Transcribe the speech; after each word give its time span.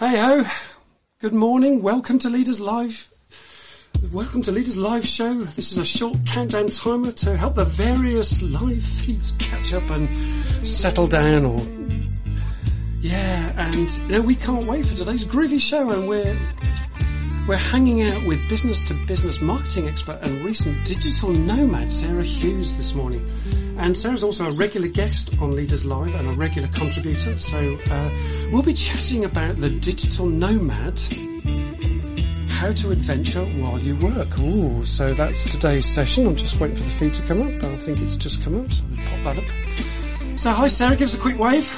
Hey 0.00 0.16
ho, 0.16 0.46
good 1.20 1.34
morning, 1.34 1.82
welcome 1.82 2.20
to 2.20 2.30
Leaders 2.30 2.58
Live. 2.58 3.10
Welcome 4.10 4.40
to 4.40 4.50
Leaders 4.50 4.78
Live 4.78 5.06
Show. 5.06 5.34
This 5.34 5.72
is 5.72 5.76
a 5.76 5.84
short 5.84 6.24
countdown 6.24 6.68
timer 6.68 7.12
to 7.12 7.36
help 7.36 7.56
the 7.56 7.66
various 7.66 8.40
live 8.40 8.82
feeds 8.82 9.36
catch 9.38 9.74
up 9.74 9.90
and 9.90 10.66
settle 10.66 11.06
down 11.06 11.44
or 11.44 11.58
yeah, 13.02 13.52
and 13.54 13.90
you 13.90 14.08
know, 14.08 14.22
we 14.22 14.36
can't 14.36 14.66
wait 14.66 14.86
for 14.86 14.96
today's 14.96 15.26
groovy 15.26 15.60
show 15.60 15.90
and 15.90 16.08
we're 16.08 16.48
we're 17.50 17.56
hanging 17.56 18.00
out 18.02 18.24
with 18.24 18.48
business 18.48 18.80
to 18.82 18.94
business 18.94 19.40
marketing 19.40 19.88
expert 19.88 20.20
and 20.22 20.44
recent 20.44 20.86
digital 20.86 21.32
nomad 21.32 21.90
Sarah 21.90 22.22
Hughes 22.22 22.76
this 22.76 22.94
morning. 22.94 23.28
And 23.76 23.96
Sarah's 23.96 24.22
also 24.22 24.46
a 24.46 24.52
regular 24.52 24.86
guest 24.86 25.36
on 25.40 25.56
Leaders 25.56 25.84
Live 25.84 26.14
and 26.14 26.28
a 26.28 26.32
regular 26.34 26.68
contributor. 26.68 27.36
So 27.38 27.76
uh, 27.90 28.10
we'll 28.52 28.62
be 28.62 28.74
chatting 28.74 29.24
about 29.24 29.56
the 29.56 29.68
digital 29.68 30.26
nomad, 30.26 31.00
how 32.50 32.70
to 32.70 32.90
adventure 32.92 33.44
while 33.44 33.80
you 33.80 33.96
work. 33.96 34.38
Ooh, 34.38 34.84
so 34.84 35.12
that's 35.12 35.42
today's 35.50 35.92
session. 35.92 36.28
I'm 36.28 36.36
just 36.36 36.60
waiting 36.60 36.76
for 36.76 36.84
the 36.84 36.90
feed 36.90 37.14
to 37.14 37.22
come 37.22 37.42
up. 37.42 37.64
I 37.64 37.76
think 37.78 38.00
it's 38.00 38.14
just 38.14 38.44
come 38.44 38.64
up, 38.64 38.72
so 38.72 38.84
I'll 38.96 39.06
pop 39.06 39.34
that 39.34 39.38
up. 39.38 40.38
So 40.38 40.52
hi 40.52 40.68
Sarah, 40.68 40.94
give 40.94 41.08
us 41.08 41.16
a 41.16 41.18
quick 41.18 41.36
wave. 41.36 41.68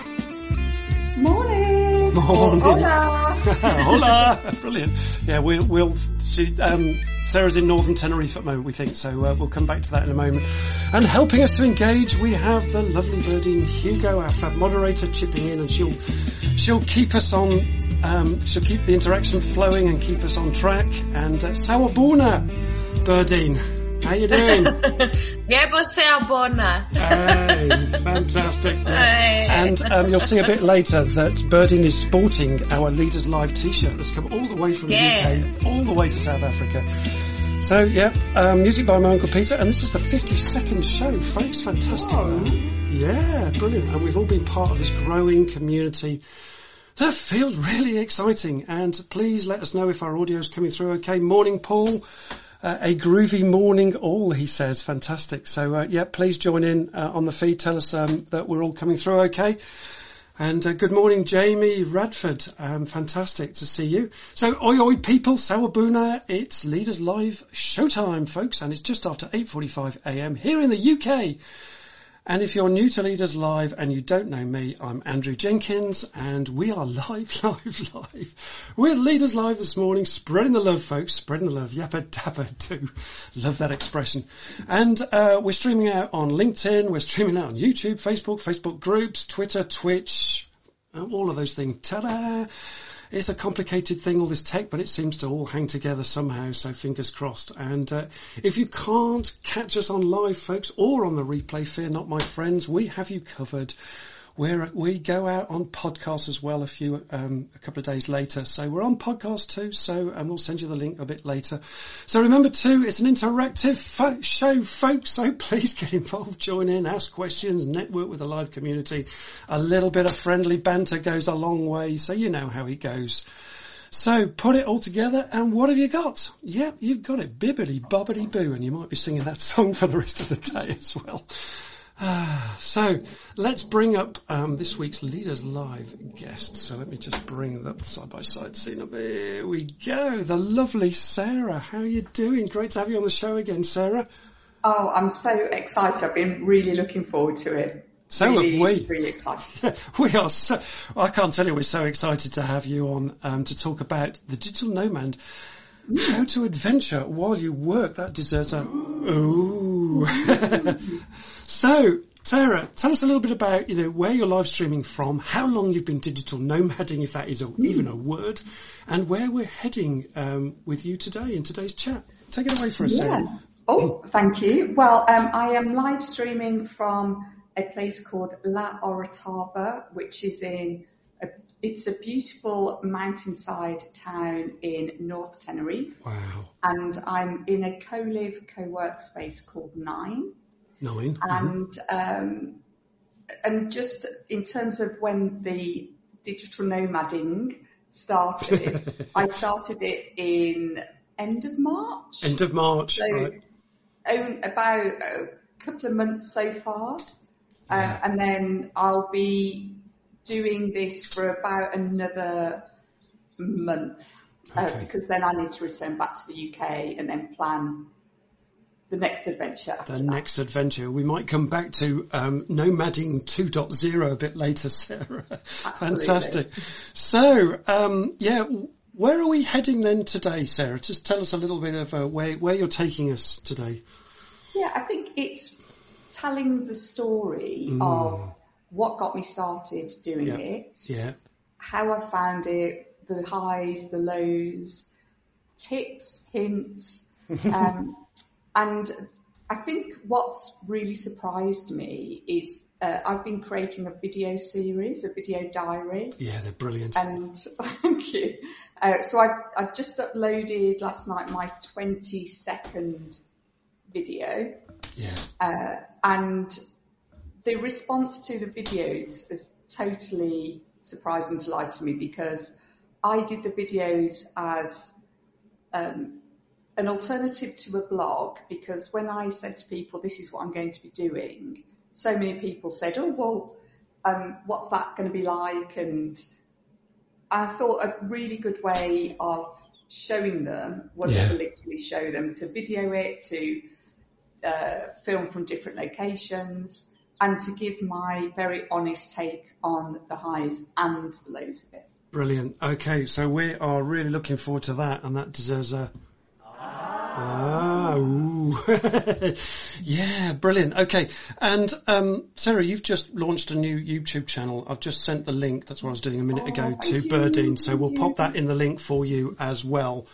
Morning. 1.17 2.13
Morning. 2.13 2.61
Hola. 2.61 3.22
Hola! 3.45 4.55
Brilliant. 4.61 4.93
Yeah, 5.25 5.41
we'll, 5.41 5.67
we'll 5.67 5.97
see, 6.19 6.55
um, 6.61 7.01
Sarah's 7.27 7.57
in 7.57 7.67
Northern 7.67 7.97
Tenerife 7.97 8.37
at 8.37 8.45
the 8.45 8.47
moment, 8.47 8.65
we 8.65 8.73
think, 8.73 8.95
so 8.95 9.11
uh, 9.25 9.35
we'll 9.35 9.49
come 9.49 9.67
back 9.67 9.83
to 9.83 9.91
that 9.93 10.05
in 10.05 10.11
a 10.11 10.15
moment. 10.15 10.47
And 10.93 11.05
helping 11.05 11.43
us 11.43 11.51
to 11.57 11.65
engage, 11.65 12.17
we 12.17 12.35
have 12.35 12.71
the 12.71 12.83
lovely 12.83 13.19
Berdine 13.19 13.67
Hugo, 13.67 14.21
our 14.21 14.33
fab 14.33 14.53
moderator, 14.53 15.09
chipping 15.09 15.49
in, 15.49 15.59
and 15.59 15.69
she'll 15.69 15.93
she'll 16.57 16.83
keep 16.83 17.17
us 17.17 17.33
on, 17.33 18.05
um, 18.05 18.41
she'll 18.47 18.63
keep 18.63 18.85
the 18.85 18.95
interaction 18.95 19.41
flowing 19.41 19.89
and 19.89 20.01
keep 20.01 20.23
us 20.23 20.37
on 20.37 20.53
track. 20.53 20.87
And 21.13 21.43
uh, 21.43 21.51
Sawubona, 21.51 22.49
Berdine, 23.05 23.82
how 24.03 24.15
you 24.15 24.27
doing? 24.27 24.67
Yeah, 25.49 25.71
você 25.71 26.03
é 26.03 26.21
bona. 26.27 26.89
Hey, 26.93 27.69
fantastic. 28.03 28.77
Hey. 28.77 29.47
And 29.49 29.83
um, 29.83 30.11
you'll 30.11 30.21
see 30.21 30.39
a 30.39 30.45
bit 30.45 30.63
later 30.63 31.05
that 31.05 31.35
Berdine 31.49 31.85
is 31.85 32.01
sporting 32.01 32.73
our 32.73 32.91
Leaders 32.91 33.29
Live 33.29 33.55
t-shirt 33.55 33.97
that's 33.97 34.11
come 34.11 34.33
all 34.33 34.47
the 34.47 34.57
way 34.57 34.73
from 34.73 34.89
the 34.89 34.97
UK, 34.97 35.67
all 35.67 35.85
the 35.85 35.95
way 35.95 36.09
to 36.09 36.17
South 36.17 36.43
Africa. 36.43 36.83
So 37.61 37.85
yeah, 37.85 38.13
um, 38.35 38.63
music 38.63 38.87
by 38.87 38.99
my 38.99 39.11
Uncle 39.13 39.29
Peter, 39.29 39.55
and 39.55 39.69
this 39.69 39.83
is 39.83 39.93
the 39.93 39.99
52nd 40.01 40.83
show, 40.83 41.21
folks. 41.21 41.63
Fantastic. 41.63 42.13
Oh. 42.13 42.45
Yeah, 42.91 43.51
brilliant. 43.51 43.95
And 43.95 44.03
we've 44.03 44.17
all 44.17 44.27
been 44.27 44.45
part 44.45 44.71
of 44.71 44.79
this 44.79 44.91
growing 44.91 45.47
community. 45.47 46.23
That 46.97 47.15
feels 47.15 47.57
really 47.57 47.99
exciting. 47.99 48.67
And 48.69 49.01
please 49.09 49.47
let 49.47 49.61
us 49.61 49.75
know 49.75 49.89
if 49.89 50.03
our 50.03 50.17
audio 50.19 50.39
is 50.39 50.49
coming 50.49 50.71
through 50.71 50.93
okay. 50.95 51.19
Morning, 51.21 51.59
Paul. 51.59 52.05
A 52.65 52.95
groovy 52.95 53.45
morning 53.45 53.97
all, 53.97 54.31
he 54.31 54.47
says. 54.47 54.83
Fantastic. 54.83 55.49
So, 55.49 55.75
uh, 55.75 55.87
yeah, 55.89 56.05
please 56.05 56.39
join 56.39 56.63
in 56.63 56.91
uh, 56.95 57.11
on 57.13 57.25
the 57.25 57.33
feed. 57.33 57.59
Tell 57.59 57.77
us 57.77 57.93
um, 57.93 58.25
that 58.31 58.49
we're 58.49 58.63
all 58.63 58.73
coming 58.73 58.97
through 58.97 59.23
okay. 59.23 59.59
And 60.39 60.65
uh, 60.65 60.73
good 60.73 60.93
morning, 60.93 61.25
Jamie 61.25 61.83
Radford. 61.83 62.47
Um, 62.61 62.87
fantastic 62.87 63.55
to 63.55 63.67
see 63.67 63.87
you. 63.87 64.11
So, 64.35 64.55
oi 64.63 64.79
oi 64.79 64.95
people, 64.95 65.39
Sawubona, 65.39 66.23
it's 66.29 66.65
Leaders 66.65 67.01
Live 67.01 67.45
showtime, 67.53 68.29
folks, 68.29 68.63
and 68.63 68.73
it's 68.73 68.81
just 68.81 69.07
after 69.07 69.27
8.45am 69.27 70.37
here 70.37 70.61
in 70.61 70.71
the 70.71 70.93
UK. 70.93 71.37
And 72.25 72.41
if 72.41 72.55
you're 72.55 72.69
new 72.69 72.89
to 72.91 73.03
Leaders 73.03 73.35
Live 73.35 73.75
and 73.77 73.93
you 73.93 74.01
don't 74.01 74.29
know 74.29 74.45
me, 74.45 74.77
I'm 74.81 75.03
Andrew 75.05 75.35
Jenkins 75.35 76.09
and 76.15 76.49
we 76.49 76.71
are 76.71 76.87
live, 77.09 77.43
live, 77.43 77.95
live 77.95 78.73
with 78.77 78.97
Leaders 78.99 79.35
Live 79.35 79.59
this 79.59 79.77
morning, 79.77 80.05
spreading 80.05 80.53
the 80.53 80.61
love, 80.61 80.85
folks, 80.85 81.15
spreading 81.15 81.49
the 81.49 81.55
love, 81.55 81.73
yappa 81.73 82.03
dabba 82.03 82.47
do. 82.69 82.89
Love 83.35 83.59
that 83.59 83.73
expression. 83.73 84.25
And 84.69 85.03
uh, 85.11 85.41
we're 85.43 85.51
streaming 85.51 85.89
out 85.89 86.11
on 86.13 86.31
LinkedIn, 86.31 86.91
we're 86.91 87.01
streaming 87.01 87.37
out 87.37 87.47
on 87.47 87.57
YouTube, 87.57 87.95
Facebook, 87.95 88.41
Facebook 88.41 88.79
groups, 88.79 89.27
Twitter, 89.27 89.65
Twitch, 89.65 90.49
uh, 90.95 91.03
all 91.03 91.29
of 91.29 91.35
those 91.35 91.55
things. 91.55 91.79
Ta-da! 91.79 92.47
It's 93.13 93.29
a 93.29 93.35
complicated 93.35 94.01
thing, 94.01 94.23
all 94.23 94.27
this 94.27 94.43
tech, 94.43 94.71
but 94.71 94.81
it 94.81 94.89
seems 94.89 95.19
to 95.19 95.27
all 95.27 95.45
hang 95.45 95.67
together 95.67 96.03
somehow, 96.03 96.53
so 96.53 96.73
fingers 96.73 97.11
crossed. 97.11 97.53
And 97.55 97.93
uh, 97.93 98.07
if 98.43 98.57
you 98.57 98.65
can't 98.65 99.31
catch 99.43 99.77
us 99.77 99.91
on 99.91 100.01
live, 100.01 100.39
folks, 100.39 100.73
or 100.79 101.05
on 101.05 101.15
the 101.15 101.23
replay, 101.23 101.69
fear 101.69 101.91
not, 101.91 102.09
my 102.09 102.21
friends, 102.21 102.67
we 102.67 102.87
have 102.87 103.11
you 103.11 103.21
covered. 103.21 103.75
We're, 104.35 104.71
we 104.73 104.99
go 104.99 105.29
out 105.29 105.51
on 105.51 105.67
podcast 105.67 106.31
as 106.31 106.43
well 106.43 106.63
a 106.63 106.67
few, 106.67 107.05
um, 107.11 107.51
a 107.55 107.59
couple 107.59 107.81
of 107.81 107.87
days 107.87 108.09
later. 108.09 108.47
So 108.47 108.67
we're 108.69 108.83
on 108.83 108.97
podcast 108.97 109.51
too, 109.51 109.73
so, 109.73 110.05
we'll 110.25 110.39
send 110.39 110.63
you 110.63 110.69
the 110.69 110.77
link 110.77 111.01
a 111.01 111.05
bit 111.05 111.27
later. 111.27 111.61
So 112.07 112.23
remember 112.23 112.49
too, 112.49 112.85
it's 112.87 113.01
an 113.01 113.15
interactive 113.15 113.77
fo- 113.77 114.23
show, 114.23 114.63
folks, 114.63 115.11
so 115.11 115.33
please 115.33 115.75
get 115.75 115.93
involved, 115.93 116.41
join 116.41 116.71
in, 116.71 116.87
ask 116.87 117.13
questions, 117.13 117.67
network 117.67 118.09
with 118.09 118.21
the 118.21 118.27
live 118.27 118.51
community. 118.51 119.07
A 119.51 119.59
little 119.59 119.91
bit 119.91 120.07
of 120.07 120.17
friendly 120.17 120.57
banter 120.57 120.99
goes 120.99 121.29
a 121.29 121.35
long 121.35 121.67
way, 121.67 121.99
so 121.99 122.15
you 122.15 122.31
know 122.31 122.47
how 122.47 122.67
it 122.67 122.81
goes. 122.81 123.27
So 123.91 124.27
put 124.27 124.57
it 124.57 124.65
all 124.65 124.79
together 124.79 125.29
and 125.31 125.53
what 125.53 125.69
have 125.69 125.77
you 125.77 125.89
got? 125.89 126.31
Yep, 126.43 126.77
you've 126.81 127.03
got 127.03 127.21
it. 127.21 127.39
Bibbity 127.39 127.79
bobbity 127.79 128.31
boo 128.31 128.55
and 128.55 128.65
you 128.65 128.71
might 128.71 128.89
be 128.89 128.97
singing 128.97 129.25
that 129.25 129.41
song 129.41 129.75
for 129.75 129.87
the 129.87 129.99
rest 129.99 130.23
of 130.23 130.31
the 130.31 130.37
day 130.37 130.69
as 130.69 130.97
well. 130.97 131.23
Ah, 132.05 132.57
so 132.59 132.99
let's 133.37 133.63
bring 133.63 133.95
up 133.95 134.19
um, 134.29 134.57
this 134.57 134.77
week's 134.77 135.05
Leaders 135.05 135.45
Live 135.45 136.17
guest. 136.17 136.57
So 136.57 136.77
let 136.77 136.89
me 136.89 136.97
just 136.97 137.25
bring 137.27 137.63
that 137.63 137.85
side 137.85 138.09
by 138.09 138.23
side 138.23 138.57
scene 138.57 138.83
up. 138.83 138.91
Here 138.91 139.47
we 139.47 139.63
go. 139.63 140.21
The 140.21 140.37
lovely 140.37 140.91
Sarah. 140.91 141.61
How 141.61 141.79
are 141.79 141.87
you 141.87 142.03
doing? 142.03 142.47
Great 142.47 142.73
to 142.73 142.81
have 142.81 142.91
you 142.91 142.97
on 142.97 143.05
the 143.05 143.11
show 143.11 143.37
again, 143.37 143.63
Sarah. 143.63 144.09
Oh, 144.65 144.91
I'm 144.93 145.11
so 145.11 145.31
excited. 145.31 146.03
I've 146.03 146.17
been 146.17 146.45
really 146.45 146.75
looking 146.75 147.05
forward 147.05 147.37
to 147.37 147.57
it. 147.57 147.89
So 148.09 148.27
really, 148.27 148.51
have 148.51 148.61
we. 148.61 148.87
Really 148.89 149.09
excited. 149.09 149.77
we 150.01 150.13
are 150.17 150.29
so, 150.29 150.61
I 150.97 151.07
can't 151.07 151.33
tell 151.33 151.47
you, 151.47 151.55
we're 151.55 151.63
so 151.63 151.85
excited 151.85 152.33
to 152.33 152.43
have 152.43 152.67
you 152.67 152.89
on 152.89 153.17
um, 153.23 153.45
to 153.45 153.57
talk 153.57 153.81
about 153.81 154.19
the 154.27 154.35
digital 154.37 154.71
nomad, 154.71 155.19
how 156.09 156.25
to 156.25 156.45
adventure 156.47 157.07
while 157.07 157.39
you 157.39 157.53
work. 157.53 157.95
That 157.95 158.13
deserves 158.13 158.53
a 158.53 158.63
ooh. 158.65 160.05
so, 161.53 161.99
Sarah, 162.25 162.69
tell 162.77 162.93
us 162.93 163.03
a 163.03 163.07
little 163.07 163.21
bit 163.21 163.31
about 163.31 163.69
you 163.69 163.77
know 163.77 163.91
where 163.91 164.13
you're 164.13 164.27
live 164.27 164.47
streaming 164.47 164.83
from, 164.83 165.19
how 165.19 165.47
long 165.47 165.73
you've 165.73 165.85
been 165.85 166.01
digital 166.01 166.39
nomading, 166.39 167.03
if 167.03 167.13
that 167.13 167.29
is 167.29 167.43
a, 167.43 167.53
even 167.59 167.89
a 167.89 167.97
word, 167.97 168.41
and 168.87 169.09
where 169.09 169.31
we're 169.31 169.45
heading 169.45 170.07
um, 170.17 170.57
with 170.65 170.87
you 170.87 170.97
today 170.97 171.37
in 171.37 171.43
today's 171.43 171.75
chat. 171.75 172.03
Take 172.31 172.47
it 172.47 172.59
away 172.59 172.71
for 172.71 172.85
us, 172.85 172.97
Sarah. 172.97 173.23
Yeah. 173.23 173.39
Oh, 173.69 174.03
thank 174.09 174.41
you. 174.43 174.75
Well, 174.77 175.05
um, 175.09 175.31
I 175.33 175.51
am 175.51 175.75
live 175.75 176.03
streaming 176.03 176.67
from 176.67 177.25
a 177.57 177.63
place 177.63 178.05
called 178.05 178.35
La 178.45 178.81
Orotava, 178.81 179.85
which 179.93 180.25
is 180.25 180.43
in 180.43 180.87
a, 181.23 181.29
it's 181.61 181.87
a 181.87 181.93
beautiful 181.93 182.81
mountainside 182.83 183.85
town 183.95 184.53
in 184.63 184.93
North 185.01 185.39
Tenerife. 185.41 186.05
Wow, 186.05 186.49
And 186.63 187.03
I'm 187.07 187.45
in 187.47 187.65
a 187.65 187.79
co-live, 187.81 188.47
co-work 188.55 189.01
space 189.01 189.41
called 189.41 189.77
Nine. 189.77 190.33
9 190.83 191.15
Mhm. 191.15 191.21
and 191.23 191.79
um, 191.89 192.63
and 193.45 193.73
just 193.73 194.07
in 194.29 194.43
terms 194.43 194.81
of 194.81 194.97
when 195.01 195.43
the 195.43 195.91
digital 196.25 196.67
nomading 196.67 197.65
started, 197.89 198.83
I 199.15 199.27
started 199.27 199.83
it 199.83 200.15
in 200.17 200.83
end 201.19 201.45
of 201.45 201.59
March. 201.59 202.25
End 202.25 202.41
of 202.41 202.53
March, 202.53 202.97
so 202.97 203.05
right? 203.11 203.43
own, 204.07 204.41
about 204.45 204.87
a 204.87 205.29
couple 205.59 205.89
of 205.89 205.95
months 205.95 206.33
so 206.33 206.53
far, 206.53 206.99
uh, 207.71 207.99
and 208.03 208.19
then 208.19 208.71
I'll 208.75 209.11
be 209.11 209.77
doing 210.25 210.73
this 210.73 211.05
for 211.05 211.29
about 211.29 211.75
another 211.77 212.65
month. 213.39 214.09
Uh, 214.55 214.79
because 214.81 215.09
then 215.09 215.25
I 215.25 215.33
need 215.33 215.51
to 215.53 215.65
return 215.65 215.97
back 215.97 216.15
to 216.15 216.27
the 216.27 216.53
UK 216.55 216.99
and 216.99 217.09
then 217.09 217.35
plan 217.35 217.87
the 218.93 218.99
next 218.99 219.27
adventure 219.27 219.75
the 219.87 219.95
that. 219.95 220.03
next 220.03 220.39
adventure. 220.39 220.91
We 220.91 221.03
might 221.03 221.27
come 221.27 221.47
back 221.47 221.73
to 221.73 222.07
um, 222.13 222.45
nomading 222.45 223.23
2.0 223.25 224.13
a 224.13 224.17
bit 224.17 224.37
later, 224.37 224.69
Sarah. 224.69 225.23
Fantastic. 225.45 226.49
So, 226.93 227.59
um, 227.67 228.15
yeah, 228.19 228.45
where 228.93 229.19
are 229.19 229.27
we 229.27 229.45
heading 229.45 229.81
then 229.81 230.05
today, 230.05 230.45
Sarah? 230.45 230.79
Just 230.79 231.07
tell 231.07 231.21
us 231.21 231.33
a 231.33 231.39
little 231.39 231.59
bit 231.59 231.75
of 231.75 231.95
uh, 231.95 232.07
where 232.07 232.35
where 232.35 232.55
you're 232.55 232.69
taking 232.69 233.11
us 233.11 233.39
today. 233.39 233.81
Yeah, 234.55 234.71
I 234.75 234.81
think 234.81 235.13
it's 235.17 235.57
telling 236.11 236.67
the 236.67 236.75
story 236.75 237.73
of 237.81 238.35
what 238.69 238.99
got 238.99 239.17
me 239.17 239.23
started 239.23 239.91
doing 240.03 240.27
Yeah. 240.27 240.37
it, 240.37 240.79
Yeah, 240.85 241.13
how 241.57 241.95
I 241.95 241.99
found 242.11 242.47
it, 242.47 242.95
the 243.09 243.23
highs, 243.23 243.91
the 243.91 243.97
lows, 243.97 244.87
tips, 245.57 246.27
hints, 246.31 247.07
um, 247.47 247.97
and 248.55 248.91
I 249.53 249.57
think 249.57 249.95
what's 250.07 250.57
really 250.67 250.95
surprised 250.95 251.71
me 251.71 252.23
is 252.27 252.67
uh, 252.81 253.01
I've 253.05 253.23
been 253.23 253.43
creating 253.43 253.87
a 253.87 253.91
video 253.91 254.37
series, 254.37 255.05
a 255.05 255.13
video 255.13 255.51
diary. 255.53 256.11
Yeah, 256.19 256.41
they're 256.41 256.53
brilliant. 256.53 256.97
And 256.97 257.39
thank 257.83 258.15
you. 258.15 258.39
Uh, 258.81 259.03
so 259.03 259.19
I, 259.19 259.41
I 259.55 259.65
just 259.67 259.99
uploaded 259.99 260.81
last 260.81 261.07
night 261.07 261.31
my 261.31 261.51
20 261.75 262.27
second 262.27 263.19
video. 263.93 264.55
Yeah. 264.97 265.15
Uh, 265.39 265.77
and 266.03 266.59
the 267.45 267.57
response 267.57 268.27
to 268.29 268.39
the 268.39 268.47
videos 268.47 269.31
is 269.31 269.53
totally 269.69 270.63
surprising 270.79 271.37
and 271.37 271.45
delighted 271.45 271.73
to 271.75 271.85
me 271.85 271.93
because 271.93 272.57
I 273.05 273.23
did 273.25 273.43
the 273.43 273.51
videos 273.51 274.25
as 274.35 274.95
um, 275.75 276.22
an 276.77 276.89
alternative 276.89 277.57
to 277.57 277.79
a 277.79 277.87
blog 277.87 278.39
because 278.49 278.93
when 278.93 279.09
I 279.09 279.31
said 279.31 279.57
to 279.59 279.67
people, 279.67 280.01
this 280.01 280.19
is 280.21 280.33
what 280.33 280.43
I'm 280.43 280.53
going 280.53 280.73
to 280.73 280.83
be 280.83 280.91
doing, 280.91 281.65
so 281.93 282.13
many 282.13 282.41
people 282.41 282.71
said, 282.71 282.97
oh, 282.99 283.13
well, 283.13 283.57
um, 284.05 284.39
what's 284.47 284.71
that 284.71 284.97
going 284.97 285.09
to 285.09 285.13
be 285.13 285.23
like? 285.23 285.77
And 285.77 286.19
I 287.31 287.47
thought 287.47 287.85
a 287.85 287.97
really 288.03 288.39
good 288.39 288.63
way 288.63 289.17
of 289.21 289.61
showing 289.89 290.45
them 290.45 290.91
was 290.95 291.13
Yeah. 291.13 291.29
to 291.29 291.35
literally 291.35 291.79
show 291.79 292.11
them, 292.11 292.35
to 292.35 292.49
video 292.51 292.93
it, 292.93 293.23
to 293.29 293.63
uh, 294.45 294.81
film 295.03 295.29
from 295.29 295.45
different 295.45 295.79
locations, 295.79 296.89
and 297.21 297.39
to 297.41 297.55
give 297.55 297.83
my 297.83 298.33
very 298.35 298.65
honest 298.71 299.13
take 299.13 299.45
on 299.63 300.01
the 300.09 300.17
highs 300.17 300.63
and 300.77 301.13
the 301.13 301.31
lows 301.31 301.65
of 301.65 301.75
it. 301.75 301.89
Brilliant. 302.11 302.57
Okay, 302.61 303.07
so 303.07 303.29
we 303.29 303.55
are 303.55 303.83
really 303.83 304.11
looking 304.11 304.37
forward 304.39 304.65
to 304.65 304.75
that, 304.75 305.05
and 305.05 305.17
that 305.17 305.33
deserves 305.33 305.73
a. 305.73 305.93
Ah, 307.15 307.97
ooh. 307.97 308.57
yeah, 309.83 310.33
brilliant. 310.33 310.75
Okay, 310.77 311.09
and 311.41 311.73
um, 311.87 312.25
Sarah, 312.37 312.65
you've 312.65 312.83
just 312.83 313.15
launched 313.15 313.51
a 313.51 313.55
new 313.55 313.77
YouTube 313.77 314.27
channel. 314.27 314.65
I've 314.67 314.81
just 314.81 315.05
sent 315.05 315.27
the 315.27 315.33
link. 315.33 315.67
That's 315.67 315.83
what 315.83 315.91
I 315.91 315.93
was 315.93 316.01
doing 316.01 316.21
a 316.21 316.25
minute 316.25 316.45
Oh, 316.47 316.49
ago 316.49 316.79
to 316.81 317.01
you. 317.01 317.57
So 317.57 317.77
we'll 317.77 317.93
you. 317.93 317.99
pop 317.99 318.17
that 318.17 318.35
in 318.37 318.47
the 318.47 318.55
link 318.55 318.81
for 318.81 319.05
you 319.05 319.37
as 319.39 319.63
well. 319.65 320.07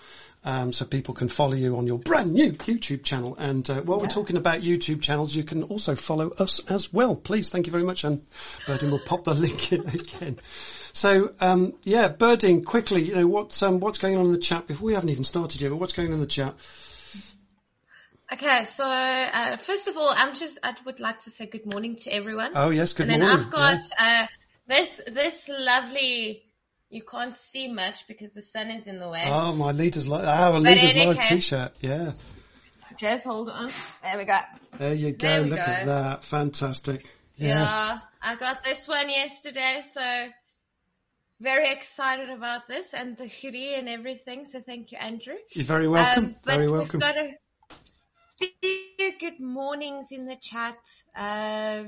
Um, 0.45 0.73
so 0.73 0.85
people 0.87 1.15
can 1.15 1.29
follow 1.29 1.55
you 1.55 1.77
on 1.77 1.87
your 1.87 1.99
brand 1.99 2.33
new 2.33 2.53
YouTube 2.53 3.03
channel. 3.05 3.37
And 3.39 3.69
uh, 3.69 3.83
while 3.83 4.01
we're 4.01 4.07
talking 4.07 4.37
about 4.37 4.61
YouTube 4.61 5.03
channels, 5.03 5.35
you 5.35 5.43
can 5.45 5.65
also 5.65 5.95
follow 5.95 6.31
us 6.31 6.61
as 6.71 6.93
well. 6.93 7.17
Please, 7.17 7.51
thank 7.51 7.67
you 7.67 7.73
very 7.73 7.85
much. 7.85 8.05
And 8.05 8.25
Berdine 8.67 8.91
will 8.91 9.01
pop 9.01 9.25
the 9.25 9.35
link 9.47 9.73
in 9.73 9.87
again. 9.89 10.39
So 10.99 11.33
um, 11.41 11.75
yeah, 11.85 12.09
Berdine, 12.09 12.65
quickly, 12.65 13.05
you 13.05 13.15
know 13.15 13.29
what's 13.29 13.63
um, 13.63 13.79
what's 13.79 13.99
going 13.99 14.17
on 14.17 14.27
in 14.27 14.33
the 14.33 14.39
chat? 14.39 14.67
Before 14.67 14.87
we 14.87 14.95
haven't 14.95 15.11
even 15.11 15.23
started 15.23 15.61
yet, 15.61 15.69
but 15.69 15.77
what's 15.77 15.93
going 15.93 16.09
on 16.09 16.15
in 16.15 16.21
the 16.21 16.27
chat? 16.27 16.55
Okay, 18.33 18.65
so 18.65 18.85
uh, 18.85 19.57
first 19.59 19.87
of 19.87 19.97
all, 19.97 20.13
I'm 20.13 20.35
just 20.35 20.59
I 20.61 20.75
would 20.87 20.99
like 20.99 21.21
to 21.21 21.31
say 21.31 21.47
good 21.47 21.67
morning 21.67 21.95
to 21.99 22.11
everyone. 22.11 22.51
Oh 22.57 22.71
yes, 22.71 22.95
good 22.95 23.07
morning. 23.07 23.29
and 23.29 23.31
then 23.31 23.51
morning. 23.53 23.77
I've 23.77 23.87
got 23.87 24.25
uh, 24.25 24.27
this 24.67 25.01
this 25.07 25.49
lovely. 25.49 26.43
You 26.91 27.05
can't 27.05 27.33
see 27.35 27.73
much 27.73 28.09
because 28.09 28.35
the 28.35 28.43
sun 28.43 28.73
is 28.73 28.89
in 28.89 28.99
the 28.99 29.09
way. 29.09 29.23
Oh, 29.25 29.55
my 29.55 29.71
leaders 29.71 30.09
live. 30.09 30.25
Our 30.25 30.55
But 30.55 30.63
leaders 30.63 30.95
case- 30.95 31.29
T-shirt. 31.29 31.73
Yeah, 31.81 32.13
Just 32.97 33.23
hold 33.23 33.51
on. 33.51 33.71
There 34.03 34.19
we 34.19 34.25
go. 34.25 34.39
there 34.79 34.95
you 34.95 35.13
go. 35.13 35.29
There 35.29 35.43
Look 35.43 35.61
at 35.61 35.87
that, 35.87 36.25
fantastic. 36.25 37.07
Yeah. 37.37 37.61
Yeah. 37.61 37.99
I 38.21 38.35
got 38.35 38.65
this 38.65 38.89
one 38.89 39.09
yesterday, 39.11 39.83
so 39.85 40.29
very 41.41 41.71
excited 41.71 42.31
about 42.31 42.69
this 42.69 42.95
and 42.95 43.17
the 43.17 43.29
hoodie 43.29 43.75
and 43.75 43.89
everything. 43.89 44.45
So 44.45 44.61
thank 44.61 44.93
you, 44.93 44.99
Andrew. 44.99 45.35
You're 45.53 45.65
very 45.65 45.89
welcome. 45.89 46.25
Um, 46.25 46.35
very 46.45 46.69
welcome. 46.69 47.01
We've 47.01 47.15
got 47.15 47.17
a 47.17 47.35
few 48.39 49.13
good 49.19 49.41
mornings 49.41 50.09
in 50.11 50.27
the 50.27 50.37
chat. 50.37 50.79
Uh, 51.15 51.85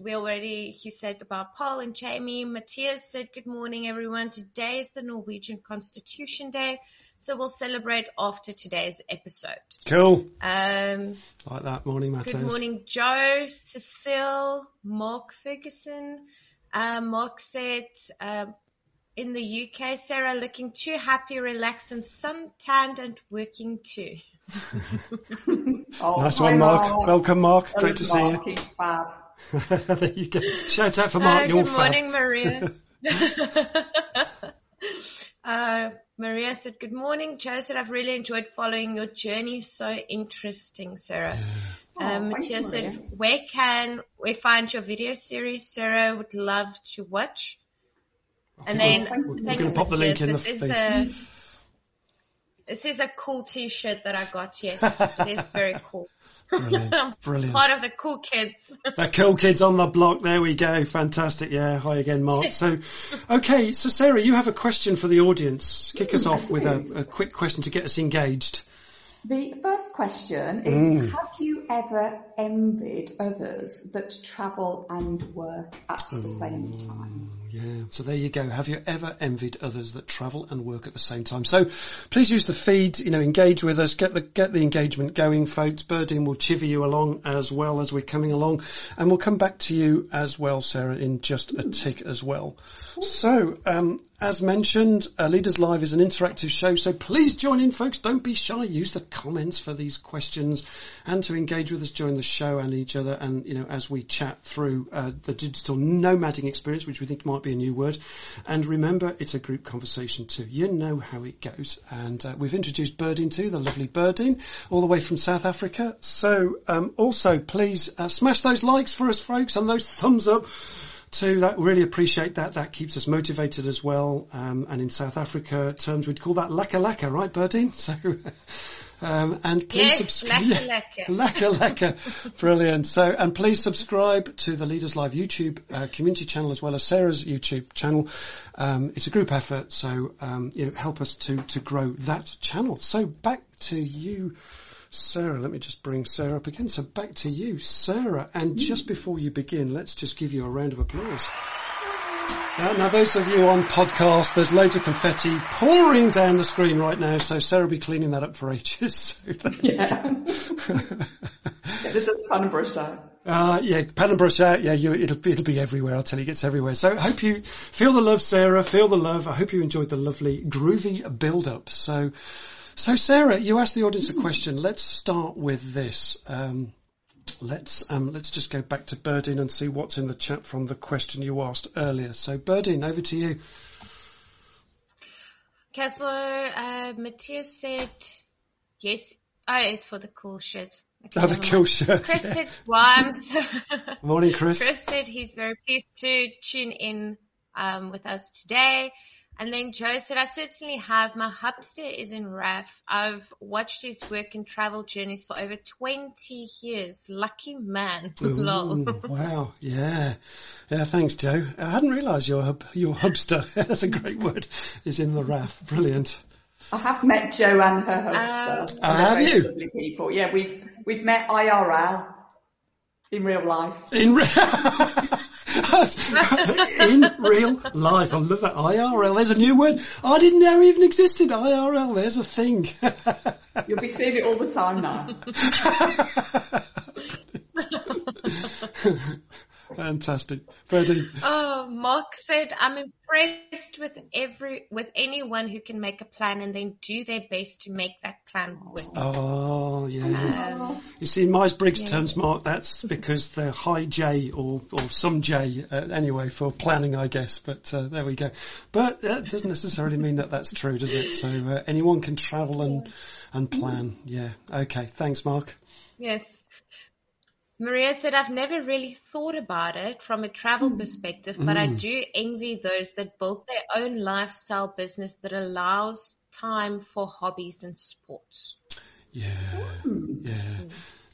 we 0.00 0.14
already, 0.14 0.78
you 0.82 0.90
said 0.90 1.22
about 1.22 1.54
Paul 1.56 1.80
and 1.80 1.94
Jamie. 1.94 2.44
Matthias 2.44 3.10
said, 3.10 3.28
good 3.34 3.46
morning, 3.46 3.88
everyone. 3.88 4.30
Today 4.30 4.78
is 4.78 4.90
the 4.90 5.02
Norwegian 5.02 5.58
Constitution 5.66 6.50
Day. 6.50 6.80
So 7.18 7.36
we'll 7.36 7.48
celebrate 7.48 8.06
after 8.16 8.52
today's 8.52 9.00
episode. 9.08 9.58
Cool. 9.86 10.28
Um, 10.40 11.16
Like 11.50 11.64
that. 11.64 11.84
Morning, 11.84 12.12
Matthias. 12.12 12.36
Good 12.36 12.46
morning, 12.46 12.82
Joe, 12.86 13.46
Cecile, 13.48 14.66
Mark 14.84 15.32
Ferguson. 15.32 16.26
Uh, 16.72 17.00
Mark 17.00 17.40
said, 17.40 17.86
um, 18.20 18.54
in 19.18 19.32
the 19.32 19.42
UK, 19.68 19.98
Sarah 19.98 20.34
looking 20.34 20.70
too 20.72 20.96
happy, 20.96 21.38
relaxed, 21.40 21.90
and 21.92 22.04
sun-tanned 22.04 22.98
and 23.00 23.18
working 23.30 23.80
too. 23.82 24.16
Oh, 26.00 26.20
Nice 26.22 26.38
one, 26.40 26.58
Mark. 26.58 27.06
Welcome, 27.06 27.40
Mark. 27.40 27.72
I 27.76 27.80
Great 27.80 27.96
to 27.96 28.04
love 28.04 28.12
see 28.12 28.22
Mark, 28.32 28.44
He's 28.46 28.68
fab. 28.70 29.06
you. 29.52 29.58
there 29.96 30.12
you 30.12 30.28
go. 30.30 30.40
Shout 30.68 30.98
out 30.98 31.10
for 31.10 31.18
Mark. 31.20 31.44
Uh, 31.44 31.46
You're 31.46 31.62
good 31.64 31.66
fab. 31.72 31.76
morning, 31.78 32.10
Maria. 32.12 32.70
uh, 35.44 35.90
Maria 36.18 36.54
said, 36.54 36.78
good 36.78 36.92
morning. 36.92 37.38
Joe 37.38 37.60
said, 37.60 37.76
I've 37.76 37.90
really 37.90 38.14
enjoyed 38.14 38.46
following 38.54 38.96
your 38.96 39.06
journey. 39.06 39.60
So 39.60 39.88
interesting, 39.90 40.98
Sarah. 40.98 41.36
Oh, 41.98 42.04
Um, 42.04 42.30
thank 42.30 42.48
you, 42.48 42.56
Matthias 42.56 42.70
said, 42.70 42.84
Maria. 42.94 42.98
where 43.16 43.38
can 43.50 44.00
we 44.22 44.34
find 44.34 44.72
your 44.72 44.82
video 44.82 45.14
series? 45.14 45.68
Sarah 45.68 46.14
would 46.16 46.34
love 46.34 46.68
to 46.94 47.02
watch. 47.04 47.58
And 48.66 48.78
then, 48.80 49.06
thank 49.06 49.24
you. 49.24 49.30
We're 49.32 49.38
thanks, 49.44 49.62
going 49.62 49.70
to 49.70 49.76
pop 49.76 49.88
the 49.88 49.96
link 49.96 50.20
in 50.20 50.28
the 50.28 50.32
Matthias. 50.34 50.60
This 50.60 50.62
is 50.62 50.70
a, 50.70 51.08
this 52.66 52.84
is 52.84 53.00
a 53.00 53.08
cool 53.08 53.44
t-shirt 53.44 54.04
that 54.04 54.14
I 54.14 54.24
got. 54.26 54.62
Yes, 54.62 55.00
it 55.00 55.28
is 55.28 55.46
very 55.48 55.76
cool. 55.90 56.06
Brilliant. 56.50 56.94
I'm 56.94 57.14
Brilliant. 57.22 57.52
Part 57.54 57.72
of 57.72 57.82
the 57.82 57.90
cool 57.90 58.18
kids. 58.18 58.74
The 58.84 59.10
cool 59.12 59.36
kids 59.36 59.60
on 59.60 59.76
the 59.76 59.86
block. 59.86 60.22
There 60.22 60.40
we 60.40 60.54
go. 60.54 60.84
Fantastic. 60.84 61.50
Yeah. 61.50 61.78
Hi 61.78 61.96
again, 61.96 62.22
Mark. 62.22 62.52
So, 62.52 62.78
okay. 63.30 63.72
So, 63.72 63.90
Sarah, 63.90 64.20
you 64.20 64.34
have 64.34 64.48
a 64.48 64.52
question 64.52 64.96
for 64.96 65.08
the 65.08 65.20
audience. 65.20 65.92
Kick 65.94 66.14
us 66.14 66.24
off 66.24 66.50
with 66.50 66.64
a, 66.64 67.00
a 67.00 67.04
quick 67.04 67.34
question 67.34 67.64
to 67.64 67.70
get 67.70 67.84
us 67.84 67.98
engaged. 67.98 68.62
The 69.26 69.54
first 69.62 69.92
question 69.92 70.66
is, 70.66 70.82
Mm. 70.82 71.10
have 71.10 71.28
you 71.38 71.57
ever 71.68 72.18
envied 72.36 73.16
others 73.18 73.82
that 73.92 74.16
travel 74.22 74.86
and 74.90 75.22
work 75.34 75.74
at 75.88 76.04
the 76.10 76.28
same 76.28 76.78
time? 76.78 77.30
Yeah, 77.50 77.84
so 77.88 78.02
there 78.02 78.16
you 78.16 78.28
go. 78.28 78.46
Have 78.46 78.68
you 78.68 78.82
ever 78.86 79.16
envied 79.20 79.58
others 79.62 79.94
that 79.94 80.06
travel 80.06 80.46
and 80.50 80.66
work 80.66 80.86
at 80.86 80.92
the 80.92 80.98
same 80.98 81.24
time? 81.24 81.44
So 81.44 81.66
please 82.10 82.30
use 82.30 82.46
the 82.46 82.52
feed, 82.52 82.98
you 82.98 83.10
know, 83.10 83.20
engage 83.20 83.64
with 83.64 83.80
us, 83.80 83.94
get 83.94 84.12
the, 84.12 84.20
get 84.20 84.52
the 84.52 84.62
engagement 84.62 85.14
going, 85.14 85.46
folks. 85.46 85.82
Berdine 85.82 86.26
will 86.26 86.34
chivvy 86.34 86.68
you 86.68 86.84
along 86.84 87.22
as 87.24 87.50
well 87.50 87.80
as 87.80 87.92
we're 87.92 88.02
coming 88.02 88.32
along. 88.32 88.62
And 88.98 89.08
we'll 89.08 89.18
come 89.18 89.38
back 89.38 89.58
to 89.60 89.74
you 89.74 90.08
as 90.12 90.38
well, 90.38 90.60
Sarah, 90.60 90.96
in 90.96 91.22
just 91.22 91.52
a 91.52 91.70
tick 91.70 92.02
as 92.02 92.22
well. 92.22 92.56
So, 93.00 93.58
um, 93.64 94.00
as 94.20 94.42
mentioned, 94.42 95.06
uh, 95.18 95.28
Leaders 95.28 95.58
Live 95.58 95.82
is 95.84 95.92
an 95.92 96.00
interactive 96.00 96.50
show, 96.50 96.74
so 96.74 96.92
please 96.92 97.36
join 97.36 97.60
in, 97.60 97.70
folks. 97.70 97.98
Don't 97.98 98.22
be 98.22 98.34
shy. 98.34 98.64
Use 98.64 98.92
the 98.92 99.00
comments 99.00 99.58
for 99.58 99.72
these 99.72 99.98
questions 99.98 100.64
and 101.06 101.22
to 101.24 101.36
engage 101.36 101.57
with 101.70 101.82
us 101.82 101.92
during 101.92 102.16
the 102.16 102.22
show 102.22 102.58
and 102.58 102.72
each 102.72 102.96
other, 102.96 103.16
and 103.20 103.44
you 103.44 103.54
know 103.54 103.66
as 103.68 103.90
we 103.90 104.02
chat 104.02 104.38
through 104.42 104.88
uh, 104.92 105.10
the 105.24 105.34
digital 105.34 105.76
nomading 105.76 106.44
experience, 106.44 106.86
which 106.86 107.00
we 107.00 107.06
think 107.06 107.26
might 107.26 107.42
be 107.42 107.52
a 107.52 107.56
new 107.56 107.74
word. 107.74 107.98
And 108.46 108.64
remember, 108.64 109.14
it's 109.18 109.34
a 109.34 109.38
group 109.38 109.64
conversation 109.64 110.26
too. 110.26 110.44
You 110.48 110.72
know 110.72 110.98
how 110.98 111.24
it 111.24 111.40
goes. 111.40 111.80
And 111.90 112.24
uh, 112.24 112.34
we've 112.38 112.54
introduced 112.54 112.96
Berdine 112.96 113.30
too, 113.30 113.50
the 113.50 113.60
lovely 113.60 113.88
Berdine, 113.88 114.40
all 114.70 114.80
the 114.80 114.86
way 114.86 115.00
from 115.00 115.16
South 115.16 115.44
Africa. 115.44 115.96
So 116.00 116.56
um, 116.68 116.94
also, 116.96 117.38
please 117.38 117.90
uh, 117.98 118.08
smash 118.08 118.42
those 118.42 118.62
likes 118.62 118.94
for 118.94 119.08
us, 119.08 119.20
folks, 119.20 119.56
and 119.56 119.68
those 119.68 119.92
thumbs 119.92 120.28
up 120.28 120.46
to 121.10 121.40
that. 121.40 121.58
Really 121.58 121.82
appreciate 121.82 122.36
that. 122.36 122.54
That 122.54 122.72
keeps 122.72 122.96
us 122.96 123.06
motivated 123.06 123.66
as 123.66 123.82
well. 123.82 124.28
Um, 124.32 124.66
and 124.68 124.80
in 124.80 124.90
South 124.90 125.16
Africa 125.16 125.74
terms, 125.76 126.06
we'd 126.06 126.20
call 126.20 126.34
that 126.34 126.50
laka 126.50 126.80
laka, 126.80 127.10
right, 127.10 127.32
Berdine? 127.32 127.72
So, 127.88 127.94
um, 129.00 129.40
and 129.44 129.68
please 129.68 130.00
Yes, 130.00 130.12
subscribe. 130.12 130.42
Laka 131.06 131.52
laka. 131.52 132.38
Brilliant. 132.40 132.86
So, 132.86 133.02
and 133.16 133.34
please 133.34 133.62
subscribe 133.62 134.36
to 134.38 134.56
the 134.56 134.66
Leaders 134.66 134.96
Live 134.96 135.12
YouTube 135.12 135.60
uh, 135.72 135.86
community 135.92 136.24
channel 136.24 136.50
as 136.50 136.60
well 136.60 136.74
as 136.74 136.82
Sarah's 136.82 137.24
YouTube 137.24 137.72
channel. 137.74 138.08
Um, 138.54 138.92
it's 138.96 139.06
a 139.06 139.10
group 139.10 139.30
effort, 139.32 139.72
so 139.72 140.14
um, 140.20 140.50
you 140.54 140.66
know, 140.66 140.72
help 140.72 141.00
us 141.00 141.14
to 141.16 141.36
to 141.36 141.60
grow 141.60 141.90
that 141.90 142.36
channel. 142.40 142.76
So 142.76 143.06
back 143.06 143.42
to 143.60 143.76
you. 143.76 144.36
Sarah, 144.90 145.38
let 145.38 145.50
me 145.50 145.58
just 145.58 145.82
bring 145.82 146.06
Sarah 146.06 146.36
up 146.36 146.46
again. 146.46 146.70
So 146.70 146.82
back 146.82 147.14
to 147.16 147.30
you, 147.30 147.58
Sarah. 147.58 148.30
And 148.32 148.56
just 148.56 148.86
before 148.86 149.18
you 149.18 149.30
begin, 149.30 149.74
let's 149.74 149.94
just 149.94 150.16
give 150.16 150.32
you 150.32 150.46
a 150.46 150.48
round 150.48 150.72
of 150.72 150.78
applause. 150.78 151.28
Uh, 152.58 152.72
now, 152.72 152.88
those 152.88 153.14
of 153.14 153.28
you 153.28 153.46
on 153.46 153.62
podcast, 153.62 154.34
there's 154.34 154.52
loads 154.52 154.74
of 154.74 154.82
confetti 154.82 155.38
pouring 155.38 156.10
down 156.10 156.36
the 156.36 156.42
screen 156.42 156.80
right 156.80 156.98
now, 156.98 157.16
so 157.18 157.38
Sarah 157.38 157.62
will 157.62 157.70
be 157.70 157.78
cleaning 157.78 158.10
that 158.10 158.24
up 158.24 158.36
for 158.36 158.50
ages. 158.50 159.22
So 159.38 159.50
Yeah. 159.62 160.02
Get 160.02 161.92
the 161.92 162.00
dustpan 162.04 162.42
and 162.42 162.50
brush 162.50 162.76
out. 162.76 163.12
Uh, 163.24 163.60
yeah, 163.62 163.84
pan 163.94 164.08
and 164.08 164.18
brush 164.18 164.40
out. 164.40 164.60
Yeah, 164.60 164.72
you, 164.72 164.92
it'll 164.92 165.18
be, 165.18 165.30
it'll 165.30 165.44
be 165.44 165.60
everywhere. 165.60 165.94
I'll 165.94 166.02
tell 166.02 166.18
you, 166.18 166.24
it 166.24 166.26
gets 166.26 166.42
everywhere. 166.42 166.74
So 166.74 166.96
I 166.96 167.00
hope 167.00 167.22
you 167.22 167.42
feel 167.42 167.92
the 167.92 168.00
love, 168.00 168.20
Sarah. 168.20 168.64
Feel 168.64 168.88
the 168.88 168.96
love. 168.96 169.28
I 169.28 169.34
hope 169.34 169.52
you 169.52 169.62
enjoyed 169.62 169.88
the 169.88 169.96
lovely 169.96 170.42
groovy 170.42 171.16
build 171.16 171.46
up. 171.46 171.70
So, 171.70 172.10
so 172.74 172.96
Sarah, 172.96 173.38
you 173.38 173.60
asked 173.60 173.76
the 173.76 173.84
audience 173.84 174.08
a 174.08 174.14
question. 174.14 174.56
Let's 174.56 174.82
start 174.82 175.36
with 175.36 175.74
this. 175.74 176.16
Um, 176.26 176.72
let's 177.40 177.84
um, 177.90 178.12
let's 178.12 178.30
just 178.30 178.50
go 178.50 178.62
back 178.62 178.86
to 178.86 178.96
Berdine 178.96 179.40
and 179.40 179.50
see 179.50 179.68
what's 179.68 179.98
in 179.98 180.08
the 180.08 180.14
chat 180.14 180.44
from 180.44 180.66
the 180.66 180.74
question 180.74 181.22
you 181.22 181.40
asked 181.42 181.68
earlier. 181.76 182.12
So 182.12 182.38
Berdine, 182.38 182.84
over 182.84 183.00
to 183.00 183.16
you. 183.16 183.40
Okay, 185.72 185.88
so 185.88 186.06
uh, 186.06 186.92
Matthias 186.96 187.60
said 187.60 187.90
yes. 188.80 189.12
Oh, 189.46 189.56
it's 189.56 189.86
for 189.86 189.98
the 189.98 190.08
cool 190.08 190.38
shit. 190.38 190.74
Okay, 191.06 191.20
Oh, 191.22 191.26
the 191.26 191.36
cool 191.36 191.64
shirt. 191.64 192.04
Chris 192.04 192.22
said 192.22 192.48
once. 192.66 193.34
Morning, 194.02 194.32
Chris. 194.32 194.58
Chris 194.58 194.82
said 194.82 195.08
he's 195.08 195.32
very 195.32 195.54
pleased 195.66 195.86
to 195.98 196.28
tune 196.42 196.72
in 196.72 197.16
um, 197.54 197.90
with 197.90 198.06
us 198.06 198.30
today. 198.30 198.92
And 199.40 199.52
then 199.52 199.70
Joe 199.70 199.98
said, 200.00 200.16
I 200.16 200.24
certainly 200.24 200.78
have. 200.78 201.14
My 201.14 201.30
hubster 201.30 201.88
is 201.96 202.10
in 202.10 202.26
RAF. 202.26 202.82
I've 202.88 203.32
watched 203.38 203.82
his 203.82 204.02
work 204.10 204.34
and 204.34 204.44
travel 204.44 204.82
journeys 204.82 205.24
for 205.24 205.38
over 205.38 205.54
20 205.54 206.48
years. 206.60 207.08
Lucky 207.08 207.54
man. 207.54 208.14
Lol. 208.20 208.80
Ooh, 208.80 209.00
wow, 209.08 209.52
yeah, 209.60 210.14
yeah. 210.70 210.84
Thanks, 210.84 211.14
Joe. 211.14 211.46
I 211.56 211.70
hadn't 211.70 211.90
realised 211.90 212.28
your 212.28 212.42
hub, 212.42 212.64
your 212.72 212.94
hubster. 212.94 213.52
That's 213.66 213.84
a 213.84 213.88
great 213.88 214.18
word. 214.18 214.48
Is 214.84 214.98
in 214.98 215.14
the 215.14 215.22
RAF. 215.22 215.64
Brilliant. 215.66 216.20
I 216.72 216.78
have 216.78 217.04
met 217.04 217.32
Jo 217.32 217.60
and 217.60 217.84
her 217.84 217.92
hubster. 217.92 218.62
Oh, 218.62 218.66
They're 218.66 218.78
ah, 218.82 219.14
have 219.14 219.28
you? 219.28 219.42
Lovely 219.42 219.68
people. 219.68 220.10
Yeah, 220.10 220.32
we've 220.32 220.68
we've 220.84 221.04
met 221.04 221.28
IRL 221.28 222.06
in 223.12 223.22
real 223.22 223.46
life. 223.46 223.92
In 223.92 224.16
in 226.80 227.14
real 227.18 227.60
life, 227.74 228.14
I 228.14 228.18
love 228.18 228.40
that 228.40 228.54
IRL. 228.54 229.14
There's 229.14 229.30
a 229.30 229.34
new 229.34 229.58
word 229.58 229.80
I 230.02 230.18
didn't 230.18 230.40
know 230.40 230.62
even 230.62 230.82
existed. 230.82 231.30
IRL. 231.30 231.94
There's 231.94 232.16
a 232.16 232.24
thing. 232.24 232.68
You'll 233.68 233.80
be 233.80 233.88
seeing 233.88 234.16
it 234.16 234.24
all 234.24 234.36
the 234.36 234.50
time 234.50 234.80
now. 234.80 235.08
Fantastic, 239.74 240.40
Freddie. 240.66 241.08
Oh, 241.22 241.68
Mark 241.70 242.14
said, 242.14 242.52
I'm 242.58 242.78
impressed 242.78 243.78
with 243.78 243.96
every, 244.12 244.66
with 244.70 244.88
anyone 244.94 245.48
who 245.48 245.60
can 245.60 245.80
make 245.80 246.00
a 246.00 246.04
plan 246.04 246.40
and 246.40 246.54
then 246.54 246.76
do 246.82 247.04
their 247.04 247.22
best 247.30 247.62
to 247.62 247.70
make 247.70 247.92
that 248.02 248.24
plan 248.32 248.58
work. 248.64 248.82
Oh 248.96 249.86
yeah. 249.86 250.56
Um, 250.58 250.80
You 250.98 251.06
see, 251.06 251.24
in 251.24 251.30
Myers 251.30 251.54
Briggs 251.54 251.80
Yeah. 251.82 251.88
terms, 251.88 252.16
Mark, 252.16 252.44
that's 252.44 252.82
because 252.82 253.30
they're 253.30 253.50
high 253.50 253.84
J 253.84 254.30
or, 254.30 254.62
or 254.72 254.90
some 254.90 255.22
J 255.22 255.64
uh, 255.70 255.76
anyway 255.90 256.28
for 256.28 256.50
planning, 256.50 256.96
I 256.96 257.08
guess. 257.08 257.38
But 257.38 257.72
uh, 257.74 257.82
there 257.82 258.04
we 258.04 258.16
go. 258.16 258.30
But 258.72 259.02
that 259.02 259.26
doesn't 259.26 259.48
necessarily 259.48 259.96
mean 259.96 260.16
that 260.16 260.30
that's 260.30 260.52
true, 260.52 260.78
does 260.78 260.92
it? 260.92 261.14
So 261.14 261.28
uh, 261.28 261.62
anyone 261.66 262.00
can 262.00 262.16
travel 262.16 262.62
and 262.62 262.92
and 263.32 263.50
plan. 263.50 263.98
Yeah. 264.04 264.30
Okay. 264.52 264.86
Thanks, 264.86 265.24
Mark. 265.24 265.56
Yes. 265.98 266.37
Maria 267.60 267.94
said, 267.94 268.14
I've 268.14 268.30
never 268.30 268.62
really 268.62 268.94
thought 269.12 269.34
about 269.34 269.76
it 269.76 270.00
from 270.00 270.22
a 270.22 270.28
travel 270.28 270.70
perspective, 270.70 271.36
but 271.38 271.56
I 271.56 271.66
do 271.66 272.04
envy 272.14 272.60
those 272.62 272.92
that 272.92 273.18
built 273.18 273.46
their 273.48 273.82
own 273.82 273.98
lifestyle 273.98 274.72
business 274.76 275.14
that 275.22 275.32
allows 275.32 276.16
time 276.30 276.80
for 276.80 277.08
hobbies 277.08 277.64
and 277.64 277.76
sports. 277.76 278.56
Yeah. 279.12 279.64
Yeah. 280.22 280.60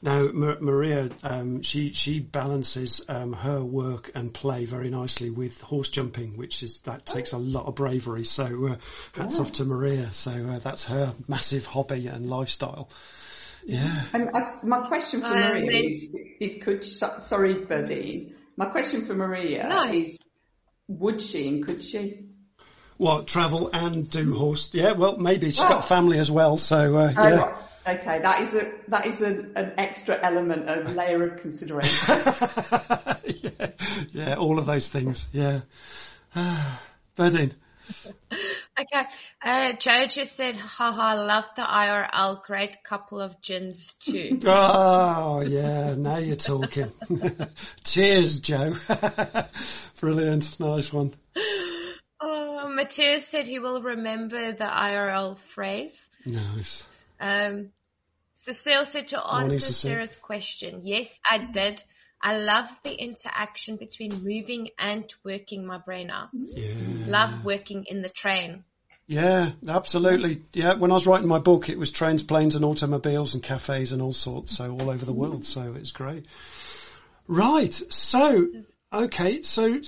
Now, 0.03 0.29
Ma- 0.31 0.57
Maria, 0.59 1.09
um, 1.23 1.63
she 1.63 1.93
she 1.93 2.19
balances 2.19 3.01
um, 3.07 3.33
her 3.33 3.63
work 3.63 4.11
and 4.13 4.31
play 4.31 4.65
very 4.65 4.91
nicely 4.91 5.31
with 5.31 5.61
horse 5.61 5.89
jumping, 5.89 6.37
which 6.37 6.61
is 6.61 6.79
that 6.81 7.07
takes 7.07 7.31
a 7.31 7.39
lot 7.39 7.65
of 7.65 7.73
bravery. 7.75 8.23
So, 8.23 8.67
uh, 8.67 8.75
hats 9.13 9.39
off 9.39 9.53
to 9.53 9.65
Maria. 9.65 10.13
So 10.13 10.31
uh, 10.31 10.59
that's 10.59 10.85
her 10.85 11.15
massive 11.27 11.65
hobby 11.65 12.05
and 12.05 12.29
lifestyle. 12.29 12.89
Yeah. 13.65 14.03
And 14.13 14.29
I, 14.35 14.59
my 14.63 14.87
question 14.87 15.21
for 15.21 15.27
Um, 15.27 15.33
Maria 15.39 15.65
then- 15.71 15.89
is, 15.89 16.15
is 16.39 16.63
could 16.63 16.83
so- 16.85 17.17
sorry, 17.19 17.55
Birdie. 17.65 18.33
My 18.57 18.67
question 18.67 19.05
for 19.05 19.15
Maria 19.15 19.67
No. 19.67 19.91
is, 19.91 20.17
would 20.87 21.21
she 21.21 21.47
and 21.47 21.65
could 21.65 21.81
she? 21.83 22.27
What 22.97 23.27
travel 23.27 23.71
and 23.73 24.09
do 24.09 24.33
horse? 24.35 24.69
Yeah. 24.73 24.93
Well, 24.93 25.17
maybe 25.17 25.49
she's 25.49 25.59
Oh. 25.65 25.67
got 25.69 25.87
family 25.87 26.19
as 26.19 26.31
well. 26.31 26.55
So 26.57 26.95
uh, 26.95 27.13
Oh, 27.17 27.27
yeah. 27.27 27.35
right. 27.35 27.55
Okay, 27.87 28.19
that 28.19 28.41
is 28.41 28.55
a 28.55 28.71
that 28.87 29.05
is 29.05 29.21
a, 29.21 29.27
an 29.55 29.73
extra 29.77 30.17
element 30.19 30.67
of 30.69 30.95
layer 30.95 31.23
of 31.27 31.41
consideration. 31.41 32.15
yeah. 33.25 33.67
Yeah. 34.11 34.35
All 34.37 34.57
of 34.59 34.65
those 34.65 34.89
things. 34.89 35.27
Yeah. 35.33 35.61
Ah, 36.35 36.81
Berdine. 37.17 37.51
Okay. 38.77 39.07
Uh, 39.43 39.73
Joe 39.73 40.05
just 40.07 40.35
said, 40.35 40.55
haha, 40.55 41.15
love 41.15 41.45
the 41.55 41.61
IRL, 41.61 42.43
great 42.43 42.83
couple 42.83 43.21
of 43.21 43.41
gins 43.41 43.93
too. 43.93 44.39
Oh, 44.45 45.41
yeah, 45.41 45.95
now 45.95 46.17
you're 46.17 46.35
talking. 46.35 46.91
Cheers, 47.83 48.41
Joe. 48.41 48.73
Brilliant, 49.99 50.59
nice 50.59 50.91
one. 50.91 51.13
Oh, 52.21 52.69
Matthias 52.69 53.27
said 53.27 53.47
he 53.47 53.59
will 53.59 53.81
remember 53.81 54.51
the 54.51 54.65
IRL 54.65 55.37
phrase. 55.37 56.09
Nice. 56.25 56.85
Um, 57.19 57.69
Cecile 58.33 58.85
said 58.85 59.09
to 59.09 59.25
answer 59.25 59.71
Sarah's 59.71 60.15
question, 60.17 60.81
yes, 60.83 61.19
I 61.29 61.37
did. 61.51 61.83
I 62.25 62.37
love 62.37 62.67
the 62.83 62.91
interaction 62.91 63.75
between 63.75 64.23
moving 64.23 64.69
and 64.79 65.05
working 65.23 65.63
my 65.63 65.77
brain 65.77 66.09
out. 66.09 66.29
Yeah. 66.33 66.71
Love 67.05 67.45
working 67.45 67.85
in 67.87 68.01
the 68.01 68.09
train. 68.09 68.63
Yeah, 69.05 69.51
absolutely. 69.67 70.41
Yeah, 70.51 70.73
when 70.73 70.89
I 70.89 70.95
was 70.95 71.05
writing 71.05 71.27
my 71.27 71.37
book, 71.37 71.69
it 71.69 71.77
was 71.77 71.91
trains, 71.91 72.23
planes 72.23 72.55
and 72.55 72.65
automobiles 72.65 73.35
and 73.35 73.43
cafes 73.43 73.91
and 73.91 74.01
all 74.01 74.11
sorts, 74.11 74.57
so 74.57 74.71
all 74.71 74.89
over 74.89 75.05
the 75.05 75.13
world, 75.13 75.45
so 75.45 75.75
it's 75.77 75.91
great. 75.91 76.25
Right, 77.27 77.71
so, 77.71 78.47
okay, 78.91 79.43
so, 79.43 79.79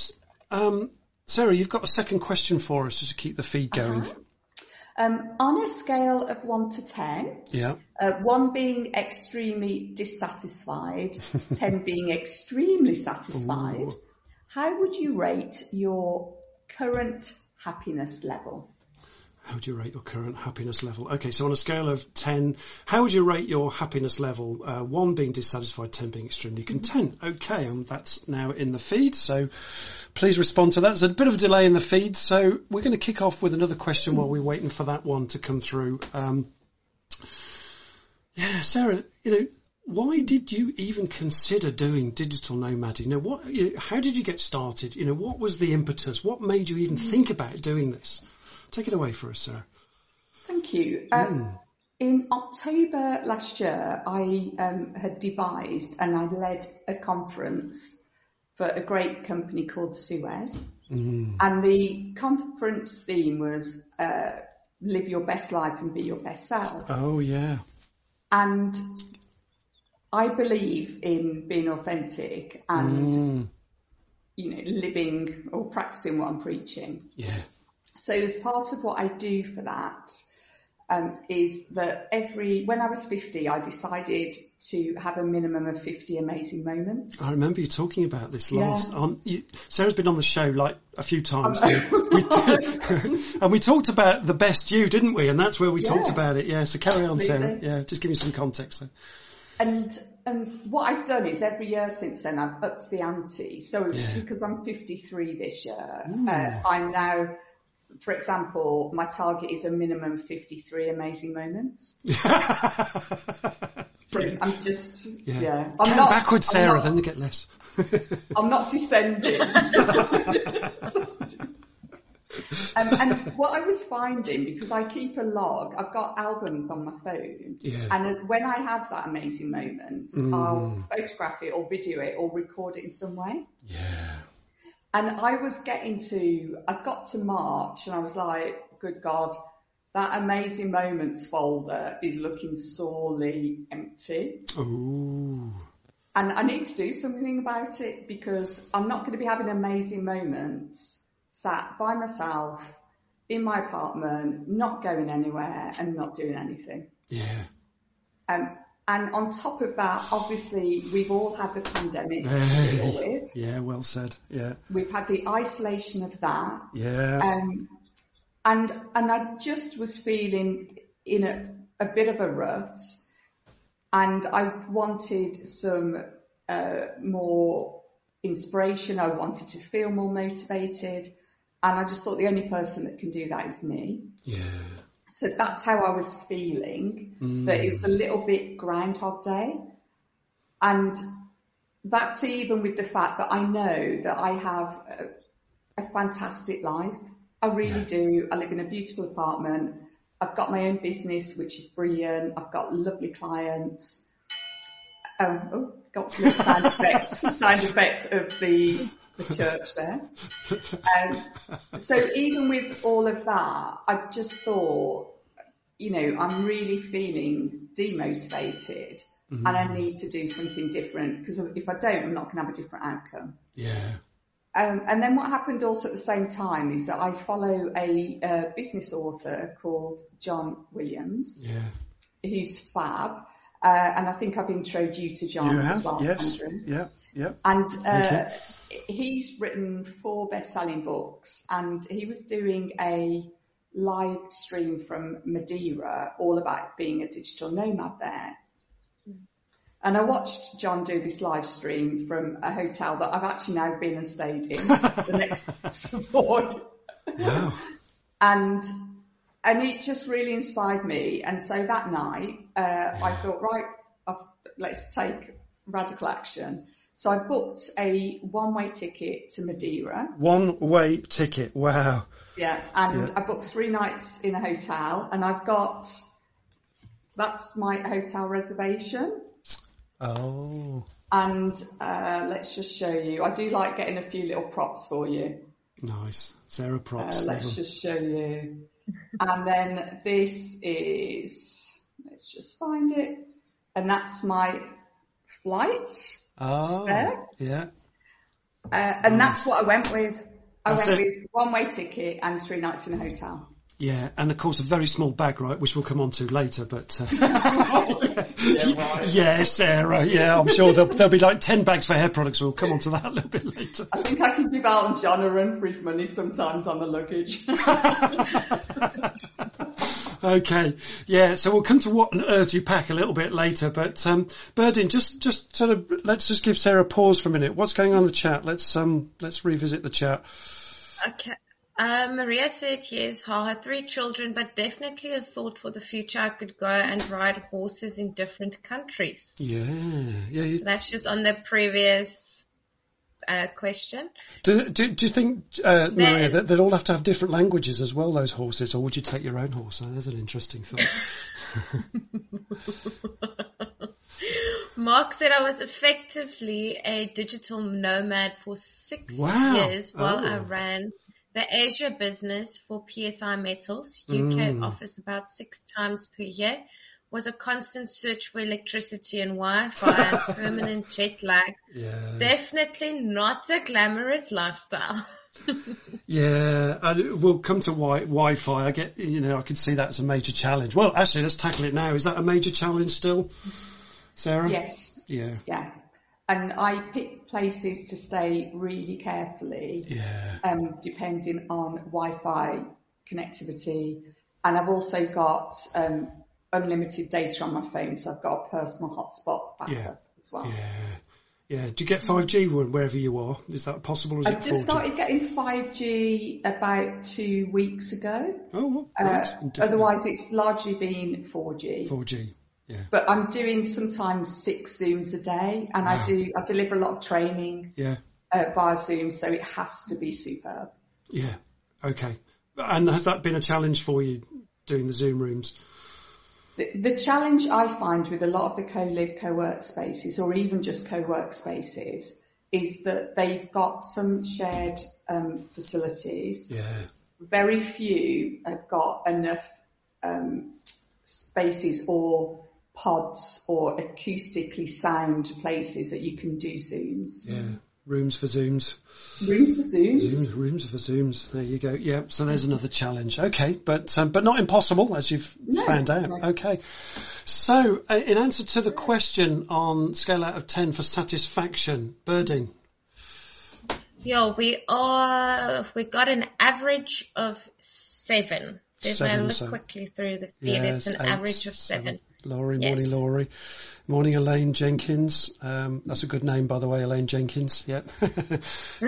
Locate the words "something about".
146.93-147.79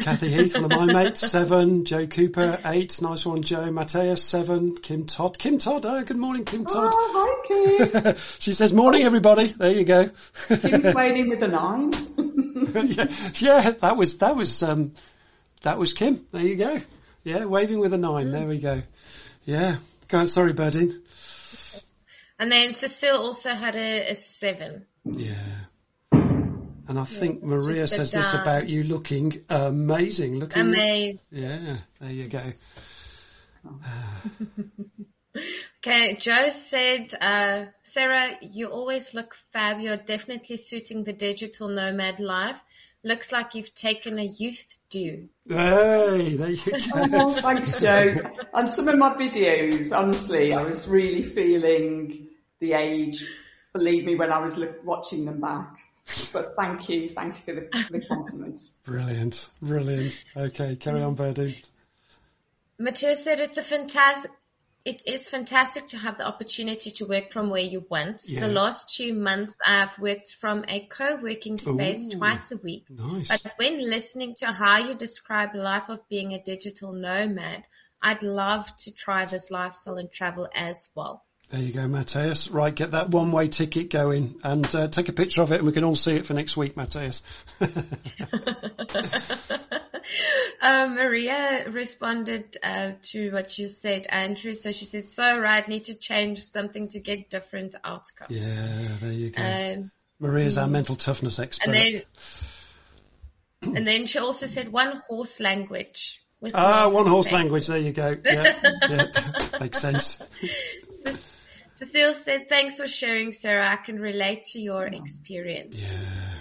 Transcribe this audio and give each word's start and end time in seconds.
Kathy 0.02 0.30
Heath, 0.30 0.56
one 0.56 0.66
of 0.66 0.72
my 0.72 0.86
mates, 0.92 1.22
seven. 1.22 1.86
Joe 1.86 2.06
Cooper, 2.06 2.60
eight. 2.66 3.02
Nice 3.02 3.26
one, 3.26 3.42
Joe. 3.44 3.72
Mateus, 3.72 4.22
seven. 4.22 4.76
Kim 4.76 5.06
Todd. 5.06 5.40
Kim 5.40 5.58
Todd. 5.58 5.86
Oh, 5.86 6.04
good 6.04 6.18
morning, 6.18 6.44
Kim 6.44 6.66
Todd. 6.66 6.92
Oh, 6.94 7.46
hi 7.48 8.02
Kim. 8.02 8.16
she 8.40 8.52
says, 8.52 8.74
morning, 8.74 9.04
everybody. 9.04 9.54
There 9.54 9.72
you 9.72 9.86
go. 9.86 10.10
Kim's 10.50 10.94
waiting 10.94 11.30
with 11.30 11.44
a 11.44 11.48
nine. 11.48 11.94
yeah, 12.90 13.08
yeah, 13.36 13.72
that 13.80 13.96
was, 13.96 14.18
that 14.18 14.36
was, 14.36 14.62
um, 14.64 14.94
that 15.62 15.78
was 15.78 15.94
Kim. 15.94 16.26
There 16.34 16.44
you 16.44 16.58
go. 16.58 16.82
Yeah, 17.24 17.46
waving 17.46 17.80
with 17.80 17.94
a 17.94 17.98
nine. 17.98 18.32
There 18.32 18.48
we 18.48 18.60
go. 18.60 18.82
Yeah. 19.46 19.78
Go 20.10 20.18
on, 20.20 20.28
sorry, 20.28 20.54
Berdine. 20.54 21.00
And 22.40 22.52
then 22.52 22.74
Cecile 22.74 23.18
also 23.18 23.54
had 23.54 23.76
a, 23.76 24.12
a 24.12 24.16
seven. 24.16 24.86
Yeah. 25.06 25.36
And 26.12 26.98
I 26.98 27.04
think 27.04 27.44
Maria 27.44 27.82
just 27.82 27.94
a 27.94 27.98
says 27.98 28.12
this 28.12 28.34
about 28.34 28.68
you 28.68 28.84
looking 28.84 29.46
amazing. 29.50 30.40
Looking, 30.40 30.62
Amazing. 30.64 31.22
yeah, 31.32 31.78
there 32.00 32.12
you 32.12 32.28
go. 32.28 32.42
Okay, 35.82 36.18
Joe 36.18 36.50
said, 36.50 37.14
uh, 37.22 37.66
Sarah, 37.84 38.32
you 38.42 38.68
always 38.68 39.14
look 39.14 39.38
fab. 39.54 39.80
You're 39.80 39.96
definitely 39.96 40.58
suiting 40.58 41.06
the 41.06 41.14
digital 41.14 41.70
nomad 41.70 42.20
life. 42.20 42.60
Looks 43.02 43.32
like 43.32 43.56
you've 43.56 43.74
taken 43.74 44.20
a 44.20 44.24
youth 44.26 44.66
due. 44.90 45.30
Hey, 45.48 46.36
there 46.36 46.50
you 46.50 46.58
go. 46.58 47.06
Oh, 47.14 47.34
thanks, 47.34 47.80
Joe. 47.80 48.14
On 48.54 48.68
some 48.68 48.90
of 48.90 48.98
my 48.98 49.14
videos, 49.14 49.98
honestly, 49.98 50.54
I 50.54 50.64
was 50.64 50.86
really 50.90 51.24
feeling 51.24 52.28
the 52.60 52.74
age. 52.74 53.26
Believe 53.74 54.06
me, 54.06 54.16
when 54.16 54.32
I 54.32 54.40
was 54.40 54.58
look, 54.58 54.84
watching 54.84 55.26
them 55.26 55.42
back. 55.42 55.78
But 56.34 56.56
thank 56.56 56.90
you, 56.90 57.10
thank 57.10 57.36
you 57.36 57.42
for 57.46 57.62
the, 57.62 57.84
for 57.84 57.92
the 57.92 58.06
compliments. 58.06 58.72
Brilliant, 58.84 59.50
brilliant. 59.62 60.24
Okay, 60.36 60.76
carry 60.76 61.04
on, 61.04 61.14
Birdie. 61.14 61.62
Matthias 62.80 63.24
said 63.24 63.40
it's 63.40 63.58
a 63.58 63.64
fantastic, 63.64 64.32
it 64.86 65.04
is 65.06 65.28
fantastic 65.28 65.88
to 65.88 65.98
have 65.98 66.18
the 66.18 66.26
opportunity 66.26 66.90
to 66.92 67.06
work 67.06 67.32
from 67.32 67.50
where 67.50 67.62
you 67.62 67.86
want. 67.90 68.24
Yeah. 68.26 68.40
The 68.40 68.48
last 68.48 68.96
two 68.96 69.14
months 69.14 69.56
I've 69.64 69.98
worked 70.00 70.36
from 70.40 70.66
a 70.68 70.80
co-working 70.88 71.60
space 71.60 72.08
Ooh. 72.08 72.18
twice 72.18 72.52
a 72.52 72.58
week. 72.58 72.86
Nice. 72.90 73.28
But 73.28 73.54
when 73.58 73.78
listening 73.78 74.34
to 74.40 74.48
how 74.48 74.80
you 74.80 74.96
describe 74.96 75.54
the 75.54 75.60
life 75.60 75.90
of 75.90 76.08
being 76.10 76.34
a 76.34 76.42
digital 76.42 76.92
nomad, 76.94 77.66
I'd 78.02 78.24
love 78.24 78.76
to 78.78 78.92
try 78.92 79.26
this 79.26 79.52
lifestyle 79.52 79.98
and 79.98 80.12
travel 80.12 80.48
as 80.56 80.90
well. 80.96 81.24
There 81.50 81.60
you 81.60 81.74
go, 81.74 81.88
Mateus. 81.88 82.52
Right, 82.52 82.74
get 82.74 82.92
that 82.92 83.10
one-way 83.10 83.48
ticket 83.48 83.90
going 83.90 84.40
and 84.44 84.76
uh, 84.76 84.88
take 84.88 85.10
a 85.10 85.14
picture 85.14 85.42
of 85.42 85.52
it, 85.52 85.56
and 85.56 85.66
we 85.66 85.74
can 85.74 85.84
all 85.84 85.96
see 85.96 86.16
it 86.16 86.28
for 86.28 86.36
next 86.36 86.56
week, 86.56 86.78
Mateus. 86.78 87.24
um, 90.62 90.94
Maria 90.96 91.68
responded 91.72 92.56
uh, 92.62 92.92
to 93.02 93.32
what 93.32 93.58
you 93.58 93.68
said, 93.68 94.06
Andrew. 94.08 94.54
So 94.54 94.72
she 94.72 94.86
said, 94.86 95.06
"So 95.06 95.40
right, 95.40 95.68
need 95.68 95.86
to 95.86 95.96
change 95.96 96.44
something 96.44 96.90
to 96.90 97.00
get 97.00 97.32
different 97.32 97.74
outcomes." 97.84 98.30
yeah, 98.30 98.88
there 99.02 99.12
you 99.12 99.32
go. 99.32 99.42
Um, 99.42 99.92
Maria's 100.20 100.60
our 100.60 100.68
mental 100.68 100.98
toughness 100.98 101.40
expert. 101.40 101.66
and 101.66 102.04
then, 103.64 103.76
and 103.76 103.88
then 103.88 104.06
she 104.06 104.20
also 104.20 104.46
said 104.46 104.72
one 104.72 105.02
horse 105.08 105.40
language. 105.40 106.22
Ah, 106.54 106.88
one 106.88 107.06
horse 107.06 107.32
language. 107.32 107.68
There 107.68 107.78
you 107.78 107.92
go. 107.92 108.16
Yeah, 108.24 108.60
yeah, 108.88 109.06
makes 109.60 109.80
sense. 109.80 110.22
Cecile 111.80 112.14
said, 112.14 112.50
"Thanks 112.50 112.76
for 112.76 112.88
sharing, 112.88 113.32
Sarah. 113.32 113.70
I 113.72 113.78
can 113.78 114.00
relate 114.00 114.44
to 114.52 114.60
your 114.60 114.86
experience." 114.86 115.76
Yeah. 115.78 116.32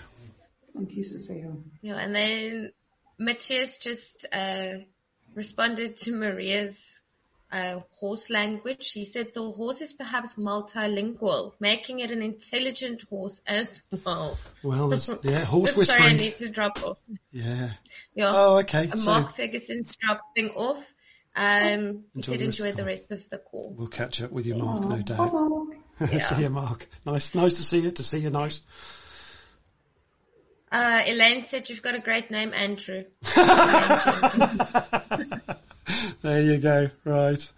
Thank 0.75 0.97
you, 0.97 1.05
Cecile. 1.05 1.63
Yeah, 1.81 1.95
and 1.97 2.13
then 2.13 2.73
Matthias 3.19 3.79
just 3.79 4.27
uh, 4.33 4.79
responded 5.35 5.97
to 5.99 6.13
Maria's 6.13 7.01
uh, 7.53 7.81
horse 8.01 8.31
language. 8.31 8.91
He 8.91 9.05
said 9.05 9.33
the 9.33 9.49
horse 9.49 9.81
is 9.81 9.93
perhaps 9.93 10.35
multilingual, 10.35 11.53
making 11.61 12.01
it 12.01 12.11
an 12.11 12.21
intelligent 12.21 13.03
horse 13.09 13.41
as 13.47 13.83
well. 14.05 14.37
Well, 14.65 14.93
yeah, 15.23 15.45
horse 15.45 15.79
Oops, 15.79 15.87
sorry, 15.87 16.03
I 16.03 16.13
need 16.15 16.39
to 16.39 16.49
drop 16.49 16.83
off. 16.83 16.99
Yeah. 17.31 17.71
Yeah, 18.15 18.33
Oh, 18.35 18.59
okay. 18.59 18.89
Uh, 18.91 18.97
So 18.97 19.11
Mark 19.13 19.37
Ferguson's 19.37 19.97
dropping 19.97 20.51
off. 20.51 20.85
Um, 21.39 22.03
Enjoy 22.17 22.33
said 22.33 22.41
the 22.41 22.47
rest 22.47 22.59
enjoy 22.59 22.69
of 22.71 22.77
the 22.77 22.83
the 22.83 22.87
rest 22.87 23.13
of 23.13 23.31
the 23.31 23.39
call. 23.39 23.73
we'll 23.79 23.87
catch 23.87 24.21
up 24.21 24.33
with 24.33 24.45
you, 24.45 24.57
Mark, 24.57 24.83
no 24.83 24.97
Bye, 24.97 25.03
doubt. 25.03 25.33
Mark. 25.33 25.69
see 26.21 26.43
you, 26.43 26.51
Mark. 26.51 26.89
Nice, 27.07 27.33
nice 27.37 27.55
to 27.55 27.63
see 27.63 27.79
you. 27.79 27.93
To 27.93 28.03
see 28.03 28.19
you, 28.19 28.31
nice. 28.31 28.61
Uh, 30.73 31.03
Elaine 31.07 31.43
said 31.43 31.71
you've 31.71 31.81
got 31.81 31.95
a 31.95 32.01
great 32.01 32.33
name, 32.33 32.53
Andrew. 32.53 33.05
there 36.23 36.43
you 36.43 36.59
go. 36.59 36.91
Right. 37.05 37.53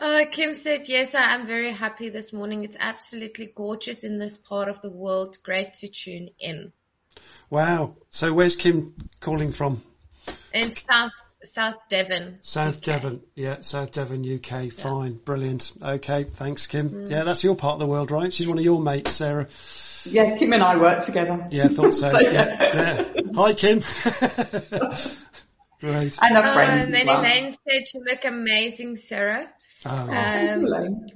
Uh, 0.00 0.24
Kim 0.32 0.56
said, 0.56 0.88
yes, 0.88 1.14
I 1.14 1.34
am 1.34 1.46
very 1.46 1.70
happy 1.70 2.08
this 2.08 2.32
morning. 2.32 2.64
It's 2.64 2.76
absolutely 2.80 3.52
gorgeous 3.54 4.02
in 4.02 4.18
this 4.18 4.36
part 4.36 4.68
of 4.68 4.82
the 4.82 4.90
world. 4.90 5.38
Great 5.44 5.74
to 5.74 5.86
tune 5.86 6.30
in. 6.40 6.72
Wow. 7.50 7.94
So 8.10 8.32
where's 8.32 8.56
Kim 8.56 8.94
calling 9.20 9.52
from? 9.52 9.80
In 10.52 10.70
South, 10.70 11.12
South 11.44 11.76
Devon. 11.88 12.38
South 12.42 12.78
UK. 12.78 12.84
Devon. 12.84 13.20
Yeah, 13.34 13.60
South 13.60 13.92
Devon, 13.92 14.24
UK. 14.24 14.72
Fine. 14.72 15.14
Brilliant. 15.24 15.72
Okay. 15.82 16.24
Thanks, 16.24 16.66
Kim. 16.66 16.90
Mm. 16.90 17.10
Yeah, 17.10 17.24
that's 17.24 17.44
your 17.44 17.56
part 17.56 17.74
of 17.74 17.78
the 17.80 17.86
world, 17.86 18.10
right? 18.10 18.32
She's 18.32 18.46
one 18.48 18.58
of 18.58 18.64
your 18.64 18.80
mates, 18.80 19.12
Sarah. 19.12 19.48
Yeah, 20.04 20.36
Kim 20.38 20.52
and 20.52 20.62
I 20.62 20.76
work 20.76 21.04
together. 21.04 21.46
Yeah, 21.50 21.64
I 21.64 21.68
thought 21.68 21.94
so. 21.94 22.08
So- 22.10 22.20
yeah, 22.20 22.56
yeah. 22.60 23.04
Hi, 23.34 23.54
Kim. 23.54 23.80
Great. 25.80 26.16
And 26.22 26.36
our 26.36 26.46
Uh, 26.48 26.54
friends 26.54 26.72
and 26.72 26.82
as 26.82 26.90
then 26.92 27.06
well. 27.06 27.20
Elaine 27.20 27.52
said, 27.52 27.82
you 27.94 28.04
look 28.08 28.24
amazing, 28.24 28.96
Sarah. 28.96 29.48
Oh, 29.84 29.90
Uh, 29.90 30.06
Thank 30.06 30.48
you, 30.48 30.54
Um, 30.54 30.64
Elaine. 30.66 31.06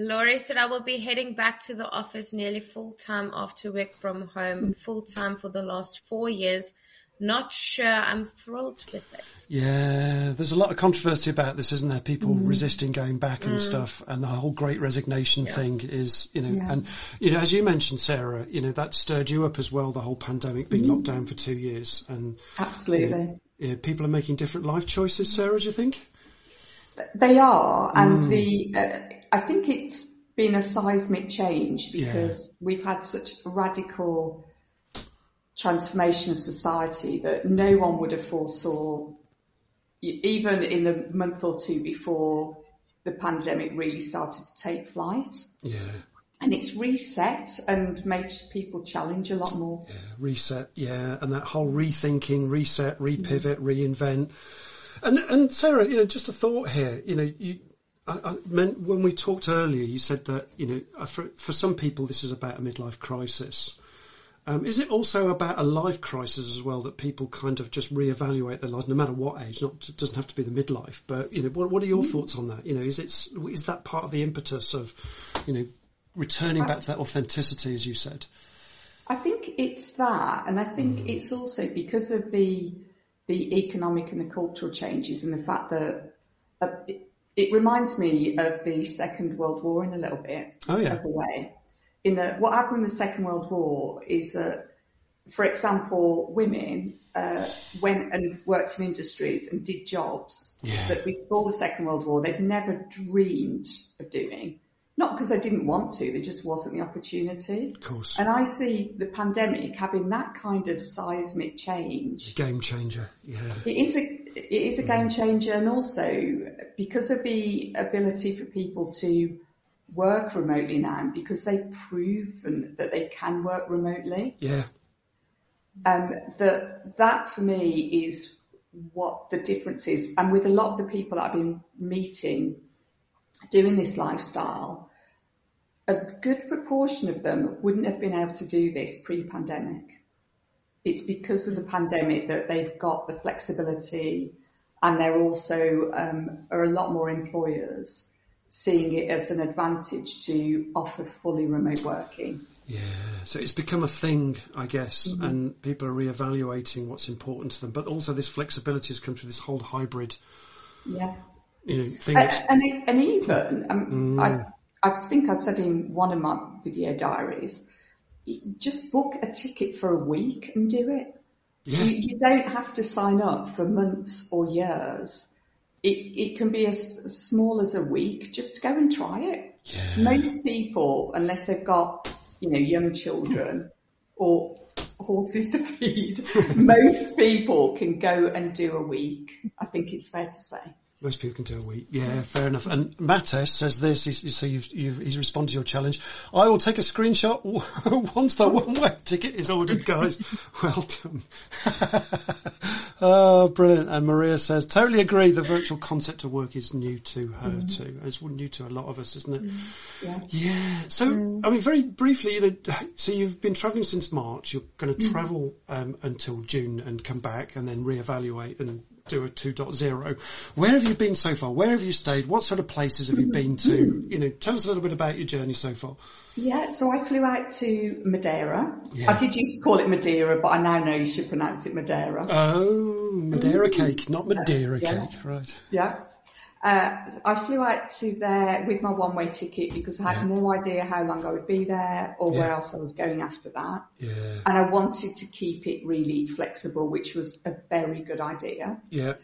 Laurie 0.00 0.38
said, 0.38 0.56
I 0.56 0.66
will 0.66 0.84
be 0.84 0.98
heading 0.98 1.34
back 1.34 1.64
to 1.66 1.74
the 1.74 1.88
office 1.90 2.32
nearly 2.32 2.60
full 2.60 2.92
time 2.92 3.32
after 3.34 3.72
work 3.72 3.96
from 4.00 4.28
home, 4.28 4.74
full 4.84 5.02
time 5.02 5.36
for 5.38 5.48
the 5.48 5.62
last 5.62 6.02
four 6.08 6.28
years. 6.28 6.72
Not 7.20 7.52
sure 7.52 7.86
I'm 7.86 8.26
thrilled 8.26 8.84
with 8.92 9.02
it. 9.12 9.24
yeah, 9.48 10.32
there's 10.36 10.52
a 10.52 10.56
lot 10.56 10.70
of 10.70 10.76
controversy 10.76 11.30
about 11.30 11.56
this, 11.56 11.72
isn't 11.72 11.88
there? 11.88 12.00
People 12.00 12.34
Mm. 12.34 12.46
resisting 12.46 12.92
going 12.92 13.18
back 13.18 13.46
and 13.46 13.60
stuff, 13.60 14.02
and 14.06 14.22
the 14.22 14.26
whole 14.26 14.52
great 14.52 14.80
resignation 14.80 15.46
thing 15.46 15.80
is, 15.80 16.28
you 16.34 16.42
know, 16.42 16.54
Yeah. 16.54 16.72
and, 16.72 16.86
you 17.18 17.30
know, 17.30 17.38
as 17.40 17.50
you 17.50 17.62
mentioned, 17.62 18.00
Sarah, 18.00 18.46
you 18.48 18.60
know, 18.60 18.72
that 18.72 18.94
stirred 18.94 19.30
you 19.30 19.44
up 19.46 19.58
as 19.58 19.72
well, 19.72 19.92
the 19.92 20.00
whole 20.00 20.16
pandemic 20.16 20.68
being 20.68 20.84
Mm. 20.84 20.88
locked 20.88 21.04
down 21.04 21.24
for 21.26 21.34
two 21.34 21.54
years. 21.56 22.04
And 22.08 22.38
Absolutely. 22.58 23.38
you 23.58 23.68
know, 23.68 23.76
people 23.76 24.04
are 24.06 24.10
making 24.10 24.36
different 24.36 24.66
life 24.66 24.86
choices, 24.86 25.32
Sarah, 25.32 25.58
do 25.58 25.64
you 25.64 25.72
think? 25.72 26.06
They 27.14 27.38
are, 27.38 27.92
and 27.96 28.18
Mm. 28.24 28.28
the 28.28 28.74
uh, 28.76 28.98
I 29.32 29.40
think 29.40 29.68
it's 29.68 30.14
been 30.36 30.54
a 30.56 30.62
seismic 30.62 31.28
change 31.28 31.92
because 31.92 32.56
we've 32.60 32.84
had 32.84 33.04
such 33.04 33.32
radical 33.44 34.47
transformation 35.58 36.32
of 36.32 36.40
society 36.40 37.18
that 37.18 37.44
no 37.44 37.76
one 37.76 37.98
would 37.98 38.12
have 38.12 38.24
foresaw, 38.24 39.12
even 40.00 40.62
in 40.62 40.84
the 40.84 41.08
month 41.12 41.42
or 41.42 41.58
two 41.58 41.82
before 41.82 42.58
the 43.04 43.10
pandemic 43.10 43.72
really 43.74 44.00
started 44.00 44.46
to 44.46 44.54
take 44.56 44.88
flight. 44.90 45.34
Yeah. 45.62 45.78
And 46.40 46.54
it's 46.54 46.74
reset 46.74 47.48
and 47.66 48.04
made 48.06 48.32
people 48.52 48.84
challenge 48.84 49.32
a 49.32 49.34
lot 49.34 49.56
more. 49.56 49.86
Yeah, 49.88 49.94
reset, 50.20 50.70
yeah, 50.76 51.18
and 51.20 51.32
that 51.32 51.42
whole 51.42 51.68
rethinking, 51.68 52.48
reset, 52.48 53.00
repivot, 53.00 53.56
mm-hmm. 53.56 53.66
reinvent. 53.66 54.30
And 55.02 55.18
and 55.18 55.52
Sarah, 55.52 55.84
you 55.84 55.96
know, 55.96 56.04
just 56.04 56.28
a 56.28 56.32
thought 56.32 56.70
here. 56.70 57.02
You 57.04 57.16
know, 57.16 57.32
you 57.38 57.58
I, 58.06 58.20
I 58.22 58.36
meant 58.46 58.80
when 58.80 59.02
we 59.02 59.12
talked 59.12 59.48
earlier, 59.48 59.82
you 59.82 59.98
said 59.98 60.26
that 60.26 60.46
you 60.56 60.66
know, 60.66 61.06
for 61.06 61.28
for 61.38 61.52
some 61.52 61.74
people 61.74 62.06
this 62.06 62.22
is 62.22 62.30
about 62.30 62.58
a 62.58 62.62
midlife 62.62 63.00
crisis. 63.00 63.76
Um, 64.48 64.64
is 64.64 64.78
it 64.78 64.88
also 64.88 65.28
about 65.28 65.58
a 65.58 65.62
life 65.62 66.00
crisis 66.00 66.50
as 66.50 66.62
well 66.62 66.80
that 66.82 66.96
people 66.96 67.26
kind 67.26 67.60
of 67.60 67.70
just 67.70 67.92
reevaluate 67.92 68.60
their 68.60 68.70
lives, 68.70 68.88
no 68.88 68.94
matter 68.94 69.12
what 69.12 69.42
age? 69.42 69.60
Not 69.60 69.86
it 69.86 69.98
doesn't 69.98 70.16
have 70.16 70.26
to 70.28 70.34
be 70.34 70.42
the 70.42 70.50
midlife, 70.50 71.02
but 71.06 71.34
you 71.34 71.42
know, 71.42 71.50
what 71.50 71.70
what 71.70 71.82
are 71.82 71.86
your 71.86 72.02
thoughts 72.02 72.38
on 72.38 72.48
that? 72.48 72.64
You 72.64 72.74
know, 72.74 72.80
is 72.80 72.98
it 72.98 73.14
is 73.50 73.66
that 73.66 73.84
part 73.84 74.04
of 74.04 74.10
the 74.10 74.22
impetus 74.22 74.72
of, 74.72 74.94
you 75.46 75.52
know, 75.52 75.66
returning 76.16 76.64
back 76.64 76.80
to 76.80 76.86
that 76.86 76.98
authenticity, 76.98 77.74
as 77.74 77.86
you 77.86 77.92
said? 77.92 78.24
I 79.06 79.16
think 79.16 79.50
it's 79.58 79.92
that, 79.94 80.44
and 80.46 80.58
I 80.58 80.64
think 80.64 81.00
mm. 81.00 81.08
it's 81.10 81.30
also 81.30 81.68
because 81.68 82.10
of 82.10 82.30
the 82.30 82.72
the 83.26 83.58
economic 83.58 84.12
and 84.12 84.20
the 84.22 84.32
cultural 84.32 84.72
changes, 84.72 85.24
and 85.24 85.38
the 85.38 85.44
fact 85.44 85.68
that 85.70 86.14
uh, 86.62 86.68
it, 86.86 87.10
it, 87.36 87.52
reminds 87.52 87.98
me 87.98 88.38
of 88.38 88.64
the 88.64 88.86
Second 88.86 89.36
World 89.36 89.62
War 89.62 89.84
in 89.84 89.92
a 89.92 89.98
little 89.98 90.16
bit 90.16 90.64
oh, 90.70 90.78
yeah. 90.78 90.94
of 90.94 91.04
a 91.04 91.08
way. 91.08 91.52
In 92.04 92.14
the, 92.14 92.36
what 92.38 92.52
happened 92.52 92.78
in 92.78 92.84
the 92.84 92.90
Second 92.90 93.24
World 93.24 93.50
War 93.50 94.02
is 94.04 94.32
that, 94.34 94.68
for 95.30 95.44
example, 95.44 96.32
women 96.32 96.98
uh, 97.14 97.48
went 97.80 98.12
and 98.14 98.40
worked 98.46 98.78
in 98.78 98.86
industries 98.86 99.52
and 99.52 99.64
did 99.64 99.86
jobs 99.86 100.56
yeah. 100.62 100.88
that 100.88 101.04
before 101.04 101.50
the 101.50 101.56
Second 101.56 101.86
World 101.86 102.06
War 102.06 102.22
they'd 102.22 102.40
never 102.40 102.86
dreamed 102.90 103.66
of 103.98 104.10
doing. 104.10 104.60
Not 104.96 105.12
because 105.12 105.28
they 105.28 105.38
didn't 105.38 105.64
want 105.64 105.92
to, 105.98 106.10
there 106.10 106.20
just 106.20 106.44
wasn't 106.44 106.74
the 106.74 106.80
opportunity. 106.80 107.72
Of 107.72 107.80
course. 107.80 108.18
And 108.18 108.28
I 108.28 108.46
see 108.46 108.92
the 108.96 109.06
pandemic 109.06 109.76
having 109.76 110.08
that 110.08 110.34
kind 110.34 110.66
of 110.66 110.82
seismic 110.82 111.56
change. 111.56 112.34
Game 112.34 112.60
changer, 112.60 113.08
yeah. 113.22 113.38
It 113.64 113.76
is 113.76 113.96
a, 113.96 114.00
it 114.00 114.62
is 114.62 114.80
a 114.80 114.82
game 114.82 115.08
changer 115.08 115.52
and 115.52 115.68
also 115.68 116.52
because 116.76 117.12
of 117.12 117.22
the 117.22 117.76
ability 117.78 118.34
for 118.34 118.44
people 118.44 118.90
to 118.94 119.38
work 119.92 120.34
remotely 120.34 120.78
now 120.78 121.10
because 121.14 121.44
they've 121.44 121.70
proven 121.88 122.74
that 122.78 122.90
they 122.90 123.08
can 123.08 123.42
work 123.44 123.68
remotely. 123.68 124.36
Yeah. 124.40 124.64
Um, 125.86 126.12
that, 126.38 126.96
that 126.98 127.30
for 127.30 127.40
me 127.40 128.04
is 128.06 128.36
what 128.92 129.30
the 129.30 129.38
difference 129.38 129.88
is. 129.88 130.14
And 130.18 130.32
with 130.32 130.46
a 130.46 130.50
lot 130.50 130.72
of 130.72 130.78
the 130.78 130.92
people 130.92 131.16
that 131.16 131.26
I've 131.26 131.32
been 131.32 131.60
meeting 131.78 132.56
doing 133.50 133.76
this 133.76 133.96
lifestyle, 133.96 134.90
a 135.86 135.94
good 135.94 136.48
proportion 136.48 137.08
of 137.08 137.22
them 137.22 137.58
wouldn't 137.62 137.86
have 137.86 138.00
been 138.00 138.12
able 138.12 138.34
to 138.34 138.46
do 138.46 138.72
this 138.72 139.00
pre-pandemic. 139.00 140.02
It's 140.84 141.02
because 141.02 141.48
of 141.48 141.56
the 141.56 141.62
pandemic 141.62 142.28
that 142.28 142.48
they've 142.48 142.78
got 142.78 143.06
the 143.06 143.14
flexibility 143.14 144.32
and 144.82 144.98
they're 144.98 145.20
also 145.20 145.90
um, 145.94 146.46
are 146.50 146.64
a 146.64 146.70
lot 146.70 146.92
more 146.92 147.08
employers 147.08 148.08
seeing 148.48 148.94
it 148.94 149.10
as 149.10 149.30
an 149.30 149.40
advantage 149.40 150.26
to 150.26 150.70
offer 150.74 151.04
fully 151.04 151.46
remote 151.46 151.82
working. 151.82 152.46
Yeah, 152.66 152.80
so 153.24 153.38
it's 153.38 153.52
become 153.52 153.82
a 153.82 153.88
thing, 153.88 154.36
I 154.54 154.66
guess, 154.66 155.08
mm-hmm. 155.08 155.24
and 155.24 155.62
people 155.62 155.88
are 155.88 155.92
reevaluating 155.92 156.86
what's 156.86 157.08
important 157.08 157.52
to 157.52 157.62
them. 157.62 157.70
But 157.70 157.86
also, 157.86 158.12
this 158.12 158.28
flexibility 158.28 158.88
has 158.88 159.00
come 159.00 159.14
through 159.14 159.28
this 159.28 159.38
whole 159.38 159.58
hybrid, 159.58 160.16
yeah, 160.84 161.14
you 161.64 161.82
know, 161.82 161.90
thing. 161.98 162.18
And, 162.18 162.32
and, 162.50 162.88
and 162.88 163.02
even 163.02 163.66
um, 163.70 164.16
mm. 164.16 164.22
I 164.22 164.44
I 164.82 165.00
think 165.00 165.28
I 165.28 165.34
said 165.34 165.58
in 165.58 165.94
one 165.94 166.12
of 166.12 166.20
my 166.20 166.38
video 166.62 166.94
diaries, 166.94 167.64
just 168.58 168.92
book 168.92 169.14
a 169.22 169.32
ticket 169.32 169.76
for 169.76 169.90
a 169.90 170.04
week 170.04 170.52
and 170.54 170.70
do 170.70 170.90
it. 170.90 171.14
Yeah. 171.64 171.80
You, 171.80 171.96
you, 171.96 172.18
don't 172.18 172.48
have 172.48 172.74
to 172.74 172.84
sign 172.84 173.20
up 173.20 173.50
for 173.50 173.64
months 173.66 174.28
or 174.30 174.50
years. 174.50 175.32
It, 175.82 175.88
it 175.88 176.38
can 176.38 176.50
be 176.50 176.66
as, 176.66 177.02
as 177.04 177.18
small 177.18 177.60
as 177.60 177.74
a 177.74 177.82
week. 177.82 178.32
Just 178.32 178.62
go 178.62 178.68
and 178.68 178.92
try 178.92 179.20
it. 179.20 179.54
Yeah. 179.64 179.96
Most 179.98 180.44
people, 180.44 181.12
unless 181.14 181.46
they've 181.46 181.64
got, 181.64 182.12
you 182.40 182.50
know, 182.50 182.58
young 182.58 182.94
children 182.94 183.70
or 184.16 184.58
horses 184.98 185.50
to 185.50 185.58
feed, 185.58 186.24
most 186.56 187.16
people 187.16 187.76
can 187.76 187.98
go 187.98 188.26
and 188.26 188.54
do 188.54 188.72
a 188.72 188.82
week. 188.82 189.30
I 189.58 189.66
think 189.66 189.92
it's 189.92 190.08
fair 190.08 190.26
to 190.26 190.32
say. 190.32 190.74
Most 191.00 191.20
people 191.20 191.36
can 191.36 191.44
do 191.44 191.60
a 191.60 191.62
week. 191.62 191.86
Yeah, 191.92 192.22
fair 192.22 192.48
enough. 192.48 192.66
And 192.66 192.96
Mattes 192.96 193.46
says 193.46 193.78
this, 193.78 194.02
so 194.36 194.46
you've, 194.46 194.66
you've, 194.74 194.98
he's 194.98 195.16
responded 195.16 195.50
to 195.50 195.54
your 195.54 195.62
challenge. 195.62 196.00
I 196.34 196.48
will 196.48 196.58
take 196.58 196.78
a 196.78 196.80
screenshot 196.80 197.44
once 198.16 198.34
the 198.34 198.48
one-way 198.48 198.96
ticket 199.04 199.36
is 199.36 199.48
ordered, 199.48 199.84
guys. 199.84 200.20
well 200.62 200.84
done. 201.02 201.22
oh, 203.00 203.48
brilliant. 203.48 203.90
And 203.90 204.06
Maria 204.08 204.38
says, 204.38 204.66
totally 204.66 205.00
agree. 205.00 205.30
The 205.30 205.42
virtual 205.42 205.78
concept 205.78 206.24
of 206.24 206.32
work 206.32 206.56
is 206.56 206.74
new 206.74 206.98
to 206.98 207.28
her 207.28 207.50
mm. 207.50 207.76
too. 207.76 208.00
It's 208.04 208.20
new 208.20 208.48
to 208.48 208.66
a 208.66 208.68
lot 208.68 208.86
of 208.86 208.98
us, 208.98 209.14
isn't 209.14 209.34
it? 209.36 209.42
Mm. 209.44 209.60
Yeah. 210.02 210.20
Yeah. 210.30 210.82
So, 210.88 211.10
mm. 211.12 211.46
I 211.46 211.50
mean, 211.50 211.60
very 211.60 211.82
briefly, 211.82 212.34
you 212.34 212.40
know, 212.40 212.56
so 212.96 213.12
you've 213.12 213.40
been 213.40 213.54
travelling 213.54 213.84
since 213.84 214.10
March. 214.10 214.52
You're 214.52 214.64
going 214.78 214.96
to 214.96 215.00
mm. 215.00 215.12
travel 215.12 215.54
um, 215.68 215.96
until 216.02 216.40
June 216.40 216.80
and 216.80 217.04
come 217.04 217.20
back 217.20 217.54
and 217.54 217.68
then 217.68 217.84
reevaluate 217.84 218.58
and 218.58 218.82
do 219.08 219.24
a 219.24 219.28
2.0. 219.28 220.20
Where 220.54 220.70
have 220.70 220.84
you 220.84 220.94
been 220.94 221.14
so 221.14 221.34
far? 221.34 221.50
Where 221.50 221.70
have 221.70 221.82
you 221.82 221.92
stayed? 221.92 222.26
What 222.26 222.42
sort 222.42 222.60
of 222.60 222.68
places 222.68 223.08
have 223.08 223.18
you 223.18 223.26
been 223.26 223.56
to? 223.58 223.68
Mm-hmm. 223.68 224.12
You 224.12 224.18
know, 224.18 224.28
tell 224.30 224.54
us 224.54 224.64
a 224.64 224.68
little 224.68 224.82
bit 224.82 224.92
about 224.92 225.16
your 225.16 225.26
journey 225.26 225.54
so 225.54 225.74
far. 225.74 225.96
Yeah, 226.36 226.70
so 226.70 226.92
I 226.92 227.04
flew 227.04 227.24
out 227.24 227.50
to 227.52 228.02
Madeira. 228.04 228.78
Yeah. 228.92 229.10
I 229.10 229.18
did 229.18 229.34
used 229.34 229.56
to 229.56 229.60
call 229.64 229.80
it 229.80 229.88
Madeira, 229.88 230.40
but 230.40 230.48
I 230.48 230.58
now 230.58 230.84
know 230.84 230.94
you 230.94 231.06
should 231.06 231.28
pronounce 231.28 231.66
it 231.66 231.74
Madeira. 231.74 232.26
Oh, 232.28 233.10
Madeira 233.12 233.68
cake, 233.70 234.08
not 234.08 234.28
Madeira 234.28 234.78
yeah. 234.78 235.06
cake, 235.06 235.24
right? 235.24 235.60
Yeah. 235.70 235.98
Uh, 236.62 237.08
I 237.24 237.44
flew 237.44 237.62
out 237.62 237.90
to 237.90 238.14
there 238.16 238.64
with 238.66 238.82
my 238.82 238.90
one-way 238.90 239.28
ticket 239.28 239.72
because 239.74 240.00
I 240.00 240.12
had 240.12 240.28
yeah. 240.28 240.34
no 240.34 240.52
idea 240.52 240.84
how 240.84 241.04
long 241.04 241.24
I 241.24 241.30
would 241.30 241.46
be 241.46 241.64
there 241.64 242.16
or 242.18 242.32
yeah. 242.32 242.40
where 242.40 242.52
else 242.52 242.74
I 242.74 242.78
was 242.78 242.92
going 242.92 243.22
after 243.22 243.50
that. 243.50 243.84
Yeah. 243.98 244.40
And 244.44 244.58
I 244.58 244.62
wanted 244.62 245.16
to 245.16 245.26
keep 245.26 245.66
it 245.66 245.86
really 245.86 246.26
flexible, 246.26 246.88
which 246.88 247.14
was 247.14 247.38
a 247.44 247.54
very 247.70 248.00
good 248.00 248.20
idea. 248.20 248.80
Yeah. 248.90 249.14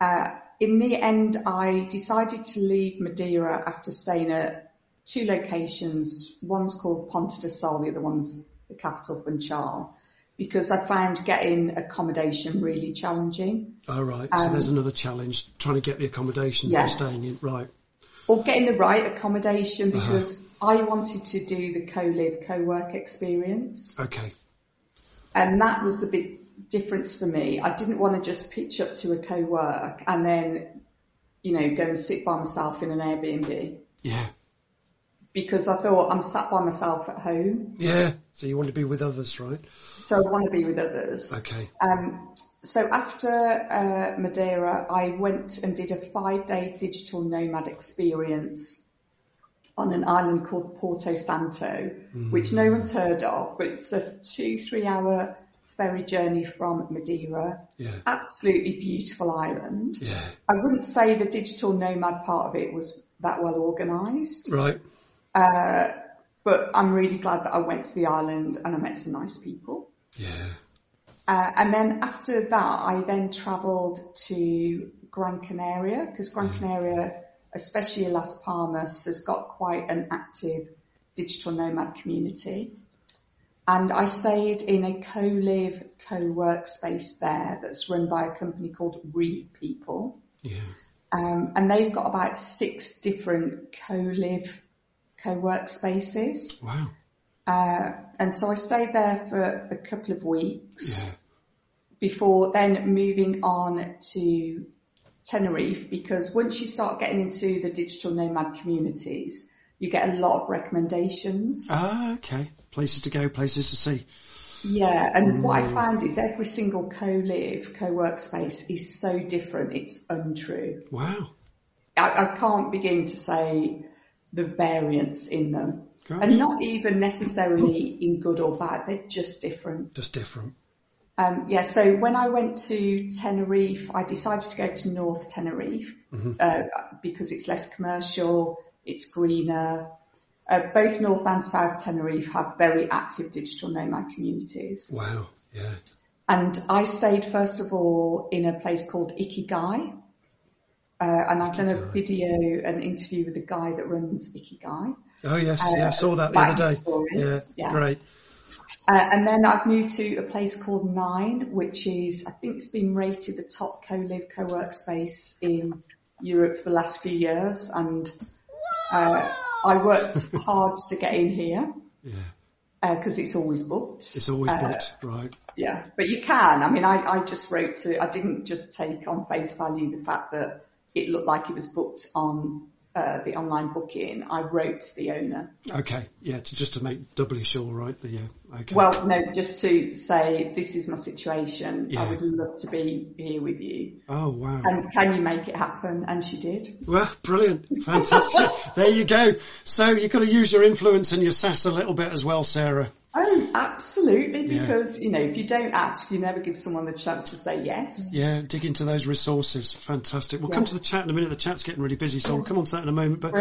Uh, 0.00 0.34
in 0.58 0.78
the 0.80 0.96
end, 0.96 1.42
I 1.46 1.86
decided 1.90 2.44
to 2.44 2.60
leave 2.60 3.00
Madeira 3.00 3.62
after 3.66 3.92
staying 3.92 4.32
at 4.32 4.72
two 5.04 5.26
locations. 5.26 6.36
One's 6.42 6.74
called 6.74 7.08
Ponta 7.10 7.40
do 7.40 7.48
Sol, 7.48 7.80
the 7.80 7.90
other 7.90 8.00
one's 8.00 8.46
the 8.68 8.74
capital, 8.74 9.22
Funchal 9.22 9.94
because 10.36 10.70
I 10.70 10.84
found 10.84 11.24
getting 11.24 11.76
accommodation 11.76 12.60
really 12.60 12.92
challenging. 12.92 13.74
Oh, 13.86 14.02
right. 14.02 14.28
Um, 14.32 14.38
so 14.40 14.48
there's 14.50 14.68
another 14.68 14.90
challenge, 14.90 15.56
trying 15.58 15.76
to 15.76 15.80
get 15.80 15.98
the 15.98 16.06
accommodation 16.06 16.70
yeah. 16.70 16.80
you're 16.80 16.88
staying 16.88 17.24
in. 17.24 17.38
Right. 17.40 17.68
Or 18.26 18.42
getting 18.42 18.66
the 18.66 18.74
right 18.74 19.14
accommodation 19.14 19.94
uh-huh. 19.94 20.12
because 20.12 20.42
uh-huh. 20.60 20.78
I 20.78 20.82
wanted 20.82 21.24
to 21.26 21.44
do 21.44 21.72
the 21.74 21.86
co-live, 21.86 22.46
co-work 22.46 22.94
experience. 22.94 23.98
Okay. 23.98 24.32
And 25.34 25.60
that 25.60 25.82
was 25.82 26.00
the 26.00 26.06
big 26.06 26.40
difference 26.68 27.18
for 27.18 27.26
me. 27.26 27.60
I 27.60 27.76
didn't 27.76 27.98
want 27.98 28.14
to 28.16 28.30
just 28.30 28.50
pitch 28.50 28.80
up 28.80 28.94
to 28.96 29.12
a 29.12 29.18
co-work 29.18 30.02
and 30.06 30.24
then, 30.24 30.80
you 31.42 31.52
know, 31.52 31.76
go 31.76 31.84
and 31.84 31.98
sit 31.98 32.24
by 32.24 32.38
myself 32.38 32.82
in 32.82 32.90
an 32.90 32.98
Airbnb. 32.98 33.78
Yeah. 34.02 34.26
Because 35.32 35.66
I 35.66 35.76
thought 35.76 36.10
I'm 36.10 36.22
sat 36.22 36.50
by 36.50 36.60
myself 36.60 37.08
at 37.08 37.18
home. 37.18 37.74
Yeah. 37.78 38.12
So 38.32 38.46
you 38.46 38.56
want 38.56 38.68
to 38.68 38.72
be 38.72 38.84
with 38.84 39.02
others, 39.02 39.38
right? 39.40 39.60
So 40.04 40.16
I 40.16 40.30
want 40.30 40.44
to 40.44 40.50
be 40.50 40.64
with 40.64 40.78
others. 40.78 41.32
Okay. 41.32 41.70
Um, 41.80 42.34
so 42.62 42.86
after 42.88 43.28
uh, 43.30 44.20
Madeira, 44.20 44.86
I 44.90 45.08
went 45.08 45.58
and 45.62 45.74
did 45.74 45.92
a 45.92 45.96
five-day 45.96 46.76
digital 46.78 47.22
nomad 47.22 47.68
experience 47.68 48.82
on 49.76 49.92
an 49.92 50.06
island 50.06 50.46
called 50.46 50.78
Porto 50.78 51.14
Santo, 51.14 51.90
mm. 52.14 52.30
which 52.30 52.52
no 52.52 52.70
one's 52.70 52.92
heard 52.92 53.22
of, 53.22 53.56
but 53.58 53.68
it's 53.68 53.92
a 53.92 54.18
two, 54.22 54.58
three-hour 54.58 55.36
ferry 55.76 56.04
journey 56.04 56.44
from 56.44 56.86
Madeira. 56.90 57.66
Yeah. 57.78 57.90
Absolutely 58.06 58.78
beautiful 58.78 59.32
island. 59.32 59.96
Yeah. 60.00 60.20
I 60.48 60.54
wouldn't 60.54 60.84
say 60.84 61.16
the 61.16 61.24
digital 61.24 61.72
nomad 61.72 62.24
part 62.24 62.48
of 62.48 62.56
it 62.56 62.72
was 62.72 63.02
that 63.20 63.42
well 63.42 63.54
organised. 63.54 64.50
Right. 64.50 64.78
Uh, 65.34 65.88
but 66.44 66.70
I'm 66.74 66.92
really 66.92 67.18
glad 67.18 67.44
that 67.44 67.54
I 67.54 67.58
went 67.58 67.86
to 67.86 67.94
the 67.94 68.06
island 68.06 68.58
and 68.62 68.74
I 68.74 68.78
met 68.78 68.96
some 68.96 69.14
nice 69.14 69.38
people. 69.38 69.83
Yeah. 70.16 70.48
Uh, 71.26 71.50
and 71.56 71.72
then 71.72 72.00
after 72.02 72.48
that, 72.48 72.80
I 72.80 73.02
then 73.06 73.30
travelled 73.30 74.16
to 74.26 74.90
Gran 75.10 75.40
Canaria 75.40 76.06
because 76.10 76.28
Gran 76.28 76.50
mm. 76.50 76.58
Canaria, 76.58 77.22
especially 77.54 78.08
Las 78.08 78.40
Palmas, 78.42 79.04
has 79.06 79.20
got 79.20 79.48
quite 79.48 79.90
an 79.90 80.08
active 80.10 80.68
digital 81.14 81.52
nomad 81.52 81.94
community. 81.94 82.72
And 83.66 83.90
I 83.90 84.04
stayed 84.04 84.60
in 84.60 84.84
a 84.84 85.00
co-live, 85.00 85.82
co-work 86.08 86.66
space 86.66 87.16
there 87.16 87.58
that's 87.62 87.88
run 87.88 88.08
by 88.10 88.26
a 88.26 88.34
company 88.34 88.68
called 88.68 89.00
Re 89.14 89.48
People. 89.58 90.18
Yeah. 90.42 90.60
Um, 91.10 91.52
and 91.56 91.70
they've 91.70 91.92
got 91.92 92.06
about 92.06 92.38
six 92.38 92.98
different 93.00 93.74
co-live, 93.86 94.60
co-work 95.22 95.70
spaces. 95.70 96.58
Wow. 96.62 96.88
Uh, 97.46 97.92
and 98.18 98.34
so 98.34 98.50
I 98.50 98.54
stayed 98.54 98.92
there 98.92 99.26
for 99.28 99.68
a 99.70 99.76
couple 99.76 100.14
of 100.14 100.24
weeks 100.24 100.88
Yeah. 100.88 101.10
before 102.00 102.52
then 102.52 102.94
moving 102.94 103.42
on 103.42 103.96
to 104.12 104.66
Tenerife 105.26 105.90
because 105.90 106.34
once 106.34 106.60
you 106.60 106.66
start 106.66 107.00
getting 107.00 107.20
into 107.20 107.60
the 107.60 107.70
digital 107.70 108.12
nomad 108.12 108.54
communities, 108.60 109.50
you 109.78 109.90
get 109.90 110.08
a 110.08 110.12
lot 110.18 110.42
of 110.42 110.48
recommendations. 110.48 111.66
Ah, 111.70 112.14
okay. 112.14 112.50
Places 112.70 113.02
to 113.02 113.10
go, 113.10 113.28
places 113.28 113.70
to 113.70 113.76
see. 113.76 114.06
Yeah, 114.64 115.10
and 115.14 115.42
what 115.42 115.62
I 115.62 115.68
found 115.68 116.02
is 116.02 116.16
every 116.16 116.46
single 116.46 116.88
co-live, 116.88 117.74
co-work 117.74 118.18
space 118.18 118.68
is 118.70 118.98
so 118.98 119.18
different, 119.18 119.74
it's 119.74 120.06
untrue. 120.08 120.84
Wow. 120.90 121.30
I, 121.96 122.24
I 122.24 122.36
can't 122.36 122.72
begin 122.72 123.04
to 123.04 123.16
say 123.16 123.84
the 124.32 124.44
variance 124.44 125.28
in 125.28 125.52
them. 125.52 125.83
Gosh. 126.04 126.18
And 126.22 126.38
not 126.38 126.62
even 126.62 127.00
necessarily 127.00 127.86
in 127.86 128.20
good 128.20 128.40
or 128.40 128.56
bad, 128.56 128.86
they're 128.86 129.06
just 129.08 129.40
different. 129.40 129.94
Just 129.94 130.12
different. 130.12 130.54
Um, 131.16 131.46
yeah, 131.48 131.62
so 131.62 131.94
when 131.96 132.16
I 132.16 132.28
went 132.28 132.56
to 132.68 133.08
Tenerife, 133.08 133.90
I 133.94 134.02
decided 134.02 134.50
to 134.50 134.56
go 134.56 134.74
to 134.74 134.88
North 134.88 135.28
Tenerife 135.28 135.94
uh, 136.40 136.62
because 137.02 137.30
it's 137.30 137.46
less 137.46 137.72
commercial, 137.74 138.58
it's 138.84 139.06
greener. 139.06 139.86
Uh, 140.48 140.60
both 140.74 141.00
North 141.00 141.24
and 141.26 141.44
South 141.44 141.82
Tenerife 141.82 142.32
have 142.32 142.56
very 142.58 142.90
active 142.90 143.30
digital 143.30 143.70
nomad 143.70 144.08
communities. 144.14 144.90
Wow. 144.92 145.28
Yeah. 145.54 145.70
And 146.28 146.60
I 146.68 146.84
stayed 146.84 147.24
first 147.24 147.60
of 147.60 147.72
all 147.72 148.28
in 148.32 148.44
a 148.46 148.58
place 148.58 148.82
called 148.90 149.12
Ikigai. 149.12 149.96
Uh, 151.00 151.04
and 151.04 151.42
I've 151.42 151.56
done 151.56 151.68
a 151.68 151.76
video, 151.76 152.60
an 152.64 152.82
interview 152.82 153.26
with 153.26 153.34
the 153.34 153.40
guy 153.40 153.72
that 153.72 153.88
runs 153.88 154.34
Ikigai. 154.34 154.96
Oh 155.24 155.36
yes, 155.36 155.62
Uh, 155.62 155.76
yeah, 155.78 155.86
I 155.88 155.90
saw 155.90 156.14
that 156.16 156.32
the 156.32 156.38
other 156.38 156.54
day. 156.54 156.74
story. 156.74 157.08
Yeah, 157.14 157.40
Yeah. 157.56 157.70
great. 157.70 157.98
Uh, 158.86 159.08
and 159.12 159.26
then 159.26 159.46
I've 159.46 159.64
moved 159.66 159.96
to 159.96 160.16
a 160.16 160.22
place 160.22 160.62
called 160.62 160.94
Nine, 160.94 161.52
which 161.52 161.86
is, 161.86 162.26
I 162.26 162.30
think 162.32 162.56
it's 162.56 162.66
been 162.66 162.94
rated 162.94 163.36
the 163.36 163.42
top 163.42 163.86
co-live, 163.86 164.26
co-work 164.34 164.74
space 164.74 165.38
in 165.40 165.82
Europe 166.20 166.58
for 166.58 166.68
the 166.68 166.74
last 166.74 167.02
few 167.02 167.12
years. 167.12 167.70
And 167.70 168.10
uh, 168.92 169.32
I 169.64 169.82
worked 169.82 170.34
hard 170.36 170.78
to 170.88 170.96
get 170.96 171.14
in 171.14 171.30
here 171.30 171.72
Yeah, 172.04 172.96
because 172.96 173.18
it's 173.18 173.34
always 173.34 173.62
booked. 173.62 174.14
it's 174.16 174.28
always 174.28 174.52
Uh, 174.52 174.58
booked, 174.58 174.94
right? 175.02 175.32
Yeah, 175.56 175.84
but 175.96 176.08
you 176.08 176.20
can. 176.20 176.62
I 176.62 176.70
mean, 176.70 176.84
I, 176.84 176.96
I 177.06 177.24
just 177.24 177.50
wrote 177.50 177.76
to, 177.78 178.02
I 178.02 178.10
didn't 178.10 178.44
just 178.44 178.74
take 178.74 179.08
on 179.08 179.24
face 179.26 179.54
value 179.54 179.96
the 179.96 180.04
fact 180.04 180.32
that 180.32 180.66
it 180.94 181.08
looked 181.08 181.26
like 181.26 181.48
it 181.48 181.54
was 181.54 181.66
booked 181.68 182.06
on 182.14 182.68
uh, 182.94 183.18
the 183.24 183.36
online 183.36 183.72
booking. 183.72 184.24
I 184.30 184.42
wrote 184.42 184.84
the 184.96 185.10
owner. 185.12 185.54
Okay, 185.68 186.06
yeah, 186.22 186.38
to, 186.38 186.54
just 186.54 186.74
to 186.74 186.84
make 186.84 187.14
doubly 187.14 187.42
sure, 187.42 187.72
right? 187.72 187.98
The, 188.00 188.08
yeah, 188.08 188.20
okay. 188.60 188.74
Well, 188.74 189.06
no, 189.06 189.32
just 189.32 189.60
to 189.60 189.94
say 189.94 190.52
this 190.54 190.74
is 190.74 190.86
my 190.86 190.96
situation. 190.96 191.88
Yeah. 191.90 192.02
I 192.02 192.10
would 192.10 192.22
love 192.22 192.56
to 192.60 192.68
be 192.68 193.12
here 193.16 193.42
with 193.42 193.60
you. 193.60 194.00
oh 194.08 194.30
wow. 194.30 194.62
And 194.64 194.92
can 194.92 195.14
you 195.14 195.20
make 195.20 195.48
it 195.48 195.56
happen? 195.56 196.04
And 196.06 196.24
she 196.24 196.38
did. 196.38 196.78
Well, 196.86 197.10
brilliant, 197.22 197.66
fantastic. 197.82 198.50
there 198.76 198.90
you 198.90 199.04
go. 199.04 199.32
So 199.64 199.90
you've 199.90 200.12
got 200.12 200.20
to 200.20 200.26
use 200.26 200.52
your 200.52 200.62
influence 200.62 201.12
and 201.12 201.22
your 201.22 201.32
sass 201.32 201.64
a 201.64 201.72
little 201.72 201.94
bit 201.94 202.12
as 202.12 202.24
well, 202.24 202.44
Sarah. 202.44 202.90
Oh, 203.16 203.50
absolutely. 203.54 204.46
Yeah. 204.46 204.62
Because, 204.62 204.98
you 204.98 205.10
know, 205.10 205.20
if 205.20 205.36
you 205.36 205.46
don't 205.46 205.72
ask, 205.72 206.10
you 206.10 206.18
never 206.18 206.40
give 206.40 206.56
someone 206.56 206.84
the 206.84 206.92
chance 206.92 207.30
to 207.30 207.36
say 207.36 207.62
yes. 207.64 208.10
Yeah, 208.12 208.42
dig 208.42 208.64
into 208.64 208.84
those 208.84 209.06
resources. 209.06 209.72
Fantastic. 209.72 210.40
We'll 210.40 210.50
come 210.50 210.64
to 210.64 210.74
the 210.74 210.80
chat 210.80 211.04
in 211.04 211.10
a 211.10 211.12
minute. 211.12 211.30
The 211.30 211.36
chat's 211.36 211.62
getting 211.62 211.80
really 211.82 211.94
busy, 211.94 212.18
so 212.18 212.34
we'll 212.34 212.44
come 212.44 212.58
on 212.58 212.64
to 212.64 212.70
that 212.72 212.82
in 212.82 212.88
a 212.88 212.92
moment. 212.92 213.20
But 213.20 213.34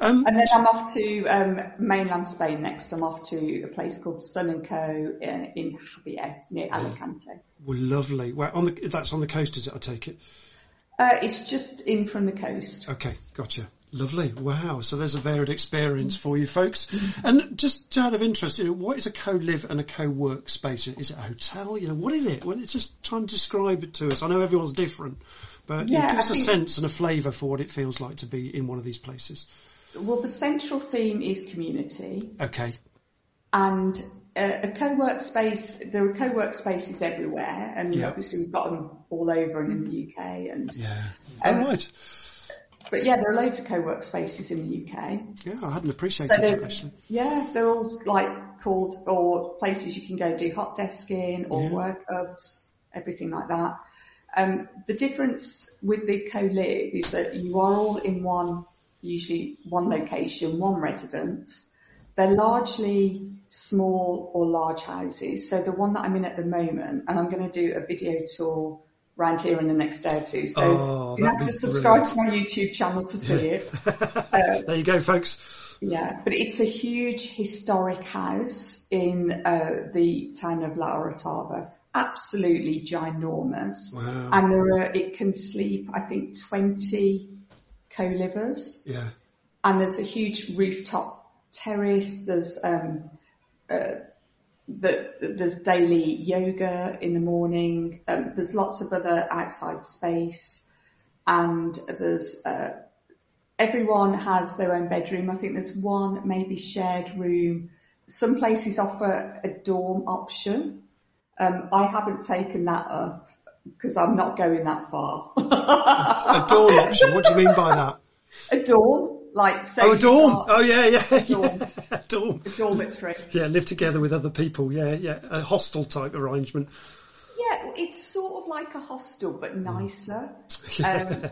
um, 0.00 0.26
And 0.26 0.36
then 0.36 0.46
I'm 0.52 0.66
off 0.66 0.92
to 0.94 1.26
um, 1.26 1.60
mainland 1.78 2.26
Spain 2.26 2.62
next. 2.62 2.92
I'm 2.92 3.04
off 3.04 3.30
to 3.30 3.62
a 3.62 3.68
place 3.68 3.98
called 3.98 4.20
Sun 4.20 4.50
and 4.50 4.66
Co. 4.68 5.16
in, 5.20 5.52
in 5.54 5.78
Jávea, 5.78 6.40
near 6.50 6.68
Alicante. 6.72 7.30
well, 7.64 7.78
lovely. 7.78 8.32
Well, 8.32 8.50
on 8.52 8.64
the 8.64 8.72
that's 8.72 9.12
on 9.12 9.20
the 9.20 9.28
coast, 9.28 9.56
is 9.56 9.68
it? 9.68 9.72
I 9.74 9.78
take 9.78 10.08
it. 10.08 10.18
Uh, 10.98 11.18
it's 11.22 11.48
just 11.48 11.82
in 11.82 12.08
from 12.08 12.26
the 12.26 12.32
coast. 12.32 12.88
Okay, 12.88 13.14
gotcha. 13.34 13.66
Lovely. 13.94 14.32
Wow. 14.32 14.80
So 14.80 14.96
there's 14.96 15.14
a 15.14 15.18
varied 15.20 15.50
experience 15.50 16.16
for 16.16 16.38
you 16.38 16.46
folks. 16.46 16.88
And 17.22 17.58
just 17.58 17.96
out 17.98 18.14
of 18.14 18.22
interest, 18.22 18.58
you 18.58 18.64
know, 18.64 18.72
what 18.72 18.96
is 18.96 19.06
a 19.06 19.12
co-live 19.12 19.66
and 19.68 19.80
a 19.80 19.84
co-work 19.84 20.48
space? 20.48 20.86
Is 20.88 21.10
it 21.10 21.18
a 21.18 21.20
hotel? 21.20 21.76
You 21.76 21.88
know, 21.88 21.94
what 21.94 22.14
is 22.14 22.24
it? 22.24 22.44
Well, 22.44 22.58
it's 22.58 22.72
just 22.72 23.02
trying 23.02 23.26
to 23.26 23.34
describe 23.34 23.84
it 23.84 23.94
to 23.94 24.08
us. 24.08 24.22
I 24.22 24.28
know 24.28 24.40
everyone's 24.40 24.72
different, 24.72 25.18
but 25.66 25.88
you 25.88 25.98
know, 25.98 26.08
give 26.08 26.18
us 26.18 26.30
a 26.30 26.36
sense 26.36 26.78
and 26.78 26.86
a 26.86 26.88
flavour 26.88 27.32
for 27.32 27.50
what 27.50 27.60
it 27.60 27.70
feels 27.70 28.00
like 28.00 28.16
to 28.16 28.26
be 28.26 28.54
in 28.54 28.66
one 28.66 28.78
of 28.78 28.84
these 28.84 28.98
places. 28.98 29.46
Well, 29.94 30.22
the 30.22 30.28
central 30.28 30.80
theme 30.80 31.20
is 31.20 31.50
community. 31.52 32.30
Okay. 32.40 32.72
and 33.52 34.02
uh, 34.34 34.60
a 34.62 34.68
co-work 34.70 35.20
space, 35.20 35.82
there 35.92 36.08
are 36.08 36.14
co-work 36.14 36.54
spaces 36.54 37.02
everywhere, 37.02 37.74
and 37.76 37.94
Yeah. 37.94 38.08
obviously 38.08 38.38
we've 38.38 38.52
got 38.52 38.70
them 38.70 38.90
all 39.10 39.30
over 39.30 39.60
and 39.60 39.72
in 39.72 39.90
the 39.90 40.08
UK. 40.08 40.50
And 40.50 40.74
Yeah. 40.74 41.02
Um, 41.44 41.58
All 41.58 41.66
right. 41.66 41.92
But 42.92 43.06
yeah, 43.06 43.16
there 43.16 43.32
are 43.32 43.34
loads 43.34 43.58
of 43.58 43.64
co-work 43.64 44.02
spaces 44.02 44.50
in 44.50 44.68
the 44.68 44.84
UK. 44.84 45.20
Yeah, 45.46 45.58
I 45.62 45.70
hadn't 45.70 45.88
appreciated 45.88 46.36
So 46.36 46.42
that 46.42 46.62
actually. 46.62 46.92
yeah, 47.08 47.48
they're 47.52 47.66
all 47.66 48.02
like 48.04 48.60
called 48.60 48.94
or 49.06 49.54
places 49.54 49.96
you 49.96 50.06
can 50.06 50.16
go 50.16 50.36
do 50.36 50.52
hot 50.54 50.76
desking 50.76 51.46
or 51.48 51.62
Yeah. 51.62 51.70
work 51.70 52.04
hubs, 52.08 52.66
everything 52.92 53.30
like 53.30 53.48
that. 53.48 53.78
Um, 54.36 54.68
the 54.86 54.92
difference 54.92 55.70
with 55.82 56.06
the 56.06 56.28
co-live 56.30 56.94
is 56.94 57.12
that 57.12 57.34
you 57.34 57.58
are 57.60 57.74
all 57.74 57.96
in 57.96 58.22
one, 58.22 58.66
usually 59.00 59.56
one 59.70 59.88
location, 59.88 60.58
one 60.58 60.74
residence. 60.74 61.70
They're 62.14 62.34
largely 62.34 63.30
small 63.48 64.30
or 64.34 64.44
large 64.44 64.82
houses. 64.82 65.48
So 65.48 65.62
the 65.62 65.72
one 65.72 65.94
that 65.94 66.00
I'm 66.00 66.16
in 66.16 66.26
at 66.26 66.36
the 66.36 66.44
moment, 66.44 67.04
and 67.08 67.18
I'm 67.18 67.30
going 67.30 67.50
to 67.50 67.50
do 67.50 67.74
a 67.74 67.86
video 67.86 68.20
tour 68.36 68.80
around 69.18 69.40
here 69.40 69.58
in 69.58 69.68
the 69.68 69.74
next 69.74 70.00
day 70.00 70.18
or 70.18 70.24
two. 70.24 70.46
So 70.48 70.62
Oh, 70.62 71.16
you 71.18 71.24
have 71.24 71.44
to 71.44 71.52
subscribe 71.52 72.04
to 72.04 72.16
my 72.16 72.30
YouTube 72.30 72.72
channel 72.72 73.04
to 73.04 73.18
see 73.18 73.48
it. 73.48 73.70
there 74.66 74.76
you 74.76 74.84
go, 74.84 75.00
folks. 75.00 75.40
Yeah, 75.80 76.20
but 76.22 76.32
it's 76.32 76.60
a 76.60 76.64
huge 76.64 77.28
historic 77.28 78.04
house 78.04 78.86
in 78.90 79.32
uh, 79.44 79.90
the 79.92 80.32
town 80.40 80.62
of 80.62 80.76
La 80.76 80.94
Orotava. 80.94 81.70
Absolutely 81.94 82.86
ginormous. 82.86 83.92
Wow. 83.92 84.30
And 84.32 84.52
there 84.52 84.78
are, 84.78 84.92
it 84.92 85.14
can 85.14 85.34
sleep, 85.34 85.90
I 85.92 86.00
think, 86.00 86.40
20 86.40 87.30
co-livers. 87.90 88.80
Yeah. 88.86 89.08
And 89.64 89.80
there's 89.80 89.98
a 89.98 90.02
huge 90.02 90.56
rooftop 90.56 91.30
terrace. 91.50 92.24
There's, 92.26 92.58
um, 92.62 93.10
uh, 93.68 93.96
the, 94.68 95.12
there's 95.20 95.62
daily 95.62 96.14
yoga 96.14 96.98
in 97.00 97.14
the 97.14 97.20
morning. 97.20 98.00
Um, 98.08 98.32
there's 98.34 98.54
lots 98.54 98.80
of 98.80 98.92
other 98.92 99.26
outside 99.30 99.84
space. 99.84 100.68
And 101.26 101.78
there's, 101.86 102.44
uh, 102.44 102.80
everyone 103.58 104.14
has 104.14 104.56
their 104.56 104.74
own 104.74 104.88
bedroom. 104.88 105.30
I 105.30 105.36
think 105.36 105.54
there's 105.54 105.76
one 105.76 106.26
maybe 106.26 106.56
shared 106.56 107.12
room. 107.16 107.70
Some 108.06 108.36
places 108.36 108.78
offer 108.78 109.40
a 109.42 109.48
dorm 109.48 110.08
option. 110.08 110.82
Um, 111.38 111.68
I 111.72 111.84
haven't 111.84 112.26
taken 112.26 112.66
that 112.66 112.86
up 112.88 113.28
because 113.64 113.96
I'm 113.96 114.16
not 114.16 114.36
going 114.36 114.64
that 114.64 114.90
far. 114.90 115.32
A 115.36 116.44
dorm 116.48 116.78
option. 116.78 117.14
What 117.14 117.24
do 117.24 117.30
you 117.30 117.36
mean 117.36 117.54
by 117.54 117.74
that? 117.74 117.98
a 118.50 118.58
dorm, 118.62 119.11
like 119.34 119.66
so. 119.66 119.82
Oh, 119.82 119.94
dorm. 119.94 120.32
got 120.34 120.46
Oh, 120.48 120.60
yeah, 120.60 120.86
yeah. 120.86 121.18
dorm. 121.20 121.60
yeah. 121.90 122.00
dorm. 122.08 122.42
Dormitory. 122.56 123.14
Yeah, 123.32 123.46
live 123.46 123.64
together 123.64 124.00
with 124.00 124.12
other 124.12 124.30
people. 124.30 124.72
Yeah, 124.72 124.94
yeah. 124.94 125.18
A 125.22 125.42
hostel 125.42 125.84
type 125.84 126.14
arrangement. 126.14 126.68
Yeah, 127.38 127.72
it's 127.76 128.06
sort 128.06 128.42
of 128.42 128.48
like 128.48 128.74
a 128.74 128.80
hostel 128.80 129.32
but 129.32 129.56
Mm. 129.56 129.64
nicer. 129.64 130.30
Um, 130.84 131.30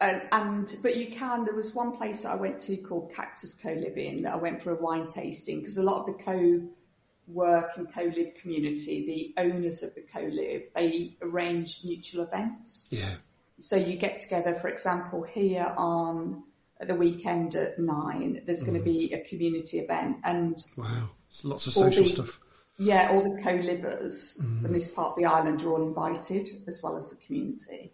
and, 0.00 0.22
and 0.32 0.76
but 0.82 0.96
you 0.96 1.12
can. 1.12 1.44
There 1.44 1.54
was 1.54 1.74
one 1.74 1.96
place 1.96 2.22
that 2.22 2.32
I 2.32 2.34
went 2.36 2.58
to 2.62 2.76
called 2.76 3.12
Cactus 3.14 3.54
Co-Living 3.54 4.22
that 4.22 4.32
I 4.32 4.36
went 4.36 4.62
for 4.62 4.72
a 4.72 4.74
wine 4.82 5.06
tasting 5.06 5.60
because 5.60 5.76
a 5.76 5.82
lot 5.82 6.00
of 6.00 6.06
the 6.16 6.22
co-work 6.24 7.70
and 7.76 7.92
co-live 7.94 8.34
community, 8.40 9.32
the 9.36 9.40
owners 9.42 9.84
of 9.84 9.94
the 9.94 10.00
co-live, 10.12 10.62
they 10.74 11.16
arrange 11.22 11.80
mutual 11.84 12.24
events. 12.24 12.88
Yeah. 12.90 13.14
So 13.58 13.76
you 13.76 13.96
get 13.96 14.18
together, 14.18 14.54
for 14.56 14.68
example, 14.68 15.22
here 15.22 15.72
on 15.76 16.42
the 16.86 16.94
weekend 16.94 17.54
at 17.54 17.78
nine, 17.78 18.42
there's 18.46 18.62
going 18.62 18.78
to 18.78 18.84
be 18.84 19.12
a 19.12 19.20
community 19.20 19.78
event 19.78 20.18
and 20.24 20.56
Wow. 20.76 21.10
It's 21.28 21.44
lots 21.44 21.66
of 21.66 21.72
social 21.72 22.04
the- 22.04 22.10
stuff. 22.10 22.40
yeah, 22.78 23.08
all 23.10 23.22
the 23.36 23.42
co-livers 23.42 24.34
from 24.34 24.72
this 24.72 24.90
part 24.92 25.10
of 25.12 25.16
the 25.16 25.24
island 25.26 25.62
are 25.62 25.70
all 25.72 25.82
invited, 25.86 26.48
as 26.66 26.82
well 26.82 26.96
as 26.96 27.10
the 27.10 27.16
community. 27.16 27.92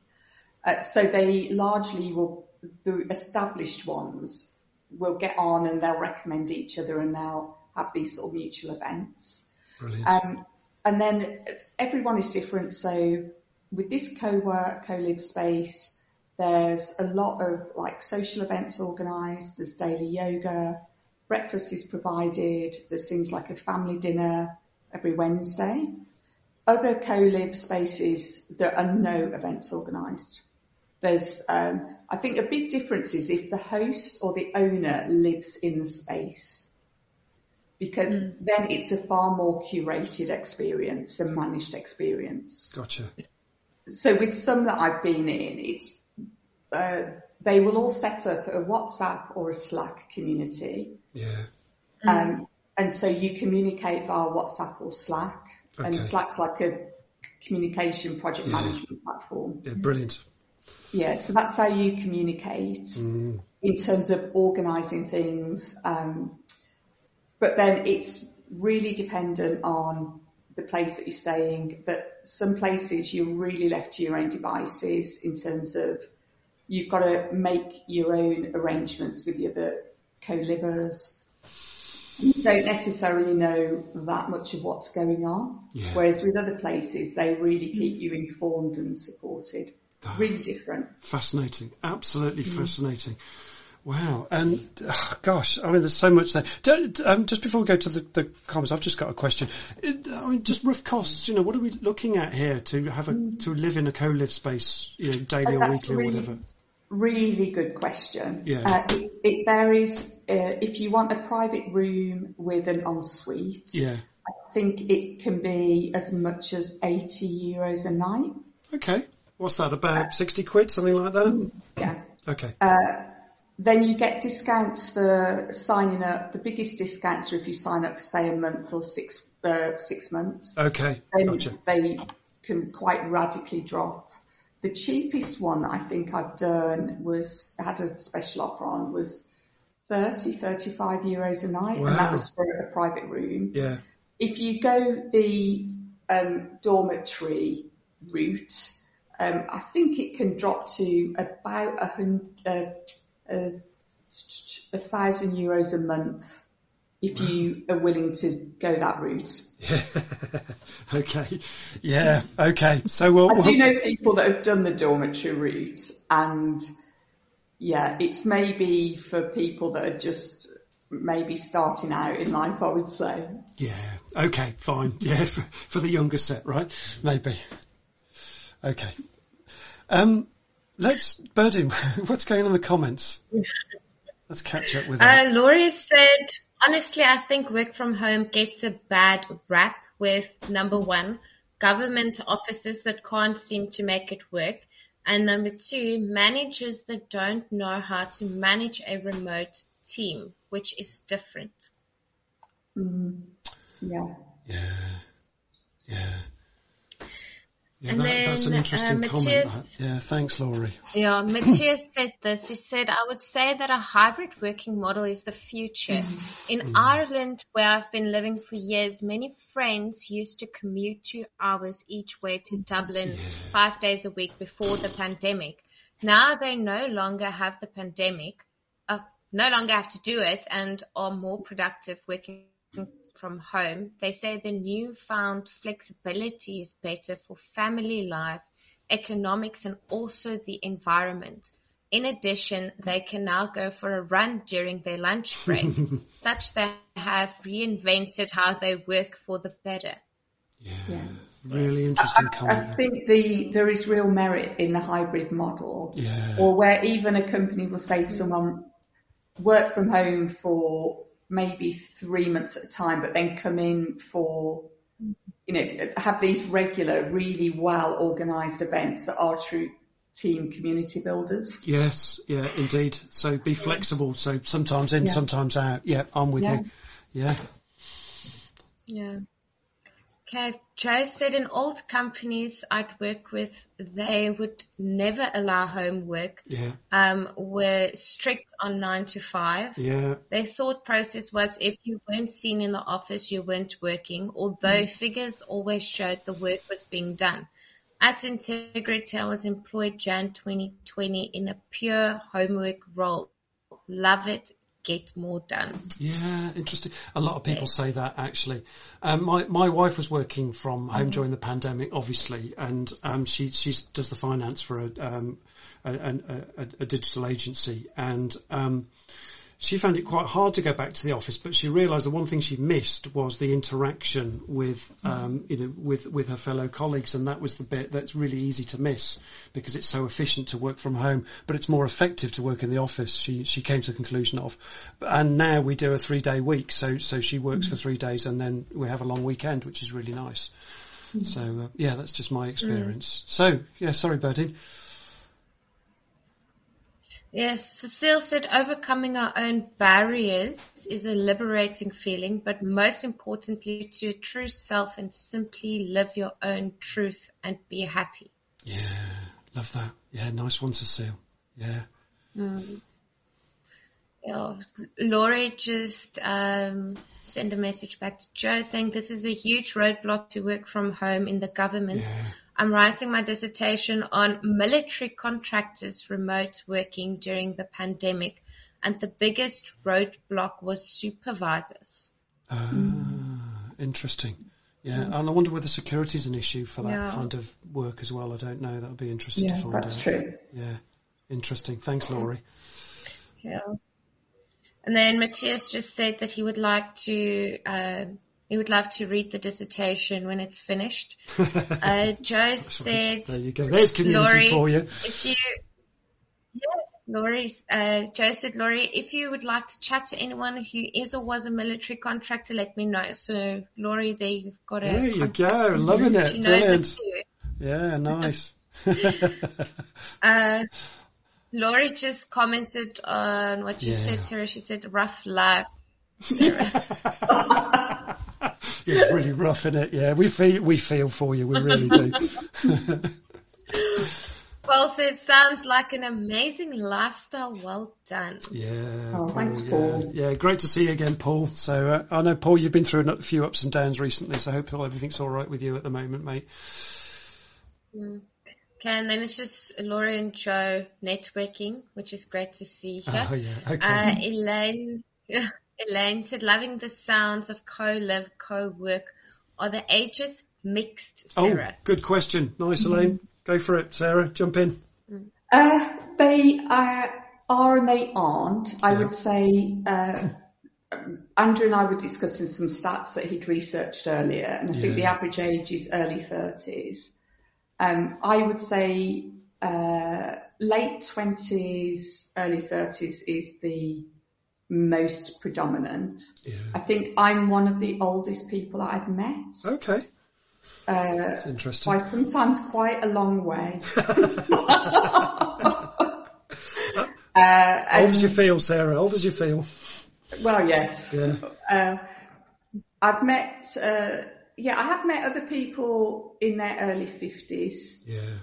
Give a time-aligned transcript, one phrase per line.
[0.64, 2.48] Uh, so they largely will,
[2.84, 4.52] the established ones
[4.90, 8.74] will get on and they'll recommend each other and they'll have these sort of mutual
[8.74, 9.48] events.
[9.78, 10.06] Brilliant.
[10.08, 10.46] Um,
[10.84, 11.44] and then
[11.78, 12.72] everyone is different.
[12.72, 13.24] So
[13.70, 15.94] with this co-work, co-live space,
[16.38, 19.56] There's a lot of like social events organised.
[19.56, 20.80] There's daily yoga.
[21.26, 22.76] Breakfast is provided.
[22.88, 24.56] There's things like a family dinner
[24.94, 25.88] every Wednesday.
[26.66, 30.42] Other co-live spaces, there are no events organised.
[31.00, 35.56] There's, um, I think a big difference is if the host or the owner lives
[35.56, 36.68] in the space
[37.78, 38.34] because mm.
[38.40, 42.72] then it's a far more curated experience and managed experience.
[42.74, 43.04] Gotcha.
[43.86, 45.97] So with some that I've been in, it's
[46.70, 50.98] they will all set up a WhatsApp or a Slack community.
[51.12, 51.44] Yeah.
[52.06, 52.46] Um,
[52.76, 55.46] and so you communicate via WhatsApp or Slack,
[55.78, 55.88] okay.
[55.88, 56.88] and Slack's like a
[57.44, 58.60] communication project yeah.
[58.60, 59.60] management platform.
[59.64, 60.24] Yeah, brilliant.
[60.92, 63.40] Yeah, so that's how you communicate mm.
[63.62, 65.76] in terms of organising things.
[65.84, 66.38] Um,
[67.40, 70.20] but then it's really dependent on
[70.56, 71.82] the place that you're staying.
[71.86, 76.00] But some places you're really left to your own devices in terms of
[76.68, 79.82] you've got to make your own arrangements with the other
[80.20, 81.18] co-livers.
[82.18, 85.60] You don't necessarily know that much of what's going on.
[85.72, 85.94] Yeah.
[85.94, 89.72] Whereas with other places, they really keep you informed and supported.
[90.02, 90.86] That, really different.
[91.00, 91.72] Fascinating.
[91.82, 92.58] Absolutely mm.
[92.58, 93.16] fascinating.
[93.84, 94.26] Wow.
[94.30, 96.44] And oh, gosh, I mean, there's so much there.
[97.04, 99.48] Um, just before we go to the, the, comments, I've just got a question.
[99.82, 101.28] I mean, just rough costs.
[101.28, 103.42] You know, what are we looking at here to have a mm.
[103.44, 104.92] to live in a co-live space?
[104.98, 106.38] You know, daily or weekly really, or whatever.
[106.90, 108.42] Really good question.
[108.46, 108.62] Yeah.
[108.64, 110.04] Uh, it, it, varies.
[110.28, 113.96] Uh, if you want a private room with an ensuite, yeah.
[114.26, 118.32] I think it can be as much as 80 euros a night.
[118.74, 119.04] Okay.
[119.36, 119.72] What's that?
[119.72, 121.50] About uh, 60 quid, something like that?
[121.78, 121.94] Yeah.
[122.26, 122.54] Okay.
[122.60, 123.04] Uh,
[123.58, 126.32] then you get discounts for signing up.
[126.32, 129.76] The biggest discounts are if you sign up for say a month or six uh,
[129.76, 130.56] six months.
[130.56, 131.58] Okay, then gotcha.
[131.66, 131.98] They
[132.42, 134.07] can quite radically drop.
[134.62, 139.24] The cheapest one that I think I've done was had a special offer on was
[139.88, 141.86] 30, 35 euros a night, wow.
[141.86, 143.52] and that was for a private room.
[143.54, 143.78] Yeah.
[144.18, 145.68] If you go the
[146.08, 147.66] um, dormitory
[148.10, 148.70] route,
[149.20, 152.28] um, I think it can drop to about a hundred.
[152.44, 152.64] Uh,
[153.28, 153.52] a,
[154.72, 156.44] a thousand euros a month
[157.00, 159.42] if you are willing to go that route.
[159.58, 159.82] Yeah.
[160.94, 161.40] okay.
[161.82, 162.22] Yeah.
[162.38, 162.82] Okay.
[162.86, 165.80] So we'll, I do know people that have done the dormitory route
[166.10, 166.62] and
[167.58, 170.48] yeah, it's maybe for people that are just
[170.90, 173.26] maybe starting out in life, I would say.
[173.56, 173.74] Yeah.
[174.14, 174.54] Okay.
[174.58, 174.94] Fine.
[175.00, 175.24] Yeah.
[175.24, 176.70] For, for the younger set, right?
[177.02, 177.36] Maybe.
[178.62, 178.90] Okay.
[179.90, 180.28] Um,
[180.78, 181.62] Let's, Birdie,
[182.06, 183.20] what's going on in the comments?
[184.28, 185.26] Let's catch up with that.
[185.26, 186.28] Uh, Laurie said,
[186.66, 191.18] honestly, I think work from home gets a bad rap with number one,
[191.58, 194.56] government offices that can't seem to make it work.
[195.06, 201.00] And number two, managers that don't know how to manage a remote team, which is
[201.00, 201.70] different.
[202.76, 203.20] Mm-hmm.
[203.80, 204.14] Yeah.
[204.46, 205.00] Yeah.
[205.86, 206.18] Yeah.
[207.80, 209.76] Yeah, and that, then, that's an interesting uh, comment.
[209.78, 210.72] Yeah, thanks, Laurie.
[210.94, 212.48] Yeah, Matthias said this.
[212.48, 216.02] He said, I would say that a hybrid working model is the future.
[216.02, 216.20] Mm.
[216.48, 216.72] In mm.
[216.74, 222.20] Ireland, where I've been living for years, many friends used to commute two hours each
[222.20, 223.30] way to Dublin yeah.
[223.52, 225.62] five days a week before the pandemic.
[226.02, 228.44] Now they no longer have the pandemic,
[228.88, 228.98] uh,
[229.32, 232.46] no longer have to do it and are more productive working
[233.18, 238.40] from home, they say the newfound flexibility is better for family life,
[238.90, 241.50] economics, and also the environment.
[241.90, 245.66] In addition, they can now go for a run during their lunch break,
[246.10, 249.94] such that they have reinvented how they work for the better.
[250.60, 250.72] Yeah.
[250.88, 251.08] yeah.
[251.44, 252.68] Really interesting I, comment.
[252.70, 256.36] I think the there is real merit in the hybrid model, yeah.
[256.38, 258.64] or where even a company will say to someone,
[259.38, 264.64] work from home for maybe three months at a time, but then come in for,
[265.46, 269.70] you know, have these regular, really well organised events that are true
[270.14, 271.58] team community builders.
[271.64, 272.98] Yes, yeah, indeed.
[273.10, 274.14] So be flexible.
[274.14, 275.12] So sometimes in, yeah.
[275.12, 275.82] sometimes out.
[275.84, 276.54] Yeah, I'm with yeah.
[276.54, 276.70] you.
[277.12, 277.34] Yeah.
[278.86, 279.18] Yeah.
[280.28, 286.42] Okay, Joe said in old companies I'd work with, they would never allow homework.
[286.46, 286.72] Yeah.
[286.92, 289.78] Um, were strict on nine to five.
[289.78, 290.16] Yeah.
[290.30, 294.84] Their thought process was if you weren't seen in the office, you weren't working, although
[294.84, 294.90] mm.
[294.90, 297.48] figures always showed the work was being done.
[298.00, 303.30] At Integrity, I was employed Jan 2020 in a pure homework role.
[303.88, 304.52] Love it.
[304.88, 305.82] Get more done.
[305.98, 306.92] Yeah, interesting.
[307.14, 307.74] A lot of people yes.
[307.74, 308.62] say that actually.
[309.02, 311.10] Um, my my wife was working from home mm-hmm.
[311.10, 315.38] during the pandemic, obviously, and um, she she does the finance for a um,
[315.84, 318.86] a, a, a, digital agency, and um,
[319.60, 322.10] she found it quite hard to go back to the office, but she realised the
[322.10, 326.68] one thing she missed was the interaction with, um, you know, with with her fellow
[326.68, 329.18] colleagues, and that was the bit that's really easy to miss
[329.52, 332.70] because it's so efficient to work from home, but it's more effective to work in
[332.70, 333.12] the office.
[333.12, 334.56] She she came to the conclusion of,
[335.00, 337.74] and now we do a three day week, so so she works mm-hmm.
[337.74, 340.50] for three days and then we have a long weekend, which is really nice.
[341.16, 341.24] Mm-hmm.
[341.24, 343.24] So uh, yeah, that's just my experience.
[343.26, 343.28] Mm.
[343.28, 344.54] So yeah, sorry, Birdie.
[347.32, 354.08] Yes, Cecile said overcoming our own barriers is a liberating feeling, but most importantly to
[354.08, 358.30] a true self and simply live your own truth and be happy.
[358.64, 359.04] Yeah,
[359.54, 359.92] love that.
[360.10, 361.18] Yeah, nice one, Cecile.
[361.56, 361.82] Yeah.
[362.36, 362.80] Mm.
[364.24, 364.56] Yeah,
[364.98, 370.30] Laurie just um, sent a message back to Joe saying this is a huge roadblock
[370.30, 372.00] to work from home in the government.
[372.02, 372.24] Yeah.
[372.58, 378.42] I'm writing my dissertation on military contractors remote working during the pandemic,
[378.82, 382.10] and the biggest roadblock was supervisors.
[382.50, 382.72] Ah,
[383.78, 384.34] interesting.
[384.82, 387.10] Yeah, and I wonder whether security is an issue for that yeah.
[387.10, 388.32] kind of work as well.
[388.32, 388.80] I don't know.
[388.80, 390.02] That would be interesting yeah, to find that's out.
[390.02, 390.34] true.
[390.52, 390.76] Yeah,
[391.30, 391.76] interesting.
[391.76, 392.40] Thanks, Laurie.
[393.42, 393.60] Yeah.
[394.82, 398.04] And then Matthias just said that he would like to uh,
[398.48, 401.18] he would love to read the dissertation when it's finished.
[401.38, 403.68] uh, Joe said, "There you go.
[403.68, 405.34] There's community Laurie, for you." If you,
[406.54, 407.50] yes, Laurie.
[407.70, 411.22] Uh, Joe said, "Laurie, if you would like to chat to anyone who is or
[411.22, 414.86] was a military contractor, let me know." So, Laurie, there you've got a.
[414.86, 415.74] There you go.
[415.76, 416.32] Loving it.
[416.32, 416.96] She Brilliant.
[416.98, 417.26] It
[417.60, 418.54] yeah, nice.
[420.22, 420.64] uh,
[421.52, 423.98] Laurie just commented on what you yeah.
[423.98, 424.46] said, Sarah.
[424.46, 425.66] She said, "Rough life."
[426.30, 427.97] yeah,
[428.96, 429.92] it's really rough, isn't it?
[429.92, 431.46] Yeah, we feel we feel for you.
[431.46, 432.12] We really do.
[434.66, 437.58] well it Sounds like an amazing lifestyle.
[437.62, 438.40] Well done.
[438.50, 439.12] Yeah.
[439.14, 440.10] Oh, thanks, Paul.
[440.12, 440.30] Yeah.
[440.30, 440.34] yeah.
[440.34, 441.48] great to see you again, Paul.
[441.48, 444.38] So uh, I know, Paul, you've been through a few ups and downs recently.
[444.38, 446.48] So I hope everything's all right with you at the moment, mate.
[447.96, 453.26] Okay, and then it's just Laurie and Joe networking, which is great to see here.
[453.30, 453.54] Oh, yeah.
[453.72, 453.88] Okay.
[453.88, 455.02] Uh, Elaine.
[455.86, 459.04] Elaine said, loving the sounds of co-live, co-work.
[459.58, 461.74] Are the ages mixed, oh, Sarah?
[461.76, 462.54] Oh, good question.
[462.58, 463.14] Nice, Elaine.
[463.14, 463.24] Mm-hmm.
[463.44, 464.28] Go for it, Sarah.
[464.28, 464.82] Jump in.
[465.50, 467.06] Uh, they uh,
[467.48, 468.74] are and they aren't.
[468.82, 468.98] I yeah.
[468.98, 470.28] would say uh,
[471.36, 474.80] Andrew and I were discussing some stats that he'd researched earlier, and I yeah.
[474.80, 477.14] think the average age is early 30s.
[477.80, 479.30] Um, I would say
[479.62, 484.06] uh, late 20s, early 30s is the
[484.68, 486.22] most predominant.
[486.44, 486.56] Yeah.
[486.74, 489.54] I think I'm one of the oldest people I've met.
[489.64, 490.04] Okay.
[490.86, 491.92] Uh, That's interesting.
[491.92, 493.80] By sometimes quite a long way.
[497.34, 498.94] uh, old as you feel, Sarah?
[498.94, 499.66] How old as you feel?
[500.42, 501.14] Well, yes.
[501.14, 501.36] Yeah.
[501.70, 501.98] Uh,
[503.00, 504.22] I've met, uh,
[504.56, 508.02] yeah, I have met other people in their early 50s.
[508.06, 508.38] Yeah.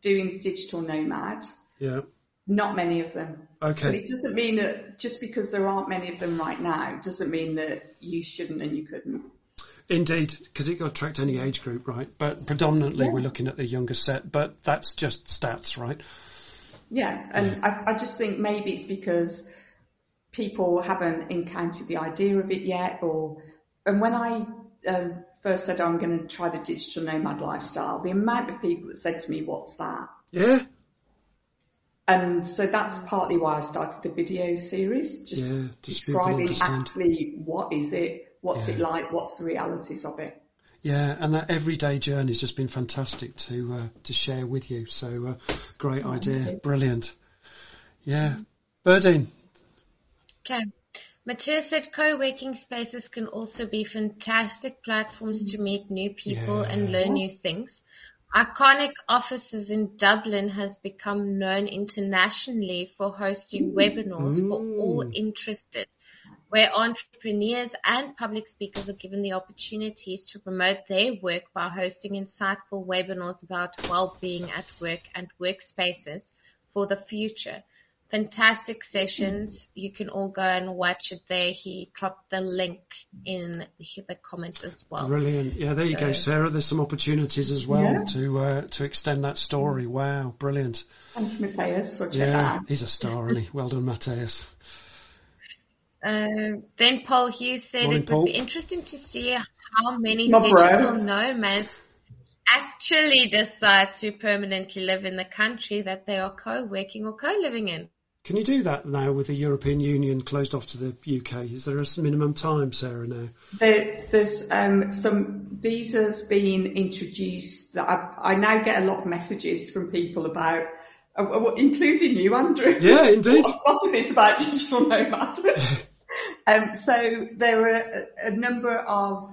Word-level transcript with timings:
Doing 0.00 0.40
digital 0.40 0.80
nomad. 0.80 1.44
Yeah. 1.78 2.00
Not 2.46 2.74
many 2.74 3.00
of 3.00 3.12
them. 3.12 3.48
Okay. 3.60 3.86
But 3.86 3.94
it 3.94 4.08
doesn't 4.08 4.34
mean 4.34 4.56
that 4.56 4.98
just 4.98 5.20
because 5.20 5.52
there 5.52 5.68
aren't 5.68 5.88
many 5.88 6.12
of 6.12 6.18
them 6.18 6.38
right 6.38 6.60
now 6.60 7.00
doesn't 7.02 7.30
mean 7.30 7.54
that 7.56 7.94
you 8.00 8.22
shouldn't 8.22 8.60
and 8.60 8.76
you 8.76 8.84
couldn't. 8.84 9.22
Indeed, 9.88 10.34
because 10.42 10.68
it 10.68 10.76
could 10.76 10.86
attract 10.86 11.18
any 11.18 11.38
age 11.38 11.62
group, 11.62 11.86
right? 11.86 12.08
But 12.18 12.46
predominantly 12.46 13.06
yeah. 13.06 13.12
we're 13.12 13.20
looking 13.20 13.46
at 13.46 13.56
the 13.56 13.66
younger 13.66 13.94
set, 13.94 14.30
but 14.30 14.62
that's 14.64 14.92
just 14.92 15.26
stats, 15.26 15.76
right? 15.76 16.00
Yeah, 16.90 17.26
and 17.32 17.56
yeah. 17.62 17.82
I, 17.86 17.92
I 17.92 17.98
just 17.98 18.18
think 18.18 18.38
maybe 18.38 18.72
it's 18.72 18.84
because 18.84 19.46
people 20.30 20.80
haven't 20.82 21.30
encountered 21.30 21.88
the 21.88 21.98
idea 21.98 22.38
of 22.38 22.50
it 22.50 22.62
yet, 22.62 23.00
or 23.02 23.42
and 23.86 24.00
when 24.00 24.14
I 24.14 24.46
um, 24.88 25.24
first 25.40 25.66
said 25.66 25.80
oh, 25.80 25.86
I'm 25.86 25.98
going 25.98 26.18
to 26.18 26.26
try 26.26 26.48
the 26.48 26.58
digital 26.58 27.04
nomad 27.04 27.40
lifestyle, 27.40 28.00
the 28.00 28.10
amount 28.10 28.50
of 28.50 28.60
people 28.60 28.88
that 28.88 28.98
said 28.98 29.20
to 29.20 29.30
me, 29.30 29.42
"What's 29.42 29.76
that?" 29.76 30.08
Yeah, 30.30 30.64
and 32.12 32.46
so 32.46 32.66
that's 32.66 32.98
partly 32.98 33.36
why 33.36 33.56
I 33.56 33.60
started 33.60 34.02
the 34.02 34.10
video 34.10 34.56
series, 34.56 35.28
just 35.28 35.42
yeah, 35.42 35.68
describing 35.82 36.48
actually 36.60 37.34
what 37.44 37.72
is 37.72 37.92
it, 37.92 38.36
what's 38.40 38.68
yeah. 38.68 38.74
it 38.74 38.80
like, 38.80 39.12
what's 39.12 39.38
the 39.38 39.44
realities 39.44 40.04
of 40.04 40.18
it. 40.18 40.40
Yeah, 40.82 41.16
and 41.18 41.34
that 41.34 41.50
everyday 41.50 41.98
journey 42.00 42.32
has 42.32 42.40
just 42.40 42.56
been 42.56 42.68
fantastic 42.68 43.36
to 43.36 43.74
uh, 43.74 43.88
to 44.04 44.12
share 44.12 44.46
with 44.46 44.70
you. 44.70 44.86
So 44.86 45.26
uh, 45.26 45.54
great 45.78 46.04
oh, 46.04 46.12
idea, 46.12 46.60
brilliant. 46.62 47.14
Yeah, 48.04 48.34
Berdine. 48.84 49.28
Okay. 50.44 50.64
Matthias 51.24 51.70
said 51.70 51.92
co-working 51.92 52.56
spaces 52.56 53.06
can 53.06 53.28
also 53.28 53.64
be 53.64 53.84
fantastic 53.84 54.82
platforms 54.82 55.52
to 55.52 55.58
meet 55.58 55.88
new 55.88 56.10
people 56.10 56.62
yeah. 56.62 56.68
and 56.68 56.90
learn 56.90 57.12
new 57.12 57.30
things. 57.30 57.82
Iconic 58.34 58.94
Offices 59.10 59.70
in 59.70 59.98
Dublin 59.98 60.48
has 60.48 60.78
become 60.78 61.38
known 61.38 61.66
internationally 61.66 62.86
for 62.96 63.12
hosting 63.12 63.72
webinars 63.72 64.40
for 64.40 64.58
all 64.78 65.10
interested, 65.12 65.86
where 66.48 66.72
entrepreneurs 66.74 67.74
and 67.84 68.16
public 68.16 68.48
speakers 68.48 68.88
are 68.88 68.94
given 68.94 69.20
the 69.20 69.34
opportunities 69.34 70.24
to 70.30 70.38
promote 70.38 70.78
their 70.88 71.12
work 71.20 71.42
by 71.52 71.68
hosting 71.68 72.12
insightful 72.12 72.86
webinars 72.86 73.42
about 73.42 73.76
well-being 73.86 74.50
at 74.50 74.70
work 74.80 75.02
and 75.14 75.28
workspaces 75.38 76.32
for 76.72 76.86
the 76.86 76.96
future 76.96 77.62
fantastic 78.12 78.84
sessions. 78.84 79.68
You 79.74 79.90
can 79.90 80.10
all 80.10 80.28
go 80.28 80.42
and 80.42 80.76
watch 80.76 81.10
it 81.12 81.22
there. 81.28 81.50
He 81.50 81.90
dropped 81.94 82.30
the 82.30 82.42
link 82.42 82.80
in 83.24 83.66
the 83.78 84.14
comments 84.14 84.62
as 84.62 84.84
well. 84.88 85.08
Brilliant. 85.08 85.54
Yeah, 85.54 85.72
there 85.72 85.86
you 85.86 85.98
so, 85.98 86.06
go, 86.06 86.12
Sarah. 86.12 86.50
There's 86.50 86.66
some 86.66 86.80
opportunities 86.80 87.50
as 87.50 87.66
well 87.66 87.82
yeah. 87.82 88.04
to 88.04 88.38
uh, 88.38 88.60
to 88.62 88.84
extend 88.84 89.24
that 89.24 89.38
story. 89.38 89.86
Wow, 89.86 90.34
brilliant. 90.38 90.84
Thank 91.14 91.32
you, 91.32 91.38
Matthias. 91.40 92.02
yeah, 92.12 92.60
he's 92.68 92.82
a 92.82 92.86
star, 92.86 93.30
isn't 93.30 93.44
he? 93.44 93.50
Well 93.52 93.68
done, 93.68 93.84
Matthias. 93.84 94.48
Uh, 96.04 96.58
then 96.78 97.02
Paul 97.06 97.28
Hughes 97.28 97.62
said 97.62 97.84
Morning, 97.84 98.02
it 98.02 98.08
Paul. 98.08 98.22
would 98.22 98.26
be 98.26 98.32
interesting 98.32 98.82
to 98.82 98.98
see 98.98 99.30
how 99.34 99.96
many 99.98 100.28
My 100.28 100.40
bro. 100.40 100.50
digital 100.50 100.94
nomads 100.94 101.76
actually 102.48 103.28
decide 103.28 103.94
to 103.94 104.10
permanently 104.10 104.82
live 104.82 105.04
in 105.04 105.16
the 105.16 105.24
country 105.24 105.82
that 105.82 106.04
they 106.04 106.18
are 106.18 106.34
co-working 106.34 107.06
or 107.06 107.16
co-living 107.16 107.68
in. 107.68 107.88
Can 108.24 108.36
you 108.36 108.44
do 108.44 108.62
that 108.62 108.86
now 108.86 109.10
with 109.10 109.26
the 109.26 109.34
European 109.34 109.80
Union 109.80 110.20
closed 110.20 110.54
off 110.54 110.66
to 110.68 110.78
the 110.78 111.18
UK? 111.18 111.50
Is 111.50 111.64
there 111.64 111.78
a 111.78 112.00
minimum 112.00 112.34
time, 112.34 112.72
Sarah, 112.72 113.06
now? 113.08 113.30
There, 113.58 114.06
there's 114.12 114.48
um, 114.48 114.92
some 114.92 115.48
visas 115.60 116.22
being 116.28 116.76
introduced 116.76 117.74
that 117.74 117.88
I, 117.88 118.32
I 118.32 118.34
now 118.36 118.62
get 118.62 118.80
a 118.80 118.86
lot 118.86 119.00
of 119.00 119.06
messages 119.06 119.72
from 119.72 119.90
people 119.90 120.26
about, 120.26 120.66
uh, 121.18 121.54
including 121.54 122.16
you, 122.16 122.36
Andrew. 122.36 122.76
Yeah, 122.80 123.08
indeed. 123.08 123.42
What's, 123.42 123.60
what's 123.64 123.90
this 123.90 124.12
about 124.12 124.38
digital 124.38 124.86
nomad? 124.86 125.38
um, 126.46 126.74
so 126.76 127.26
there 127.36 127.60
are 127.60 127.74
a, 127.74 128.28
a 128.28 128.30
number 128.30 128.78
of 128.78 129.32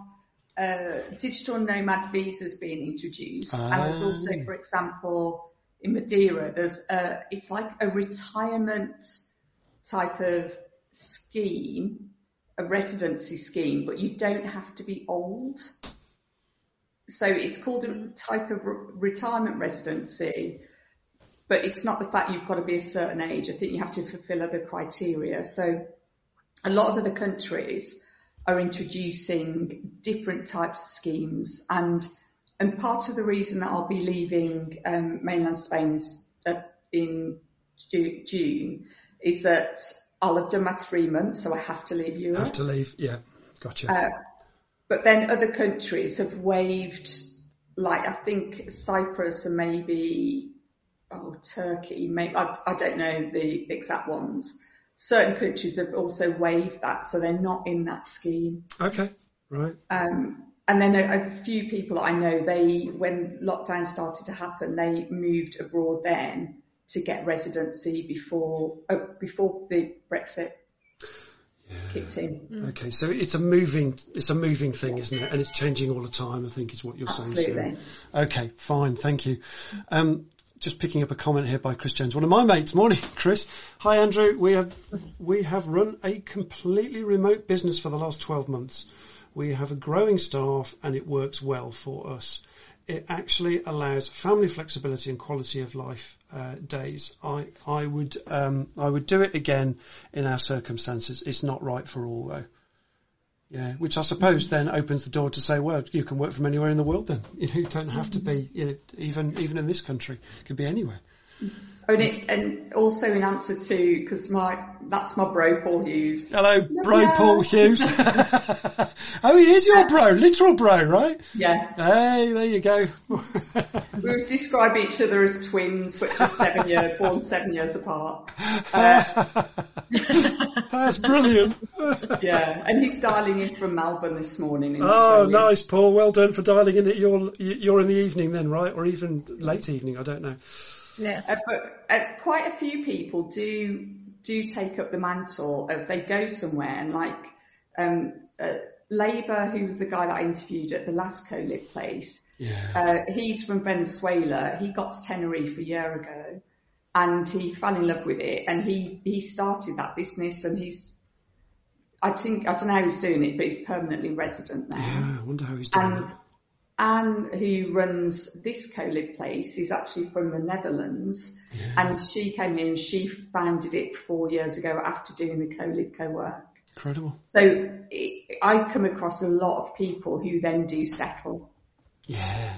uh, 0.58 1.02
digital 1.20 1.60
nomad 1.60 2.12
visas 2.12 2.58
being 2.58 2.88
introduced, 2.88 3.54
and 3.54 3.84
there's 3.84 4.02
also, 4.02 4.32
Ah. 4.34 4.44
for 4.46 4.56
example, 4.56 5.49
in 5.82 5.94
Madeira, 5.94 6.52
there's 6.54 6.86
a, 6.90 7.24
it's 7.32 7.50
like 7.50 7.72
a 7.82 7.90
retirement 7.90 9.04
type 9.90 10.20
of 10.20 10.56
scheme, 10.92 12.12
a 12.58 12.66
residency 12.66 13.38
scheme, 13.38 13.86
but 13.86 14.00
you 14.00 14.18
don't 14.18 14.46
have 14.46 14.76
to 14.76 14.84
be 14.84 15.06
old. 15.08 15.60
So 17.08 17.26
it's 17.26 17.64
called 17.64 17.86
a 17.86 18.08
type 18.10 18.52
of 18.52 18.66
re- 18.66 19.12
retirement 19.12 19.58
residency, 19.58 20.62
but 21.48 21.64
it's 21.66 21.84
not 21.84 22.00
the 22.00 22.12
fact 22.12 22.32
you've 22.32 22.48
got 22.48 22.56
to 22.56 22.64
be 22.64 22.76
a 22.76 22.82
certain 22.82 23.22
age. 23.22 23.50
I 23.50 23.54
think 23.54 23.72
you 23.72 23.80
have 23.80 23.92
to 23.92 24.06
fulfill 24.06 24.44
other 24.44 24.60
criteria. 24.60 25.44
So 25.44 25.88
a 26.64 26.70
lot 26.70 26.92
of 26.92 27.00
other 27.00 27.16
countries 27.16 28.04
are 28.46 28.60
introducing 28.60 29.92
different 30.02 30.48
types 30.48 30.82
of 30.82 30.90
schemes 30.90 31.64
and 31.70 32.06
and 32.60 32.78
part 32.78 33.10
of 33.10 33.16
the 33.16 33.24
reason 33.24 33.62
that 33.62 33.72
I'll 33.72 33.88
be 33.88 34.02
leaving 34.02 34.80
um, 34.86 35.24
mainland 35.24 35.58
Spain 35.58 35.96
is, 35.96 36.24
uh, 36.46 36.56
in 36.92 37.40
Ju- 37.90 38.24
June 38.26 38.88
is 39.22 39.44
that 39.44 39.78
I'll 40.22 40.38
have 40.38 40.50
done 40.50 40.64
my 40.64 40.74
three 40.74 41.08
months, 41.08 41.42
so 41.42 41.54
I 41.54 41.60
have 41.60 41.86
to 41.86 41.96
leave 41.96 42.18
Europe. 42.18 42.40
Have 42.40 42.52
to 42.54 42.64
leave? 42.64 42.94
Yeah, 42.98 43.18
gotcha. 43.62 43.92
Uh, 43.92 44.10
but 44.90 45.04
then 45.04 45.32
other 45.32 45.52
countries 45.52 46.18
have 46.18 46.34
waived, 46.40 47.10
like 47.78 48.08
I 48.08 48.14
think 48.14 48.70
Cyprus 48.72 49.46
and 49.46 49.56
maybe 49.56 50.52
oh 51.12 51.36
Turkey, 51.54 52.08
maybe 52.08 52.36
I, 52.36 52.54
I 52.68 52.74
don't 52.74 52.98
know 52.98 53.30
the 53.32 53.72
exact 53.72 54.10
ones. 54.10 54.58
Certain 54.96 55.38
countries 55.38 55.78
have 55.78 55.94
also 55.94 56.32
waived 56.32 56.82
that, 56.82 57.06
so 57.06 57.22
they're 57.22 57.32
not 57.32 57.68
in 57.68 57.86
that 57.86 58.06
scheme. 58.06 58.66
okay, 58.82 59.12
right. 59.50 59.76
Um, 59.90 60.49
and 60.70 60.80
then 60.80 60.94
a, 60.94 61.26
a 61.26 61.32
few 61.44 61.68
people 61.68 62.00
I 62.00 62.12
know, 62.12 62.46
they 62.46 62.84
when 62.86 63.40
lockdown 63.42 63.88
started 63.88 64.28
to 64.28 64.34
happen, 64.34 64.76
they 64.76 65.08
moved 65.10 65.60
abroad 65.60 66.04
then 66.04 66.62
to 66.90 67.02
get 67.02 67.26
residency 67.26 68.06
before 68.08 68.78
uh, 68.88 68.98
before 69.20 69.66
the 69.72 69.96
Brexit 70.12 70.52
kicked 71.92 72.20
in. 72.20 72.68
Okay, 72.70 72.92
so 72.92 73.10
it's 73.10 73.34
a 73.34 73.40
moving, 73.40 73.98
it's 74.14 74.30
a 74.30 74.36
moving 74.36 74.72
thing, 74.72 75.00
isn't 75.00 75.18
it? 75.18 75.32
And 75.32 75.42
it's 75.42 75.50
changing 75.50 75.90
all 75.90 76.04
the 76.04 76.08
time. 76.08 76.46
I 76.46 76.50
think 76.50 76.72
is 76.72 76.84
what 76.84 77.00
you're 77.00 77.08
saying. 77.08 77.36
Sarah. 77.36 77.66
Absolutely. 77.70 77.80
Okay, 78.14 78.52
fine, 78.58 78.96
thank 78.96 79.26
you. 79.26 79.40
Um, 79.90 80.28
just 80.60 80.78
picking 80.78 81.02
up 81.02 81.10
a 81.10 81.16
comment 81.16 81.48
here 81.48 81.58
by 81.58 81.74
Chris 81.74 81.94
Jones, 81.94 82.14
one 82.14 82.24
of 82.24 82.30
my 82.30 82.44
mates. 82.44 82.76
Morning, 82.76 83.00
Chris. 83.16 83.48
Hi, 83.80 83.98
Andrew. 83.98 84.38
We 84.38 84.54
have 84.54 84.76
we 85.18 85.42
have 85.44 85.68
run 85.68 85.98
a 86.04 86.20
completely 86.20 87.04
remote 87.04 87.48
business 87.48 87.80
for 87.80 87.90
the 87.90 87.98
last 87.98 88.22
12 88.22 88.50
months. 88.50 88.86
We 89.34 89.54
have 89.54 89.72
a 89.72 89.76
growing 89.76 90.18
staff, 90.18 90.76
and 90.84 90.96
it 90.96 91.08
works 91.08 91.42
well 91.42 91.72
for 91.72 92.10
us. 92.10 92.42
It 92.88 93.06
actually 93.08 93.62
allows 93.64 94.08
family 94.08 94.48
flexibility 94.48 95.12
and 95.12 95.20
quality 95.20 95.62
of 95.62 95.76
life 95.76 96.18
uh, 96.34 96.56
days. 96.56 97.14
I 97.24 97.48
I 97.68 97.86
would 97.86 98.18
um, 98.26 98.68
I 98.78 98.90
would 98.90 99.06
do 99.06 99.22
it 99.22 99.36
again 99.36 99.78
in 100.12 100.26
our 100.26 100.40
circumstances. 100.40 101.22
It's 101.22 101.44
not 101.44 101.64
right 101.64 101.88
for 101.88 102.06
all 102.06 102.26
though. 102.26 102.46
Yeah, 103.52 103.74
which 103.74 103.98
I 103.98 104.02
suppose 104.02 104.50
then 104.50 104.70
opens 104.70 105.06
the 105.06 105.10
door 105.10 105.32
to 105.32 105.42
say, 105.42 105.60
well, 105.60 105.84
you 105.92 106.04
can 106.04 106.20
work 106.20 106.34
from 106.34 106.46
anywhere 106.46 106.70
in 106.70 106.78
the 106.78 106.84
world 106.84 107.08
then. 107.08 107.22
You 107.38 107.48
know, 107.48 107.54
you 107.56 107.66
don't 107.66 107.90
have 107.90 108.12
to 108.12 108.20
be, 108.20 108.48
you 108.54 108.66
know, 108.66 108.76
even 108.98 109.40
even 109.40 109.58
in 109.58 109.66
this 109.66 109.82
country, 109.82 110.20
it 110.40 110.46
could 110.46 110.56
be 110.56 110.66
anywhere. 110.66 111.00
Oh, 111.42 111.50
and, 111.94 112.02
it, 112.02 112.30
and 112.30 112.74
also 112.74 113.12
in 113.12 113.24
answer 113.24 113.58
to 113.60 114.00
because 114.00 114.30
my 114.30 114.64
that's 114.90 115.18
my 115.18 115.26
bro 115.26 115.62
Paul 115.62 115.86
Hughes. 115.86 116.30
Hello, 116.30 116.62
bro. 116.84 117.08
Paul 117.12 117.42
Hughes. 117.42 117.82
oh, 119.24 119.36
he 119.38 119.52
is 119.52 119.68
your 119.68 119.88
bro, 119.88 120.10
literal 120.12 120.56
bro, 120.56 120.82
right? 120.84 121.20
Yeah, 121.36 121.74
Hey, 121.76 122.32
there 122.34 122.46
you 122.46 122.60
go. 122.60 122.88
we 123.10 124.12
describe 124.28 124.78
each 124.78 125.00
other 125.02 125.22
as 125.24 125.46
twins, 125.48 126.00
which 126.00 126.18
just 126.18 126.38
seven 126.38 126.68
years, 126.68 126.98
born 126.98 127.22
seven 127.22 127.54
years 127.54 127.76
apart. 127.76 128.30
Uh, 128.74 129.44
That's 130.72 130.98
brilliant. 131.00 131.56
yeah, 132.22 132.64
and 132.66 132.84
he's 132.84 133.00
dialing 133.00 133.40
in 133.40 133.56
from 133.56 133.76
Melbourne 133.76 134.16
this 134.16 134.38
morning. 134.40 134.76
In 134.76 134.84
Oh, 134.84 134.88
Australia. 134.88 135.32
nice, 135.32 135.62
Paul. 135.64 135.94
Well 135.94 136.12
done 136.12 136.32
for 136.34 136.42
dialing 136.42 136.76
in. 136.78 136.88
At 136.88 136.98
your, 136.98 137.32
you're 137.38 137.80
in 137.82 137.88
the 137.88 137.96
evening 137.96 138.32
then, 138.32 138.50
right? 138.50 138.72
Or 138.74 138.86
even 138.86 139.24
late 139.28 139.68
evening, 139.70 139.98
I 139.98 140.04
don't 140.04 140.22
know. 140.22 140.36
Yes. 141.00 141.30
Uh, 141.30 141.36
but 141.46 141.86
uh, 141.90 142.00
quite 142.22 142.48
a 142.48 142.52
few 142.58 142.86
people 142.86 143.24
do 143.30 143.88
do 144.24 144.44
take 144.44 144.80
up 144.80 144.92
the 144.92 144.98
mantle 144.98 145.70
of 145.70 145.88
they 145.88 146.02
go 146.02 146.28
somewhere 146.28 146.68
and 146.68 146.94
like 146.94 147.26
um, 147.78 148.14
uh, 148.40 148.56
Labour, 148.90 149.46
who 149.46 149.66
was 149.66 149.80
the 149.80 149.86
guy 149.86 150.08
that 150.08 150.16
I 150.16 150.22
interviewed 150.24 150.74
at 150.74 150.86
the 150.86 150.92
last 150.92 151.28
co-live 151.28 151.72
place. 151.72 152.22
Yeah. 152.38 153.06
Uh, 153.08 153.12
he's 153.12 153.44
from 153.44 153.64
Venezuela. 153.64 154.58
He 154.60 154.70
got 154.70 154.94
to 154.94 155.04
Tenerife 155.04 155.58
a 155.58 155.64
year 155.64 155.94
ago, 155.94 156.42
and 156.96 157.28
he 157.28 157.54
fell 157.54 157.76
in 157.76 157.88
love 157.88 158.06
with 158.06 158.20
it. 158.20 158.46
And 158.48 158.64
he 158.64 159.00
he 159.04 159.22
started 159.22 159.78
that 159.78 159.96
business, 159.96 160.44
and 160.44 160.58
he's 160.58 160.94
I 162.02 162.12
think 162.12 162.48
I 162.48 162.54
don't 162.54 162.68
know 162.68 162.76
how 162.76 162.84
he's 162.84 163.02
doing 163.02 163.24
it, 163.24 163.38
but 163.38 163.46
he's 163.46 163.64
permanently 163.66 164.12
resident 164.12 164.70
now. 164.70 164.78
yeah, 164.78 165.18
I 165.20 165.24
wonder 165.24 165.46
how 165.46 165.56
he's 165.56 165.70
doing 165.70 165.86
And 165.86 166.08
that. 166.08 166.16
Anne, 166.80 167.30
who 167.34 167.74
runs 167.74 168.32
this 168.42 168.72
co-live 168.74 169.18
place, 169.18 169.58
is 169.58 169.72
actually 169.72 170.10
from 170.10 170.32
the 170.32 170.40
Netherlands, 170.40 171.36
and 171.78 172.00
she 172.00 172.32
came 172.32 172.58
in. 172.58 172.78
She 172.78 173.08
founded 173.08 173.74
it 173.74 173.96
four 173.96 174.32
years 174.32 174.58
ago 174.58 174.82
after 174.84 175.14
doing 175.14 175.40
the 175.40 175.56
co-live 175.56 175.92
co-work. 175.98 176.46
Incredible. 176.76 177.20
So 177.26 177.70
it, 177.92 178.38
I 178.42 178.72
come 178.72 178.86
across 178.86 179.22
a 179.22 179.28
lot 179.28 179.60
of 179.60 179.76
people 179.76 180.20
who 180.20 180.40
then 180.40 180.66
do 180.66 180.86
settle. 180.86 181.52
Yeah. 182.08 182.56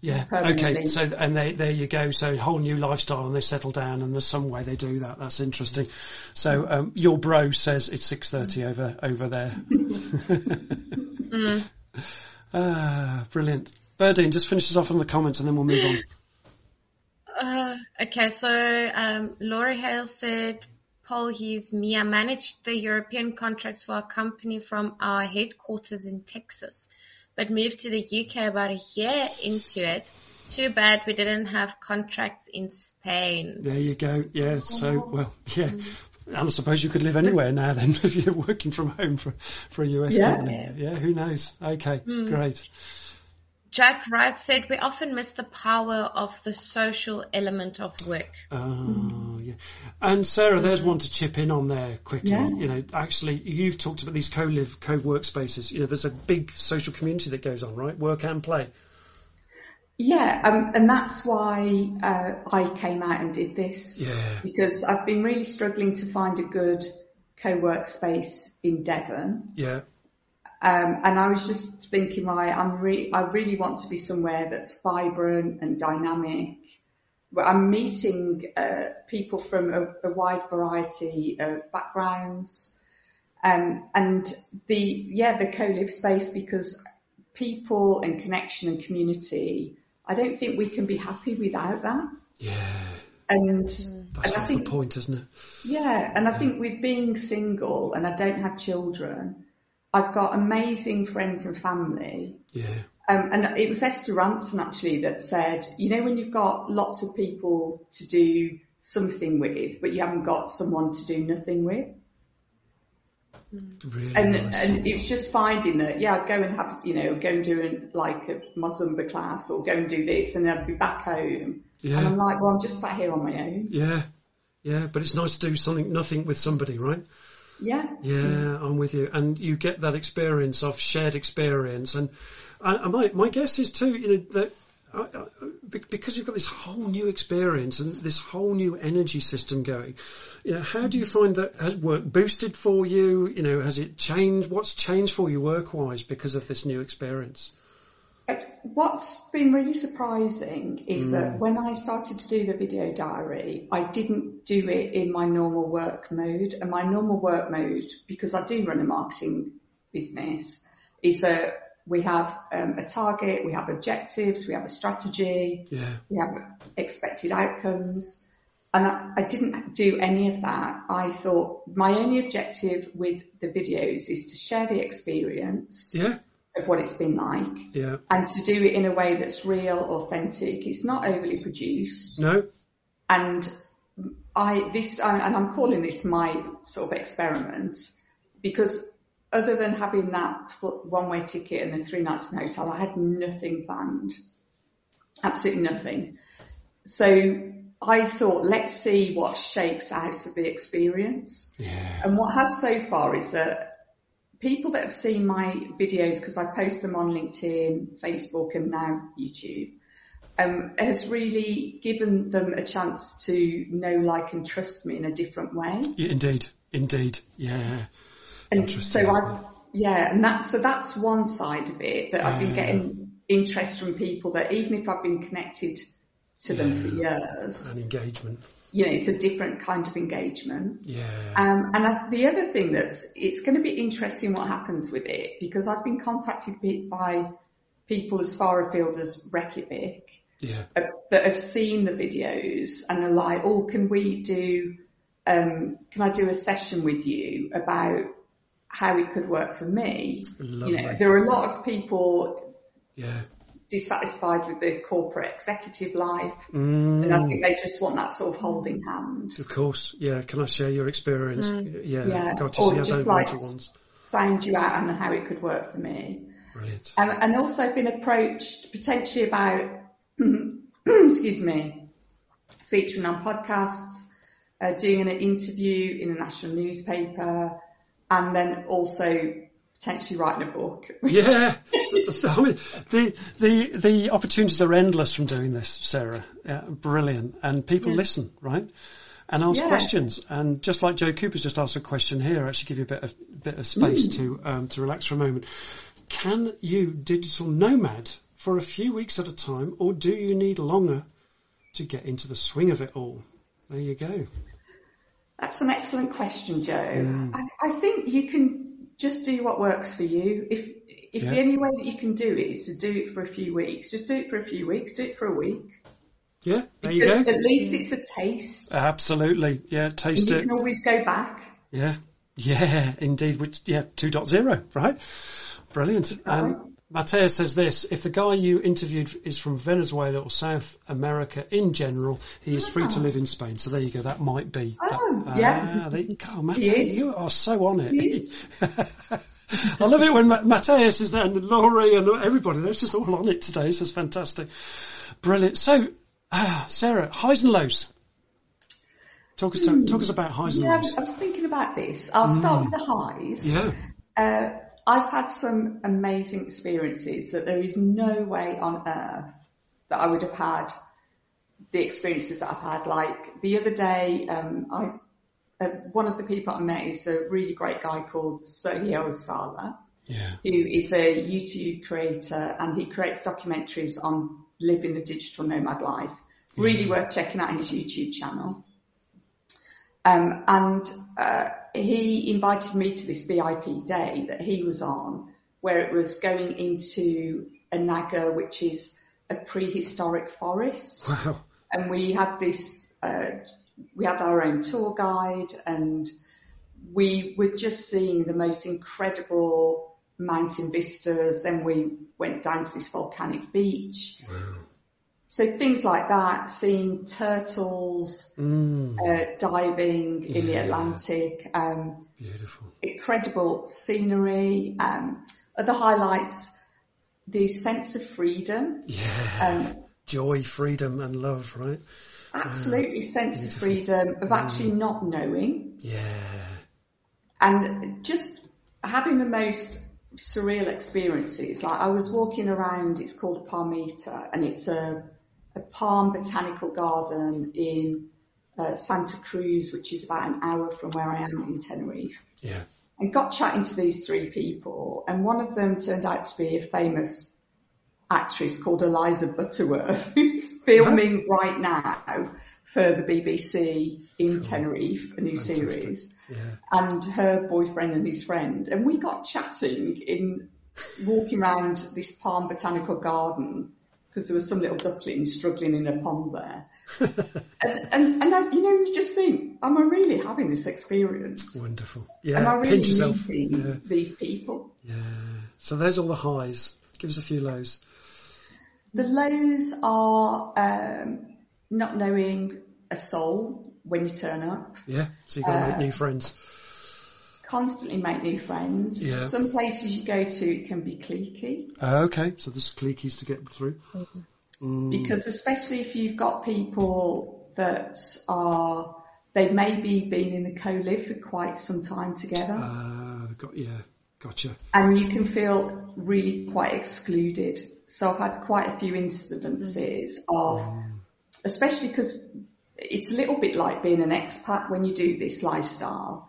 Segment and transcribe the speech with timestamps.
[0.00, 0.24] Yeah.
[0.32, 0.86] Okay.
[0.86, 2.10] So, and they, there you go.
[2.12, 5.18] So, whole new lifestyle, and they settle down, and there's some way they do that.
[5.18, 5.88] That's interesting.
[6.32, 9.54] So, um, your bro says it's six thirty over over there.
[12.52, 13.72] Ah, brilliant.
[13.98, 15.98] Berdine, just finish us off on the comments, and then we'll move on.
[17.38, 20.60] Uh, okay, so um, Laura Hale said,
[21.06, 26.22] Paul Hughes, me, I managed the European contracts for our company from our headquarters in
[26.22, 26.88] Texas,
[27.36, 30.10] but moved to the UK about a year into it.
[30.50, 33.58] Too bad we didn't have contracts in Spain.
[33.60, 34.24] There you go.
[34.32, 34.60] Yeah.
[34.60, 35.70] So, well, yeah.
[36.26, 39.34] And I suppose you could live anywhere now then if you're working from home for,
[39.70, 40.36] for a US Yeah.
[40.36, 40.70] company.
[40.76, 41.52] Yeah, who knows?
[41.62, 42.28] Okay, hmm.
[42.28, 42.68] great.
[43.70, 48.32] Jack Wright said, we often miss the power of the social element of work.
[48.50, 49.54] Oh, yeah.
[50.00, 50.86] And Sarah, there's hmm.
[50.86, 52.30] one to chip in on there quickly.
[52.30, 52.48] Yeah.
[52.48, 55.72] You know, actually, you've talked about these co-live, co-workspaces.
[55.72, 57.98] You know, there's a big social community that goes on, right?
[57.98, 58.68] Work and play.
[59.98, 63.98] Yeah, um, and that's why uh, I came out and did this.
[64.00, 64.40] Yeah.
[64.42, 66.84] Because I've been really struggling to find a good
[67.38, 69.52] co-work space in Devon.
[69.56, 69.80] Yeah.
[70.60, 74.48] Um, and I was just thinking, right, I'm re- I really want to be somewhere
[74.50, 76.58] that's vibrant and dynamic.
[77.30, 82.72] Where I'm meeting uh, people from a, a wide variety of backgrounds.
[83.42, 84.26] Um, and
[84.66, 86.82] the, yeah, the co-live space because
[87.34, 89.76] people and connection and community,
[90.06, 92.04] I don't think we can be happy without that.
[92.38, 92.70] Yeah.
[93.28, 93.84] And, That's
[94.24, 95.24] and I think, the point, isn't it?
[95.64, 99.46] yeah, and I think with being single and I don't have children,
[99.92, 102.36] I've got amazing friends and family.
[102.52, 102.74] Yeah.
[103.08, 107.02] Um, and it was Esther Rantzen actually that said, you know, when you've got lots
[107.02, 111.88] of people to do something with, but you haven't got someone to do nothing with.
[113.52, 114.54] Really And, nice.
[114.54, 117.60] and it's just finding that, yeah, I'd go and have, you know, go and do
[117.62, 121.62] an, like a Mazumba class or go and do this and I'd be back home.
[121.80, 121.98] Yeah.
[121.98, 123.68] And I'm like, well, I'm just sat here on my own.
[123.70, 124.02] Yeah.
[124.62, 124.88] Yeah.
[124.92, 127.04] But it's nice to do something, nothing with somebody, right?
[127.60, 127.86] Yeah.
[128.02, 129.08] Yeah, I'm with you.
[129.12, 131.94] And you get that experience of shared experience.
[131.94, 132.10] And,
[132.60, 134.52] and my, my guess is too, you know, that
[134.92, 135.26] I, I,
[135.90, 139.94] because you've got this whole new experience and this whole new energy system going,
[140.44, 143.26] you know, how do you find that has work boosted for you?
[143.26, 144.50] You know, has it changed?
[144.50, 147.50] What's changed for you work wise because of this new experience?
[148.62, 151.10] What's been really surprising is Mm.
[151.12, 155.26] that when I started to do the video diary, I didn't do it in my
[155.26, 156.54] normal work mode.
[156.60, 159.52] And my normal work mode, because I do run a marketing
[159.92, 160.64] business,
[161.02, 165.88] is that we have um, a target, we have objectives, we have a strategy, Yeah.
[166.08, 166.34] we have
[166.76, 168.22] expected outcomes.
[168.74, 170.82] And I, I didn't do any of that.
[170.88, 176.18] I thought my only objective with the videos is to share the experience Yeah.
[176.56, 177.98] of what it's been like Yeah.
[178.10, 180.66] and to do it in a way that's real, authentic.
[180.66, 182.18] It's not overly produced.
[182.18, 182.48] No.
[183.08, 183.48] And
[184.34, 187.76] I, this, and I'm calling this my sort of experiment
[188.42, 188.84] because
[189.32, 192.78] other than having that one way ticket and the three nights in the hotel, I
[192.78, 194.12] had nothing planned.
[195.22, 196.18] Absolutely nothing.
[196.84, 197.52] So
[197.82, 201.50] I thought, let's see what shakes out of the experience.
[201.58, 202.02] Yeah.
[202.04, 203.78] And what has so far is that
[204.38, 209.08] people that have seen my videos, because I post them on LinkedIn, Facebook, and now
[209.18, 209.72] YouTube,
[210.38, 215.12] um, has really given them a chance to know, like, and trust me in a
[215.12, 215.80] different way.
[215.96, 216.46] yeah indeed.
[216.72, 217.20] Indeed.
[217.36, 217.86] Yeah.
[218.50, 219.40] And Interesting, so I,
[219.72, 222.66] yeah, and that so that's one side of it that I've been Yeah.
[222.66, 225.78] getting interest from people that even if I've been connected
[226.44, 228.38] to them for years, An engagement.
[228.72, 230.82] you know, it's a different kind of engagement.
[230.84, 231.02] Yeah.
[231.34, 235.06] Um, and I, the other thing that's, it's going to be interesting what happens with
[235.06, 237.30] it because I've been contacted by- by
[237.88, 240.64] people as far afield as Reykjavik yeah.
[240.76, 244.76] uh, that have seen the videos and are like, oh, can we do,
[245.26, 248.04] um, can I do a session with you about
[248.78, 250.22] how it could work for me?
[250.38, 250.76] Lovely.
[250.76, 252.54] You know, there are a lot of people
[252.94, 253.20] yeah.
[253.70, 257.02] dissatisfied with the corporate executive life Mm.
[257.04, 259.32] and I think they just want that sort of holding hand.
[259.38, 260.20] Of course, yeah.
[260.22, 261.48] Can I share your experience?
[261.48, 262.08] Yeah, Mm.
[262.08, 262.34] Yeah.
[262.34, 263.72] got to Or see just those like- ones.
[263.96, 266.26] Sound you out on how it could work for me.
[266.54, 266.92] Brilliant.
[266.98, 269.68] Um, and also I've been approached potentially about,
[270.86, 271.88] excuse me,
[272.70, 274.04] featuring on podcasts,
[274.60, 277.58] uh, doing an interview in a national newspaper,
[278.10, 279.34] and then also
[279.78, 280.86] potentially writing a book.
[281.02, 282.58] Yeah, I mean,
[282.90, 286.24] the the the opportunities are endless from doing this, Sarah.
[286.44, 288.68] Yeah, brilliant, and people listen, right?
[289.28, 289.68] And ask Yeah.
[289.68, 292.84] questions, and just like Joe Cooper's just asked a question here, I actually give you
[292.84, 295.46] a bit of bit of space to um, to relax for a moment.
[296.08, 300.58] Can you digital nomad for a few weeks at a time, or do you need
[300.60, 301.04] longer
[301.74, 303.22] to get into the swing of it all?
[303.68, 304.26] There you go.
[305.38, 307.30] That's an excellent question, Joe.
[307.34, 310.46] I, I think you can just do what works for you.
[310.50, 310.68] If
[311.12, 311.30] if Yeah.
[311.30, 313.54] the only way that you can do it is to do it for a few
[313.54, 314.94] weeks, just do it for a few weeks.
[314.94, 315.80] Do it for a week.
[316.42, 317.32] Yeah, there you Because go.
[317.32, 318.72] at least it's a taste.
[318.74, 319.90] Absolutely, yeah.
[319.90, 320.40] Taste you it.
[320.42, 321.40] can always go back.
[321.70, 321.96] Yeah,
[322.36, 323.38] yeah, indeed.
[323.40, 324.98] Which yeah, 2.0, right?
[325.72, 326.18] Brilliant.
[326.24, 331.44] Um, Matteo says this: If the guy you interviewed is from Venezuela or South America
[331.50, 333.58] in general, he is free to live in Spain.
[333.58, 334.02] So there you go.
[334.02, 334.76] That might be.
[334.80, 335.82] Oh, that, yeah.
[335.86, 336.74] Ah, there you go, Matteo.
[336.74, 336.96] is.
[336.96, 338.24] You are so on it.
[339.80, 342.60] I love it when Ma- Matthias is there and Laurie and everybody.
[342.60, 343.64] They're just all on it today.
[343.64, 344.48] This is fantastic.
[345.22, 345.58] Brilliant.
[345.58, 345.88] So,
[346.30, 347.92] ah, Sarah, highs and lows.
[349.36, 350.94] Talk us to, talk us about highs and Yeah, lows.
[350.96, 352.10] I was thinking about this.
[352.14, 353.46] I'll start with the highs.
[353.48, 353.72] Yeah.
[354.16, 354.50] Uh,
[354.86, 359.50] I've had some amazing experiences that there is no way on earth
[359.88, 360.68] that I would have had
[361.72, 362.86] the experiences that I've had.
[362.86, 367.28] Like the other day, um, I, uh, one of the people I met is a
[367.28, 370.36] really great guy called Sergio Sala, Yeah.
[370.44, 376.12] who is a YouTube creator and he creates documentaries on living the digital nomad life.
[376.56, 378.64] Really worth checking out his YouTube channel.
[380.06, 385.80] Um, and uh, he invited me to this VIP day that he was on, where
[385.80, 388.94] it was going into Anaga, which is
[389.28, 391.08] a prehistoric forest.
[391.08, 391.44] Wow.
[391.72, 393.40] And we had this, uh,
[393.96, 396.08] we had our own tour guide and
[396.92, 401.42] we were just seeing the most incredible mountain vistas.
[401.42, 404.22] Then we went down to this volcanic beach.
[404.28, 404.65] Wow.
[405.26, 412.68] So things like that, seeing turtles, Mm, uh, diving in the Atlantic, um, beautiful.
[412.82, 414.76] incredible scenery.
[414.78, 415.24] Um,
[415.58, 416.52] other highlights,
[417.26, 418.84] the sense of freedom.
[418.86, 419.06] Yeah.
[419.40, 421.80] Um, Joy, freedom and love, right?
[422.34, 426.02] absolutely sense of freedom of actually not knowing Yeah.
[427.40, 428.28] and just
[428.84, 429.78] having the most
[430.16, 431.62] surreal experiences.
[431.62, 435.02] Like I was walking around, it's called Palmetum and it's a,
[435.56, 438.08] a palm botanical garden in
[438.58, 442.24] uh, Santa Cruz, which is about an hour from where I am in Tenerife.
[442.40, 442.60] Yeah.
[442.98, 446.56] and got chatting to these three people, and one of them turned out to be
[446.56, 447.36] a famous
[448.10, 452.30] actress called Eliza Butterworth, who's filming right now
[452.64, 455.80] for the BBC in Tenerife, a new Fantastic.
[455.82, 456.36] series, Yeah.
[456.72, 460.48] and her boyfriend and his friend, and we got chatting in
[461.04, 463.72] walking around this Palm Botanical Garden
[464.16, 466.64] because there was some little duckling struggling in a pond there.
[467.62, 471.54] and and, and I, you know, you just think, am I really having this experience?
[471.54, 472.06] Wonderful.
[472.24, 472.56] Am I Yeah.
[472.56, 473.28] really Pinch yourself.
[473.28, 473.74] meeting Yeah.
[473.84, 474.70] these people?
[474.82, 474.94] Yeah.
[475.58, 476.76] So there's all the highs.
[476.96, 477.78] Give us a few lows.
[478.94, 481.36] The lows are um,
[481.68, 485.08] not knowing a soul when you turn up, Yeah.
[485.26, 486.34] So you've got to Uh, make new friends.
[487.48, 489.04] Constantly make new friends.
[489.04, 489.24] Yeah.
[489.24, 492.34] Some places you go to it can be cliquey Uh, okay.
[492.36, 493.80] So there's cliqueys to get through.
[494.60, 498.96] Mm, because especially if you've got people that are
[499.34, 503.68] they've maybe been in the co-live for quite some time together uh, got, yeah.
[504.18, 504.56] Gotcha.
[504.72, 507.70] and you can feel really quite excluded.
[507.86, 510.66] So I've had quite a few incidences of,
[511.44, 512.26] especially because
[512.76, 516.28] it's a little bit like being an expat when you do this lifestyle,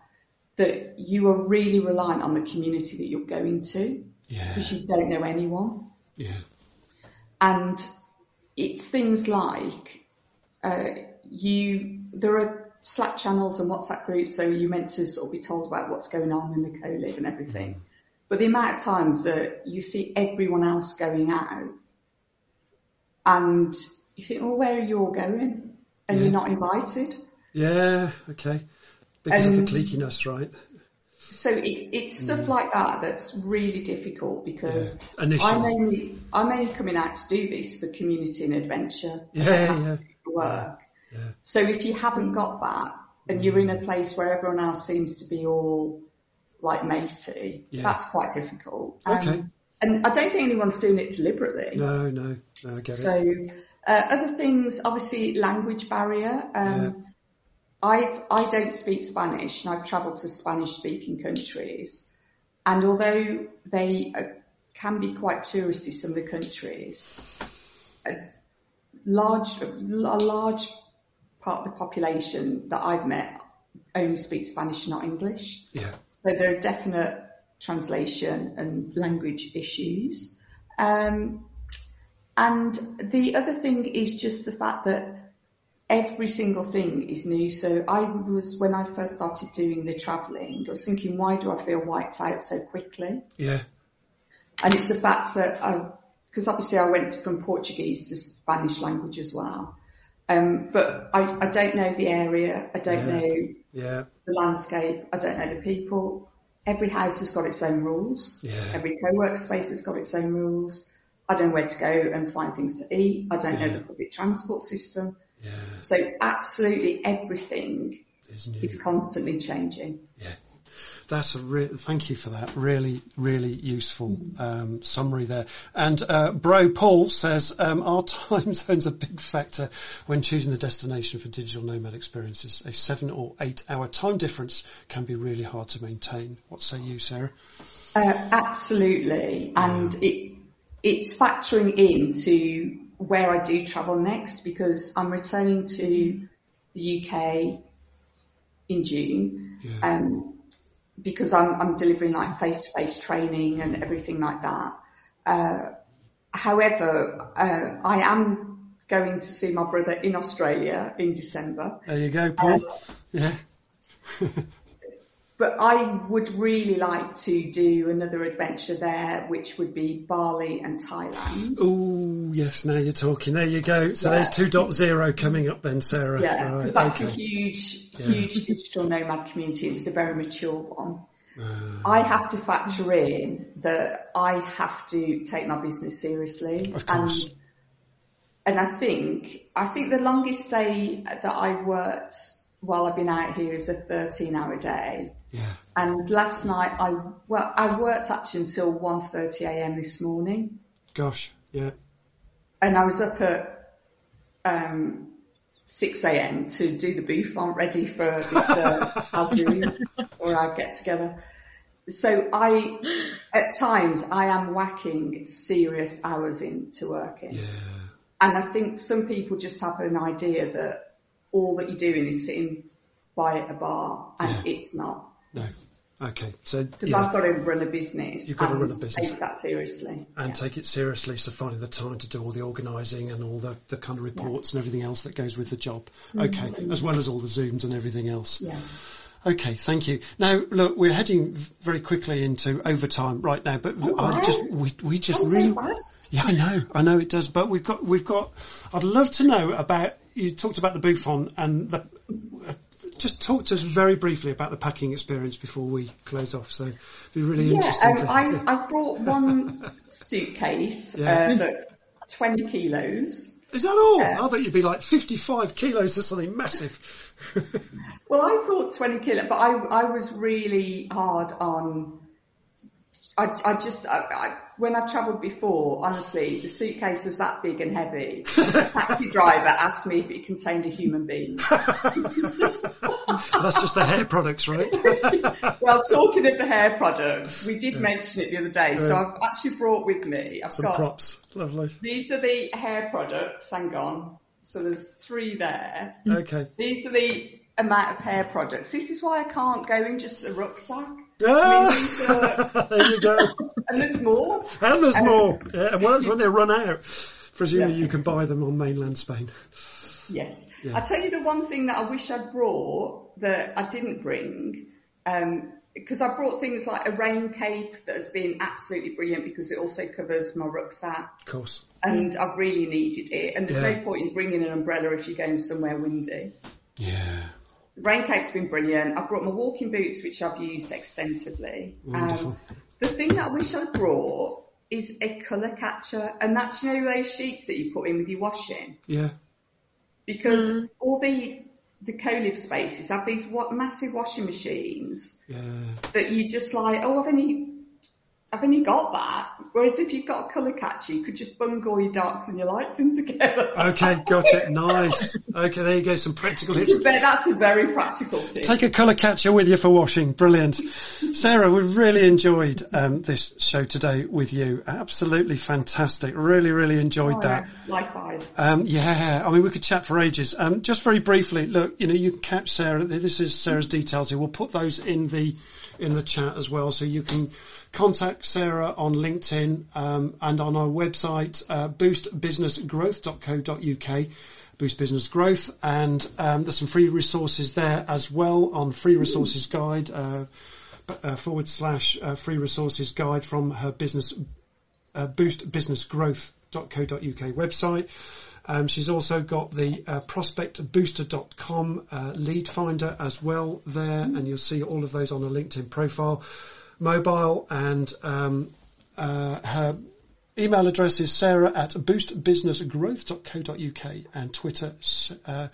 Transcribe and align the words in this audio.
that 0.58 0.98
you 0.98 1.28
are 1.28 1.46
really 1.48 1.80
reliant 1.80 2.22
on 2.22 2.34
the 2.34 2.42
community 2.42 2.98
that 2.98 3.06
you're 3.06 3.26
going 3.26 3.62
to 3.62 4.04
Yeah. 4.28 4.48
because 4.48 4.70
you 4.72 4.86
don't 4.86 5.08
know 5.08 5.22
anyone. 5.22 5.86
Yeah. 6.16 6.36
And 7.40 7.82
it's 8.56 8.88
things 8.88 9.28
like, 9.28 10.04
uh, 10.62 10.84
you, 11.30 12.00
there 12.12 12.38
are 12.38 12.72
Slack 12.80 13.16
channels 13.16 13.60
and 13.60 13.70
WhatsApp 13.70 14.06
groups, 14.06 14.36
so 14.36 14.42
you're 14.42 14.68
meant 14.70 14.90
to 14.90 15.06
sort 15.06 15.26
of 15.26 15.32
be 15.32 15.40
told 15.40 15.68
about 15.68 15.90
what's 15.90 16.08
going 16.08 16.32
on 16.32 16.54
in 16.54 16.62
the 16.62 16.78
co-live 16.78 17.16
and 17.16 17.26
everything. 17.26 17.82
But 18.28 18.38
the 18.40 18.46
amount 18.46 18.78
of 18.78 18.82
times 18.82 19.24
that 19.24 19.62
you 19.66 19.80
see 19.80 20.12
everyone 20.14 20.64
else 20.64 20.94
going 20.94 21.30
out 21.30 21.70
and 23.26 23.74
you 24.16 24.24
think, 24.24 24.42
well, 24.42 24.56
where 24.56 24.76
are 24.76 24.84
you 24.84 24.98
all 25.00 25.12
going? 25.12 25.76
And 26.08 26.18
Yeah. 26.18 26.24
you're 26.24 26.32
not 26.32 26.48
invited. 26.48 27.14
Yeah. 27.52 28.10
Okay. 28.28 28.64
Because 29.30 29.46
of 29.46 29.56
the 29.56 29.62
cliquiness, 29.62 30.26
right? 30.26 30.50
So 31.18 31.50
it, 31.50 31.90
it's 31.92 32.18
stuff 32.18 32.48
like 32.48 32.72
that 32.72 33.00
that's 33.00 33.34
really 33.34 33.82
difficult 33.82 34.44
because 34.44 34.98
Mm. 35.18 35.38
Yeah. 35.38 35.44
I'm 35.46 35.64
only, 35.64 36.18
I'm 36.32 36.50
only 36.50 36.72
coming 36.72 36.96
out 36.96 37.16
to 37.16 37.28
do 37.28 37.48
this 37.48 37.80
for 37.80 37.88
community 37.88 38.44
and 38.44 38.54
adventure. 38.54 39.20
Yeah, 39.32 39.44
don't 39.66 39.82
yeah. 39.84 39.90
to 39.90 39.96
do 39.98 40.04
the 40.26 40.32
work. 40.32 40.80
Yeah. 41.12 41.18
So 41.42 41.60
if 41.60 41.84
you 41.84 41.94
haven't 41.94 42.32
got 42.32 42.60
that 42.60 42.94
and 43.28 43.44
you're 43.44 43.58
in 43.58 43.70
a 43.70 43.80
place 43.82 44.16
where 44.16 44.36
everyone 44.36 44.58
else 44.58 44.86
seems 44.86 45.22
to 45.22 45.28
be 45.28 45.46
all 45.46 46.02
like 46.60 46.84
matey, 46.84 47.66
Yeah. 47.70 47.82
that's 47.82 48.04
quite 48.06 48.32
difficult. 48.32 49.00
Okay. 49.06 49.44
And 49.80 50.04
I 50.04 50.10
don't 50.10 50.32
think 50.32 50.42
anyone's 50.50 50.78
doing 50.78 50.98
it 50.98 51.12
deliberately. 51.12 51.76
No, 51.76 52.10
no. 52.10 52.36
No, 52.64 52.76
I 52.76 52.80
get 52.80 52.98
it. 52.98 53.02
So 53.02 53.24
uh, 53.86 54.02
other 54.10 54.36
things, 54.36 54.80
obviously 54.84 55.34
language 55.34 55.88
barrier. 55.88 56.42
Um, 56.54 57.04
I 57.82 58.22
I 58.30 58.48
don't 58.50 58.74
speak 58.74 59.02
Spanish, 59.02 59.64
and 59.64 59.74
I've 59.74 59.84
travelled 59.84 60.18
to 60.18 60.28
Spanish-speaking 60.28 61.22
countries, 61.22 62.04
and 62.66 62.84
although 62.84 63.46
they 63.66 64.12
uh, 64.16 64.22
can 64.74 65.00
be 65.00 65.14
quite 65.14 65.42
touristy, 65.42 65.92
some 65.92 66.10
of 66.10 66.16
the 66.16 66.22
countries, 66.22 67.08
a 68.06 68.30
large 69.06 69.60
a 69.60 69.66
large 69.66 70.68
part 71.40 71.60
of 71.60 71.64
the 71.64 71.78
population 71.78 72.68
that 72.68 72.82
I've 72.84 73.06
met 73.06 73.40
only 73.94 74.16
speak 74.16 74.46
Spanish, 74.46 74.88
not 74.88 75.04
English. 75.04 75.64
Yeah. 75.72 75.92
So 76.10 76.34
there 76.34 76.56
are 76.56 76.60
definite 76.60 77.24
translation 77.60 78.54
and 78.56 78.96
language 78.96 79.52
issues. 79.54 80.36
Um, 80.78 81.46
and 82.36 82.74
the 83.02 83.34
other 83.34 83.54
thing 83.54 83.84
is 83.84 84.20
just 84.20 84.44
the 84.44 84.52
fact 84.52 84.84
that 84.84 85.17
every 85.90 86.28
single 86.28 86.64
thing 86.64 87.08
is 87.08 87.24
new. 87.26 87.50
So 87.50 87.84
I 87.88 88.00
was, 88.00 88.58
when 88.58 88.74
I 88.74 88.84
first 88.84 89.14
started 89.14 89.52
doing 89.52 89.84
the 89.84 89.94
travelling, 89.94 90.66
I 90.68 90.70
was 90.70 90.84
thinking, 90.84 91.16
why 91.16 91.36
do 91.36 91.50
I 91.50 91.62
feel 91.62 91.84
wiped 91.84 92.20
out 92.20 92.42
so 92.42 92.60
quickly? 92.60 93.22
Yeah. 93.36 93.62
And 94.62 94.74
it's 94.74 94.88
the 94.88 94.96
fact 95.00 95.34
that 95.34 95.62
I, 95.64 95.86
because 96.30 96.48
obviously 96.48 96.78
I 96.78 96.90
went 96.90 97.14
from 97.14 97.42
Portuguese 97.42 98.10
to 98.10 98.16
Spanish 98.16 98.80
language 98.80 99.18
as 99.18 99.32
well. 99.34 99.76
Um, 100.28 100.68
but 100.72 101.10
I, 101.14 101.46
I 101.46 101.50
don't 101.50 101.74
know 101.74 101.94
the 101.96 102.08
area. 102.08 102.70
I 102.74 102.78
don't 102.80 103.06
Yeah. 103.08 103.20
know 103.20 103.48
Yeah. 103.72 104.04
the 104.26 104.32
landscape. 104.34 105.04
I 105.12 105.16
don't 105.16 105.38
know 105.38 105.54
the 105.54 105.62
people. 105.62 106.30
Every 106.66 106.90
house 106.90 107.20
has 107.20 107.30
got 107.30 107.46
its 107.46 107.62
own 107.62 107.82
rules. 107.82 108.40
Yeah. 108.42 108.72
Every 108.74 108.98
co-work 109.02 109.38
space 109.38 109.70
has 109.70 109.80
got 109.80 109.96
its 109.96 110.14
own 110.14 110.34
rules. 110.34 110.86
I 111.26 111.34
don't 111.34 111.48
know 111.48 111.54
where 111.54 111.66
to 111.66 111.78
go 111.78 112.10
and 112.12 112.30
find 112.30 112.54
things 112.54 112.82
to 112.82 112.94
eat. 112.94 113.28
I 113.30 113.38
don't 113.38 113.58
know 113.58 113.68
the 113.70 113.80
public 113.80 114.12
transport 114.12 114.62
system. 114.62 115.16
Yeah. 115.42 115.50
So 115.80 116.12
absolutely 116.20 117.04
everything 117.04 118.04
is 118.28 118.80
constantly 118.80 119.38
changing. 119.38 120.00
Yeah. 120.20 120.32
That's 121.08 121.34
a 121.36 121.38
re- 121.38 121.68
thank 121.68 122.10
you 122.10 122.16
for 122.16 122.30
that. 122.30 122.54
Really, 122.54 123.00
really 123.16 123.52
useful 123.52 124.18
um, 124.38 124.82
summary 124.82 125.24
there. 125.24 125.46
And 125.74 126.02
uh, 126.06 126.32
Bro 126.32 126.70
Paul 126.70 127.08
says 127.08 127.54
um, 127.58 127.82
our 127.82 128.02
time 128.04 128.52
zone's 128.52 128.86
a 128.86 128.90
big 128.90 129.20
factor 129.20 129.70
when 130.06 130.20
choosing 130.20 130.52
the 130.52 130.58
destination 130.58 131.18
for 131.18 131.28
digital 131.28 131.62
nomad 131.62 131.94
experiences. 131.94 132.62
A 132.66 132.74
seven 132.74 133.10
or 133.10 133.34
eight 133.40 133.64
hour 133.70 133.88
time 133.88 134.18
difference 134.18 134.64
can 134.88 135.04
be 135.04 135.14
really 135.14 135.44
hard 135.44 135.68
to 135.70 135.82
maintain. 135.82 136.36
What 136.50 136.60
say 136.60 136.78
you, 136.78 136.98
Sarah? 136.98 137.30
Uh, 137.96 138.00
absolutely. 138.30 139.54
And 139.56 139.94
it, 140.02 140.32
it's 140.82 141.16
factoring 141.16 141.74
into 141.78 142.87
where 142.98 143.30
I 143.30 143.42
do 143.42 143.66
travel 143.66 143.98
next 143.98 144.42
because 144.42 144.92
I'm 144.96 145.10
returning 145.10 145.66
to 145.66 146.28
the 146.74 147.08
UK 147.08 147.60
in 148.68 148.84
June. 148.84 149.58
Yeah. 149.62 149.72
um, 149.82 150.38
because 151.00 151.32
I'm, 151.32 151.60
I'm 151.60 151.76
delivering 151.76 152.12
like 152.12 152.38
face-to-face 152.38 153.00
training 153.00 153.60
and 153.60 153.82
everything 153.82 154.20
like 154.20 154.42
that. 154.42 154.72
Uh, 155.24 155.58
however, 156.32 157.32
uh, 157.36 157.86
I 157.86 158.00
am 158.00 158.74
going 158.88 159.20
to 159.20 159.26
see 159.26 159.52
my 159.52 159.64
brother 159.64 159.92
in 159.92 160.16
Australia 160.16 160.94
in 160.98 161.14
December. 161.14 161.80
There 161.86 161.98
you 161.98 162.10
go, 162.10 162.32
Paul. 162.32 162.60
Yeah. 163.12 163.32
but 165.38 165.56
I 165.60 165.84
would 166.08 166.36
really 166.36 166.74
like 166.74 167.14
to 167.22 167.52
do 167.52 167.90
another 167.90 168.24
adventure 168.24 168.74
there, 168.74 169.24
which 169.28 169.56
would 169.56 169.72
be 169.72 170.04
Bali 170.06 170.60
and 170.60 170.80
Thailand. 170.80 171.58
Oh, 171.60 172.32
yes, 172.32 172.64
now 172.64 172.74
you're 172.74 172.92
talking. 172.92 173.34
There 173.34 173.46
you 173.46 173.60
go. 173.60 173.94
So 173.94 174.10
Yeah. 174.10 174.16
there's 174.16 174.30
2.0 174.30 175.12
coming 175.12 175.48
up 175.48 175.62
then, 175.62 175.80
Sarah. 175.80 176.20
Yeah, 176.20 176.42
Right, 176.42 176.56
because 176.56 176.74
that's 176.74 177.00
a 177.00 177.04
okay. 177.04 177.12
huge, 177.12 177.88
Yeah. 177.92 178.06
huge 178.06 178.46
digital 178.46 178.84
nomad 178.84 179.30
community. 179.30 179.68
It's 179.68 179.86
a 179.86 179.92
very 179.92 180.16
mature 180.16 180.54
one. 180.58 181.02
Uh, 181.40 181.88
I 181.88 182.00
have 182.00 182.30
to 182.30 182.36
factor 182.36 182.92
in 182.92 183.52
that 183.58 184.10
I 184.16 184.40
have 184.40 184.88
to 184.88 185.20
take 185.20 185.46
my 185.46 185.56
business 185.56 186.00
seriously. 186.00 186.72
Of 186.74 186.84
course. 186.84 187.26
And, 188.46 188.58
and 188.58 188.66
I 188.66 188.74
think, 188.76 189.42
I 189.54 189.66
think 189.66 189.90
the 189.90 189.98
longest 190.00 190.50
day 190.50 191.04
that 191.04 191.24
I 191.24 191.62
worked 191.62 192.16
while 192.60 192.86
I've 192.86 192.96
been 192.96 193.08
out 193.08 193.34
here 193.34 193.54
is 193.54 193.68
a 193.68 193.74
13 193.74 194.34
hour 194.34 194.56
day. 194.56 195.12
yeah. 195.30 195.52
And 195.76 196.10
last 196.10 196.44
night 196.44 196.72
I, 196.78 196.94
well, 197.28 197.52
I 197.54 197.78
worked 197.78 198.10
actually 198.10 198.40
until 198.40 198.74
1.30am 198.74 199.76
this 199.76 200.00
morning. 200.00 200.58
Gosh, 200.94 201.32
yeah. 201.52 201.70
and 202.60 202.76
I 202.76 202.84
was 202.84 203.00
up 203.00 203.20
at 203.20 203.78
um, 204.44 205.12
6 205.66 206.04
a.m. 206.04 206.48
to 206.48 206.76
do 206.76 206.94
the 206.94 207.02
booth 207.02 207.36
on 207.36 207.50
ready 207.50 207.86
for 207.86 208.16
this 208.16 208.34
uh, 208.34 209.26
Zoom 209.34 209.76
or 210.18 210.34
our 210.34 210.54
get 210.54 210.74
together. 210.74 211.22
So 211.88 212.28
I, 212.32 212.78
at 213.32 213.56
times, 213.56 214.04
I 214.10 214.26
am 214.26 214.54
whacking 214.54 215.24
serious 215.24 216.00
hours 216.04 216.42
into 216.42 216.90
working. 216.90 217.34
Yeah. 217.34 217.42
And 218.20 218.36
I 218.36 218.52
think 218.52 218.78
some 218.78 219.06
people 219.06 219.36
just 219.36 219.60
have 219.60 219.78
an 219.80 219.96
idea 219.96 220.52
that 220.52 220.87
all 221.32 221.56
that 221.56 221.68
you're 221.68 221.78
doing 221.78 222.06
is 222.06 222.26
sitting 222.26 222.64
by 223.16 223.38
a 223.38 223.52
bar 223.52 224.12
and 224.20 224.30
Yeah. 224.46 224.52
it's 224.54 224.74
not. 224.74 225.06
No. 225.34 225.44
Okay. 226.00 226.32
So, 226.44 226.62
Because 226.64 226.90
yeah. 226.90 226.98
I've 227.04 227.12
got 227.12 227.22
to 227.22 227.32
run 227.32 227.60
a 227.60 227.66
business. 227.66 228.28
You've 228.28 228.38
got 228.38 228.50
to 228.50 228.54
run 228.54 228.70
a 228.70 228.74
business. 228.74 229.10
Take 229.10 229.18
that 229.20 229.36
seriously. 229.38 230.06
and 230.16 230.28
Yeah. 230.28 230.32
take 230.32 230.56
it 230.56 230.64
seriously. 230.64 231.16
So 231.16 231.32
finding 231.32 231.58
the 231.60 231.66
time 231.66 231.98
to 231.98 232.06
do 232.08 232.22
all 232.22 232.30
the 232.30 232.42
organising 232.42 233.10
and 233.10 233.24
all 233.24 233.40
the, 233.40 233.56
the 233.68 233.76
kind 233.76 233.98
of 233.98 234.04
reports 234.04 234.52
and 234.54 234.58
everything 234.60 234.82
else 234.82 235.02
that 235.02 235.16
goes 235.16 235.36
with 235.36 235.50
the 235.50 235.56
job. 235.56 235.86
Mm-hmm. 236.14 236.20
Okay, 236.20 236.70
as 236.72 236.82
well 236.82 236.96
as 236.98 237.08
all 237.08 237.18
the 237.18 237.26
zooms 237.26 237.64
and 237.64 237.74
everything 237.74 238.08
else. 238.08 238.40
yeah. 238.40 238.58
Okay, 239.26 239.54
thank 239.54 239.88
you. 239.88 239.98
Now, 240.20 240.40
look, 240.48 240.76
we're 240.76 240.92
heading 240.92 241.34
very 241.60 241.80
quickly 241.80 242.22
into 242.22 242.62
overtime 242.66 243.20
right 243.20 243.44
now, 243.44 243.58
but 243.58 243.74
Oh, 243.82 243.96
I 243.96 244.10
wow. 244.12 244.20
just 244.20 244.48
we 244.48 244.72
we 244.84 244.98
just 245.00 245.18
That's 245.20 245.32
really 245.34 245.52
so 245.52 245.74
yeah, 246.10 246.22
I 246.24 246.30
know, 246.32 246.62
I 246.72 246.82
know 246.82 246.98
it 247.00 247.08
does, 247.08 247.26
but 247.26 247.48
we've 247.48 247.64
got 247.64 247.84
we've 247.84 248.04
got. 248.04 248.32
I'd 248.72 248.84
love 248.84 249.10
to 249.12 249.24
know 249.24 249.52
about 249.52 249.94
you 250.18 250.32
talked 250.32 250.58
about 250.58 250.74
the 250.74 250.80
Buffon 250.80 251.30
and 251.36 251.70
the. 251.70 251.86
uh, 252.48 252.52
Just 252.98 253.22
talk 253.22 253.44
to 253.46 253.54
us 253.54 253.60
very 253.60 253.94
briefly 253.94 254.32
about 254.32 254.50
the 254.50 254.56
packing 254.56 254.92
experience 254.92 255.36
before 255.36 255.64
we 255.66 255.88
close 256.04 256.34
off. 256.34 256.50
So, 256.50 256.64
it'd 256.64 256.78
be 257.14 257.22
really 257.22 257.44
Yeah, 257.44 257.56
interesting 257.56 257.90
um, 257.90 257.96
to. 257.98 258.10
I, 258.10 258.52
I 258.64 258.66
brought 258.66 258.98
one 259.16 259.70
suitcase 259.86 260.96
Yeah. 260.98 261.30
uh, 261.30 261.36
that's 261.36 261.70
20 262.16 262.50
kilos. 262.50 263.30
Is 263.52 263.62
that 263.62 263.70
all? 263.70 263.98
Yeah. 264.00 264.22
I 264.22 264.28
thought 264.28 264.42
you'd 264.42 264.52
be 264.52 264.60
like 264.62 264.82
55 264.82 265.54
kilos 265.54 265.96
or 265.96 266.02
something 266.02 266.36
massive. 266.36 267.14
Well, 268.10 268.22
I 268.22 268.42
thought 268.46 268.74
20 268.74 269.00
kilo, 269.00 269.26
but 269.28 269.34
I, 269.36 269.82
I 269.82 269.84
was 269.84 270.10
really 270.12 270.88
hard 270.90 271.30
on. 271.32 271.97
I, 273.18 273.36
I 273.44 273.54
just, 273.54 273.84
I, 273.84 273.98
I, 273.98 274.36
when 274.58 274.76
I've 274.76 274.90
travelled 274.90 275.20
before, 275.20 275.84
honestly, 275.84 276.38
the 276.40 276.46
suitcase 276.46 277.04
was 277.04 277.18
that 277.18 277.42
big 277.42 277.60
and 277.60 277.76
heavy. 277.76 278.22
The 278.22 278.70
taxi 278.72 279.10
driver 279.12 279.48
asked 279.48 279.86
me 279.86 279.98
if 279.98 280.10
it 280.10 280.26
contained 280.26 280.66
a 280.66 280.68
human 280.68 281.06
being. 281.06 281.36
That's 281.38 281.50
just 283.60 283.74
the 283.74 283.84
hair 283.84 284.04
products, 284.04 284.46
right? 284.46 284.72
Well, 285.60 285.82
talking 285.82 286.26
of 286.26 286.38
the 286.38 286.46
hair 286.46 286.76
products, 286.76 287.44
we 287.44 287.58
did 287.58 287.80
mention 287.80 288.22
it 288.22 288.30
the 288.30 288.38
other 288.38 288.48
day, 288.48 288.76
so 288.78 288.94
I've 288.94 289.18
actually 289.22 289.56
brought 289.56 289.84
with 289.84 290.04
me, 290.04 290.40
I've 290.42 290.52
Some 290.52 290.66
got 290.66 290.76
props. 290.76 291.20
Lovely. 291.34 291.70
These 291.80 292.12
are 292.12 292.20
the 292.20 292.50
hair 292.52 292.88
products, 292.90 293.50
hang 293.50 293.74
on. 293.74 294.16
So 294.40 294.62
there's 294.62 294.94
three 294.94 295.36
there. 295.36 295.96
Okay. 296.08 296.46
These 296.56 296.86
are 296.86 296.92
the 296.92 297.40
amount 297.58 297.98
of 297.98 298.04
hair 298.04 298.24
products. 298.24 298.72
This 298.72 298.90
is 298.90 299.02
why 299.02 299.20
I 299.20 299.24
can't 299.24 299.66
go 299.66 299.84
in 299.84 299.98
just 299.98 300.24
a 300.24 300.32
rucksack. 300.32 300.88
Ah! 301.26 302.66
there 302.70 302.90
you 302.90 303.00
go. 303.00 303.18
And 303.70 303.82
there's 303.82 304.00
more. 304.00 304.46
And 304.62 304.82
there's 304.82 304.96
Um, 304.96 305.04
more. 305.06 305.38
Yeah, 305.52 305.74
and 305.74 305.82
once 305.82 306.06
when 306.06 306.16
they 306.16 306.26
run 306.26 306.50
out, 306.50 306.80
presumably 307.34 307.74
Yeah. 307.74 307.80
you 307.82 307.88
can 307.88 308.00
buy 308.02 308.24
them 308.24 308.42
on 308.42 308.56
mainland 308.56 308.96
Spain. 308.96 309.28
Yes. 310.08 310.48
Yeah. 310.64 310.74
I'll 310.76 310.82
tell 310.82 310.98
you 311.02 311.10
the 311.10 311.20
one 311.22 311.46
thing 311.48 311.66
that 311.66 311.76
I 311.76 311.82
wish 311.90 312.10
I'd 312.10 312.32
brought 312.32 313.20
that 313.20 313.58
I 313.58 313.68
didn't 313.68 314.00
bring, 314.02 314.68
um, 315.04 315.52
because 315.74 316.00
I 316.00 316.14
brought 316.16 316.40
things 316.40 316.66
like 316.66 316.88
a 316.88 316.92
rain 316.92 317.28
cape 317.34 317.84
that 317.84 317.96
has 317.96 318.08
been 318.08 318.38
absolutely 318.40 318.90
brilliant 318.94 319.24
because 319.24 319.52
it 319.52 319.58
also 319.58 319.86
covers 319.86 320.34
my 320.34 320.46
rucksack 320.46 321.10
Of 321.20 321.26
course. 321.26 321.64
and 321.82 322.16
I've 322.16 322.38
really 322.38 322.64
needed 322.64 323.12
it. 323.12 323.34
And 323.36 323.46
there's 323.46 323.62
Yeah. 323.62 323.80
no 323.80 323.84
point 323.84 324.08
in 324.08 324.14
bringing 324.14 324.42
an 324.44 324.50
umbrella 324.50 324.94
if 324.94 325.06
you're 325.06 325.16
going 325.18 325.36
somewhere 325.36 325.76
windy. 325.76 326.32
Yeah. 326.78 327.28
The 327.78 327.84
raincape's 327.84 328.32
been 328.32 328.48
brilliant. 328.48 328.98
I've 328.98 329.08
brought 329.08 329.22
my 329.22 329.30
walking 329.30 329.70
boots, 329.70 330.02
which 330.02 330.20
I've 330.20 330.40
used 330.40 330.72
extensively. 330.72 331.76
Wonderful. 331.84 332.30
Um, 332.30 332.56
the 332.80 332.88
thing 332.88 333.08
that 333.10 333.26
I 333.26 333.28
wish 333.28 333.54
I'd 333.54 333.72
brought 333.72 334.44
is 334.68 334.98
a 335.00 335.20
colour 335.20 335.54
catcher, 335.56 336.12
and 336.20 336.36
that's 336.36 336.62
you 336.62 336.72
know 336.74 336.92
those 336.92 337.10
sheets 337.10 337.46
that 337.46 337.56
you 337.56 337.72
put 337.72 337.88
in 337.88 337.98
with 337.98 338.08
your 338.08 338.18
washing, 338.20 338.78
Yeah. 338.86 339.10
because 340.06 340.66
all 340.80 340.98
the 340.98 341.42
the 341.82 341.92
co-live 341.92 342.36
spaces 342.36 342.88
have 342.88 343.06
these 343.06 343.24
what 343.26 343.52
massive 343.52 343.94
washing 343.94 344.24
machines 344.24 345.16
Yeah. 345.28 345.38
that 345.92 346.10
you 346.10 346.28
just 346.28 346.52
like, 346.54 346.80
oh, 346.82 347.00
I've 347.00 347.06
only 347.06 347.46
I've 348.30 348.44
you 348.44 348.62
got 348.62 348.92
that. 348.92 349.30
Whereas 349.52 349.78
if 349.78 349.94
you've 349.94 350.04
got 350.04 350.28
a 350.28 350.32
colour 350.32 350.52
catcher, 350.52 350.92
you 350.92 351.02
could 351.02 351.16
just 351.16 351.38
bungle 351.38 351.80
your 351.80 351.90
darks 351.90 352.28
and 352.28 352.36
your 352.36 352.46
lights 352.46 352.78
in 352.78 352.94
together. 352.94 353.50
Okay, 353.56 354.02
got 354.06 354.26
it. 354.26 354.50
Nice. 354.50 355.16
Okay, 355.34 355.62
there 355.62 355.76
you 355.76 355.82
go. 355.82 355.96
Some 355.96 356.14
practical 356.14 356.54
tips. 356.54 356.78
That's 356.82 357.26
a 357.26 357.34
very 357.34 357.72
practical 357.72 358.20
tip. 358.20 358.42
Take 358.42 358.62
a 358.62 358.70
colour 358.70 358.94
catcher 358.94 359.32
with 359.32 359.48
you 359.48 359.56
for 359.56 359.70
washing. 359.70 360.12
Brilliant. 360.12 360.60
Sarah, 361.12 361.50
we've 361.50 361.76
really 361.76 362.06
enjoyed 362.06 362.62
um, 362.74 363.00
this 363.00 363.34
show 363.38 363.64
today 363.64 364.04
with 364.04 364.34
you. 364.34 364.62
Absolutely 364.66 365.36
fantastic. 365.36 366.14
Really, 366.14 366.50
really 366.50 366.78
enjoyed 366.78 367.16
Oh, 367.16 367.20
that. 367.20 367.48
Likewise. 367.66 368.30
Um, 368.36 368.64
yeah, 368.66 369.22
I 369.24 369.30
mean, 369.30 369.42
we 369.42 369.50
could 369.50 369.62
chat 369.62 369.86
for 369.86 369.98
ages. 369.98 370.34
Um, 370.38 370.60
just 370.60 370.82
very 370.82 370.98
briefly, 370.98 371.46
look, 371.46 371.76
you 371.80 371.86
know, 371.86 371.94
you 371.94 372.10
can 372.12 372.20
catch 372.20 372.52
Sarah. 372.52 372.84
This 372.84 373.20
is 373.20 373.34
Sarah's 373.34 373.66
details 373.66 374.10
here. 374.10 374.18
We'll 374.18 374.28
put 374.28 374.52
those 374.52 374.78
in 374.84 375.08
the 375.08 375.34
in 375.78 375.94
the 375.94 376.02
chat 376.02 376.36
as 376.36 376.50
well, 376.50 376.72
so 376.72 376.84
you 376.84 377.02
can 377.02 377.30
contact 377.72 378.24
Sarah 378.24 378.74
on 378.76 378.94
LinkedIn 378.94 379.64
um, 379.74 380.14
and 380.20 380.40
on 380.40 380.56
our 380.56 380.68
website, 380.68 381.44
uh, 381.48 381.68
boostbusinessgrowth.co.uk. 381.68 384.06
Boost 384.58 384.76
Business 384.76 385.06
Growth, 385.06 385.56
and 385.62 386.04
um, 386.18 386.42
there's 386.42 386.58
some 386.58 386.66
free 386.66 386.88
resources 386.88 387.52
there 387.52 387.84
as 387.86 388.10
well 388.10 388.50
on 388.54 388.72
Free 388.72 388.96
Resources 388.96 389.46
Guide 389.46 389.88
uh, 389.88 390.24
uh, 391.04 391.14
forward 391.14 391.46
slash 391.46 391.96
uh, 392.02 392.16
Free 392.16 392.38
Resources 392.38 392.90
Guide 392.90 393.24
from 393.24 393.52
her 393.52 393.70
business 393.70 394.14
uh, 394.96 395.06
boostbusinessgrowth.co.uk 395.06 397.36
website. 397.36 397.88
Um, 398.48 398.66
she's 398.66 398.88
also 398.88 399.22
got 399.22 399.50
the 399.50 399.84
uh, 399.86 400.00
prospectbooster.com 400.00 401.86
uh, 401.92 402.12
lead 402.16 402.48
finder 402.48 402.96
as 402.98 403.22
well 403.22 403.60
there, 403.66 404.00
and 404.00 404.26
you'll 404.26 404.38
see 404.38 404.62
all 404.62 404.84
of 404.84 404.90
those 404.90 405.12
on 405.12 405.20
her 405.20 405.28
LinkedIn 405.28 405.68
profile, 405.68 406.22
mobile, 406.80 407.46
and 407.50 407.92
um, 408.02 408.54
uh, 408.96 409.38
her 409.46 409.76
email 410.38 410.66
address 410.66 410.98
is 411.00 411.12
sarah 411.12 411.52
at 411.54 411.70
boostbusinessgrowth.co.uk 411.70 413.94
and 414.14 414.32
Twitter, 414.32 414.72
uh, 415.26 415.48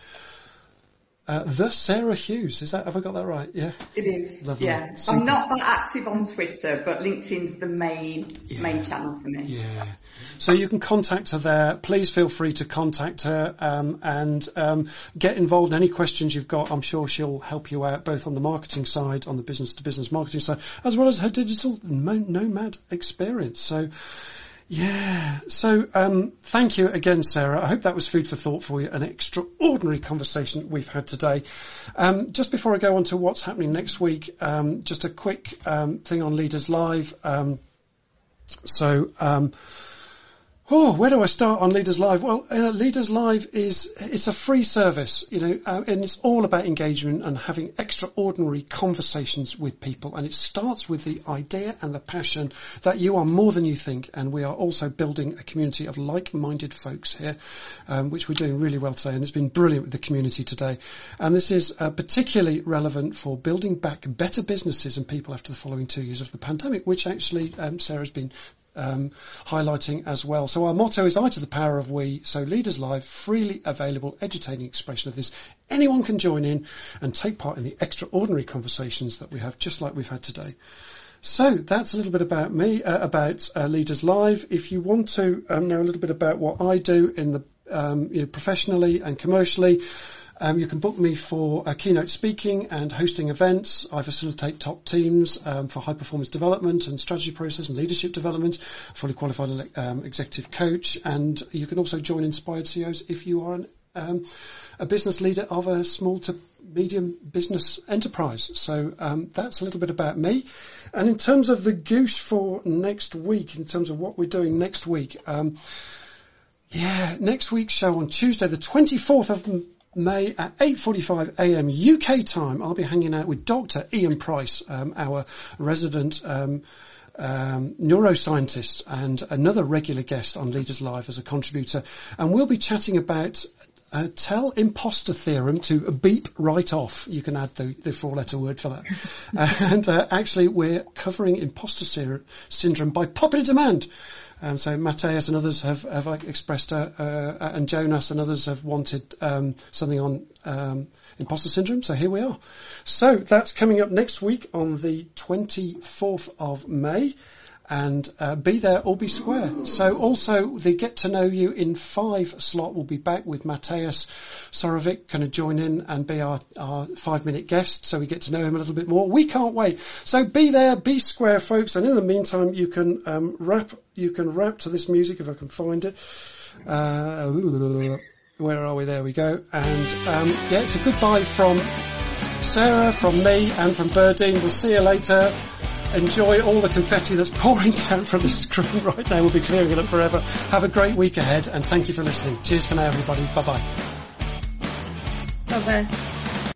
uh, 1.27 1.45
the 1.45 1.71
Sarah 1.71 2.15
Hughes. 2.15 2.61
Is 2.61 2.73
that 2.73 2.85
have 2.85 2.97
I 2.97 3.01
got 3.01 3.15
that 3.15 3.25
right? 3.25 3.49
Yeah. 3.55 3.73
It 3.97 4.03
is. 4.03 4.47
Lovely. 4.47 4.67
Yeah. 4.67 4.95
Super. 4.95 5.19
I'm 5.19 5.25
not 5.25 5.49
that 5.49 5.61
active 5.61 6.07
on 6.07 6.27
Twitter, 6.27 6.83
but 6.85 7.01
LinkedIn's 7.01 7.59
the 7.59 7.67
main 7.67 8.29
Yeah. 8.47 8.61
main 8.61 8.85
channel 8.85 9.19
for 9.21 9.29
me. 9.29 9.45
Yeah. 9.45 9.87
So 10.39 10.53
you 10.53 10.69
can 10.69 10.81
contact 10.81 11.31
her 11.31 11.39
there. 11.39 11.77
Please 11.77 12.11
feel 12.11 12.29
free 12.29 12.53
to 12.55 12.65
contact 12.65 13.23
her 13.23 13.55
um, 13.59 14.01
and 14.03 14.47
um, 14.57 14.91
get 15.17 15.37
involved. 15.39 15.73
in 15.73 15.77
Any 15.77 15.89
questions 15.89 16.35
you've 16.35 16.49
got, 16.49 16.71
I'm 16.71 16.83
sure 16.83 17.09
she'll 17.09 17.39
help 17.39 17.71
you 17.71 17.85
out 17.85 18.05
both 18.05 18.27
on 18.27 18.35
the 18.35 18.41
marketing 18.41 18.85
side, 18.85 19.27
on 19.27 19.37
the 19.37 19.43
business 19.43 19.75
to 19.75 19.83
business 19.83 20.13
marketing 20.13 20.41
side, 20.41 20.59
as 20.85 20.97
well 20.97 21.09
as 21.09 21.19
her 21.21 21.31
digital 21.31 21.79
nomad 21.83 22.77
experience. 22.91 23.61
So. 23.61 23.89
Yeah. 24.69 25.41
So, 25.49 25.87
um, 25.95 26.33
thank 26.43 26.79
you 26.79 26.89
again, 26.89 27.23
Sarah. 27.23 27.63
I 27.63 27.67
hope 27.67 27.83
that 27.83 27.95
was 27.95 28.09
food 28.09 28.27
for 28.27 28.37
thought 28.37 28.63
for 28.63 28.81
you. 28.81 28.89
An 28.91 29.03
extraordinary 29.03 29.99
conversation 29.99 30.71
we've 30.71 30.89
had 30.89 31.07
today. 31.07 31.43
Um, 31.97 32.33
just 32.33 32.51
before 32.51 32.75
I 32.75 32.79
go 32.79 32.97
on 32.97 33.05
to 33.05 33.17
what's 33.17 33.43
happening 33.43 33.73
next 33.73 34.01
week, 34.01 34.35
um, 34.41 34.83
just 34.83 35.05
a 35.05 35.11
quick 35.11 35.59
um, 35.67 35.99
thing 35.99 36.23
on 36.23 36.35
Leaders 36.35 36.69
Live. 36.69 37.15
Um, 37.23 37.59
so, 38.47 39.11
um, 39.21 39.53
Oh, 40.71 40.97
where 40.97 41.11
do 41.11 41.23
I 41.23 41.27
start 41.27 41.61
on 41.61 41.75
Leaders 41.75 41.99
Live? 41.99 42.23
Well, 42.23 42.47
uh, 42.51 42.71
Leaders 42.71 43.11
Live 43.11 43.49
is, 43.53 43.93
it's 44.01 44.29
a 44.29 44.33
free 44.33 44.63
service, 44.63 45.23
you 45.31 45.39
know, 45.39 45.61
uh, 45.67 45.85
and 45.87 46.03
it's 46.03 46.17
all 46.21 46.47
about 46.47 46.65
engagement 46.65 47.23
and 47.23 47.37
having 47.37 47.75
extraordinary 47.79 48.63
conversations 48.63 49.59
with 49.59 49.79
people. 49.79 50.17
And 50.17 50.27
it 50.27 50.33
starts 50.33 50.89
with 50.89 51.05
the 51.05 51.21
idea 51.29 51.77
and 51.83 51.95
the 51.95 52.01
passion 52.01 52.51
that 52.81 52.99
you 52.99 53.19
are 53.19 53.27
more 53.27 53.53
than 53.53 53.67
you 53.67 53.75
think. 53.75 54.09
And 54.15 54.33
we 54.33 54.45
are 54.45 54.55
also 54.55 54.89
building 54.89 55.35
a 55.39 55.43
community 55.43 55.85
of 55.85 55.99
like-minded 55.99 56.73
folks 56.73 57.15
here, 57.15 57.37
um, 57.87 58.09
which 58.09 58.31
we're 58.31 58.35
doing 58.35 58.59
really 58.59 58.79
well 58.79 58.95
today. 58.95 59.17
And 59.17 59.23
it's 59.23 59.33
been 59.33 59.51
brilliant 59.51 59.83
with 59.83 59.93
the 59.93 59.99
community 59.99 60.45
today. 60.45 60.79
And 61.19 61.37
this 61.37 61.51
is 61.51 61.75
uh, 61.79 61.91
particularly 61.91 62.63
relevant 62.63 63.17
for 63.17 63.37
building 63.37 63.75
back 63.75 64.07
better 64.09 64.43
businesses 64.43 64.97
and 64.97 65.07
people 65.07 65.35
after 65.35 65.53
the 65.53 65.59
following 65.59 65.89
two 65.89 66.03
years 66.03 66.23
of 66.23 66.33
the 66.33 66.39
pandemic, 66.39 66.87
which 66.87 67.07
actually 67.07 67.53
um, 67.59 67.79
Sarah's 67.79 68.09
been 68.09 68.33
um, 68.77 69.11
highlighting 69.47 70.07
as 70.07 70.25
well. 70.25 70.49
So 70.49 70.67
our 70.67 70.75
motto 70.75 71.07
is 71.07 71.17
I 71.17 71.29
to 71.29 71.41
the 71.41 71.47
power 71.47 71.79
of 71.79 71.91
we. 71.91 72.21
So 72.25 72.43
Leaders 72.43 72.79
Live, 72.79 73.05
freely 73.05 73.63
available, 73.65 74.17
edutainment 74.21 74.67
expression 74.67 75.09
of 75.09 75.17
this. 75.17 75.33
Anyone 75.71 76.03
can 76.03 76.19
join 76.19 76.45
in 76.45 76.67
and 77.01 77.15
take 77.15 77.39
part 77.39 77.57
in 77.57 77.65
the 77.65 77.77
extraordinary 77.81 78.45
conversations 78.45 79.19
that 79.19 79.31
we 79.31 79.41
have, 79.41 79.59
just 79.59 79.81
like 79.81 79.95
we've 79.95 80.09
had 80.09 80.23
today. 80.23 80.55
So 81.21 81.55
that's 81.55 81.95
a 81.95 81.97
little 81.97 82.13
bit 82.13 82.21
about 82.21 82.53
me, 82.53 82.83
uh, 82.83 83.03
about 83.03 83.49
uh, 83.57 83.67
Leaders 83.67 84.05
Live. 84.05 84.47
If 84.51 84.73
you 84.73 84.81
want 84.81 85.09
to 85.11 85.45
um, 85.49 85.69
know 85.69 85.81
a 85.81 85.85
little 85.85 86.01
bit 86.01 86.11
about 86.11 86.39
what 86.39 86.61
I 86.61 86.79
do 86.79 87.15
in 87.17 87.33
the 87.33 87.45
um, 87.71 88.11
you 88.13 88.21
know, 88.21 88.27
professionally 88.27 89.01
and 89.01 89.19
commercially, 89.19 89.81
um, 90.41 90.59
you 90.59 90.67
can 90.67 90.81
book 90.81 90.99
me 90.99 91.15
for 91.15 91.63
uh, 91.67 91.75
keynote 91.75 92.11
speaking 92.11 92.67
and 92.67 92.91
hosting 92.91 93.29
events. 93.29 93.87
I 93.93 94.03
facilitate 94.03 94.61
top 94.61 94.85
teams 94.85 95.45
um, 95.47 95.69
for 95.69 95.81
high 95.81 95.95
performance 95.95 96.29
development 96.29 96.89
and 96.89 97.01
strategy 97.01 97.31
process 97.31 97.69
and 97.69 97.79
leadership 97.79 98.13
development, 98.13 98.57
fully 98.95 99.15
qualified 99.15 99.71
um, 99.77 100.05
executive 100.05 100.51
coach. 100.51 100.99
And 101.05 101.41
you 101.53 101.67
can 101.67 101.79
also 101.79 102.01
join 102.01 102.25
Inspired 102.25 102.67
CEOs 102.67 103.03
if 103.09 103.27
you 103.27 103.47
are 103.47 103.55
an, 103.55 103.69
um, 103.95 104.27
a 104.79 104.87
business 104.87 105.21
leader 105.21 105.43
of 105.43 105.69
a 105.69 105.85
small 105.85 106.19
to 106.21 106.37
medium 106.65 107.17
business 107.31 107.79
enterprise. 107.89 108.51
So 108.59 108.93
um, 108.99 109.31
that's 109.33 109.61
a 109.61 109.65
little 109.65 109.81
bit 109.81 109.91
about 109.91 110.19
me. 110.19 110.47
And 110.93 111.09
in 111.09 111.17
terms 111.17 111.49
of 111.49 111.63
the 111.63 111.73
goose 111.73 112.19
for 112.19 112.61
next 112.65 113.15
week, 113.15 113.57
in 113.57 113.67
terms 113.67 113.91
of 113.91 114.01
what 114.01 114.19
we're 114.19 114.29
doing 114.29 114.59
next 114.59 114.87
week, 114.87 115.17
um, 115.27 115.59
yeah, 116.71 117.17
next 117.21 117.53
week's 117.53 117.75
show 117.75 117.99
on 117.99 118.09
Tuesday, 118.09 118.49
the 118.49 118.57
24th 118.57 119.31
of 119.31 119.45
May 119.97 120.35
at 120.37 120.57
8:45 120.59 121.39
a.m. 121.39 121.69
UK 121.69 122.25
time. 122.25 122.63
I'll 122.63 122.75
be 122.75 122.83
hanging 122.83 123.15
out 123.15 123.27
with 123.27 123.45
Dr. 123.45 123.87
Ian 123.93 124.19
Price, 124.19 124.63
um, 124.69 124.95
our 124.97 125.27
resident 125.59 126.23
um, 126.25 126.63
um, 127.17 127.75
neuroscientist, 127.81 128.83
and 128.87 129.23
another 129.31 129.65
regular 129.65 130.03
guest 130.03 130.37
on 130.37 130.53
Leaders 130.53 130.81
Live 130.81 131.09
as 131.09 131.19
a 131.19 131.23
contributor, 131.23 131.83
and 132.19 132.33
we'll 132.33 132.47
be 132.47 132.59
chatting 132.59 132.97
about. 132.97 133.45
Uh, 133.93 134.09
tell 134.17 134.51
imposter 134.51 135.13
theorem 135.13 135.61
to 135.61 135.93
beep 135.93 136.29
right 136.37 136.73
off. 136.73 137.07
You 137.09 137.23
can 137.23 137.37
add 137.37 137.55
the, 137.55 137.77
the 137.79 137.93
four-letter 137.93 138.37
word 138.37 138.61
for 138.61 138.71
that. 138.71 139.61
and 139.61 139.89
uh, 139.89 140.09
actually, 140.11 140.49
we're 140.49 140.83
covering 140.95 141.37
imposter 141.37 142.21
syndrome 142.49 142.91
by 142.91 143.07
popular 143.07 143.45
demand. 143.45 143.87
Um, 144.45 144.59
so 144.59 144.77
Matthias 144.77 145.29
and 145.29 145.39
others 145.39 145.63
have, 145.63 145.83
have 145.85 146.07
expressed, 146.25 146.71
uh, 146.71 146.91
uh, 146.99 147.51
and 147.55 147.67
Jonas 147.67 148.11
and 148.11 148.21
others 148.21 148.45
have 148.45 148.63
wanted 148.63 149.15
um, 149.23 149.55
something 149.71 149.99
on 149.99 150.27
um, 150.45 150.89
imposter 151.19 151.49
syndrome. 151.49 151.83
So 151.83 151.95
here 151.95 152.11
we 152.11 152.21
are. 152.21 152.39
So 152.85 153.17
that's 153.17 153.53
coming 153.53 153.81
up 153.81 153.91
next 153.91 154.21
week 154.21 154.51
on 154.53 154.77
the 154.77 155.05
24th 155.17 156.29
of 156.39 156.69
May 156.69 157.15
and 157.69 158.09
uh, 158.19 158.35
be 158.35 158.59
there 158.59 158.83
or 158.83 158.97
be 158.97 159.09
square. 159.09 159.51
So 159.65 159.97
also 159.97 160.59
the 160.59 160.75
get 160.75 160.97
to 160.97 161.09
know 161.09 161.23
you 161.23 161.51
in 161.51 161.75
five 161.75 162.29
slot 162.43 162.75
will 162.75 162.85
be 162.85 162.99
back 162.99 163.25
with 163.25 163.45
Mateus 163.45 164.07
Sorovic 164.53 165.09
going 165.09 165.23
to 165.23 165.29
join 165.29 165.59
in 165.59 165.87
and 165.89 166.07
be 166.07 166.21
our, 166.21 166.41
our 166.59 166.87
five 166.87 167.25
minute 167.25 167.47
guest 167.47 167.87
so 167.87 167.99
we 167.99 168.07
get 168.07 168.23
to 168.23 168.33
know 168.33 168.45
him 168.45 168.55
a 168.55 168.59
little 168.59 168.75
bit 168.75 168.87
more. 168.87 169.09
We 169.09 169.25
can't 169.25 169.55
wait. 169.55 169.81
So 170.05 170.25
be 170.25 170.51
there, 170.51 170.77
be 170.77 170.99
square 170.99 171.41
folks 171.41 171.77
and 171.77 171.87
in 171.87 171.95
the 171.95 172.03
meantime 172.03 172.53
you 172.53 172.69
can 172.69 173.01
um, 173.07 173.37
rap, 173.39 173.71
you 173.95 174.11
can 174.11 174.31
rap 174.31 174.59
to 174.61 174.69
this 174.69 174.89
music 174.89 175.21
if 175.21 175.29
I 175.29 175.35
can 175.35 175.49
find 175.49 175.85
it. 175.87 175.97
Uh, 176.67 177.33
where 178.37 178.65
are 178.65 178.75
we? 178.75 178.85
There 178.85 179.03
we 179.03 179.13
go. 179.13 179.43
And 179.53 180.09
um, 180.09 180.29
yeah, 180.51 180.61
it's 180.61 180.75
a 180.75 180.81
goodbye 180.81 181.25
from 181.25 181.59
Sarah, 182.43 182.93
from 182.93 183.23
me 183.25 183.51
and 183.53 183.75
from 183.75 183.89
Berdine. 183.89 184.41
We'll 184.43 184.51
see 184.51 184.73
you 184.73 184.81
later 184.81 185.35
enjoy 185.95 186.41
all 186.43 186.61
the 186.61 186.69
confetti 186.69 187.15
that's 187.15 187.31
pouring 187.31 187.71
down 187.89 188.05
from 188.05 188.23
the 188.23 188.29
screen 188.29 188.85
right 188.85 189.09
now. 189.11 189.23
We'll 189.23 189.33
be 189.33 189.41
clearing 189.41 189.71
it 189.71 189.79
up 189.79 189.87
forever. 189.87 190.21
Have 190.51 190.65
a 190.65 190.69
great 190.69 190.97
week 190.97 191.17
ahead 191.17 191.49
and 191.49 191.65
thank 191.65 191.89
you 191.89 191.95
for 191.95 192.03
listening. 192.03 192.43
Cheers 192.43 192.67
for 192.67 192.75
now 192.75 192.87
everybody. 192.87 193.25
Bye 193.35 193.43
bye. 193.43 193.77
Bye 195.49 195.85
bye. 195.85 196.21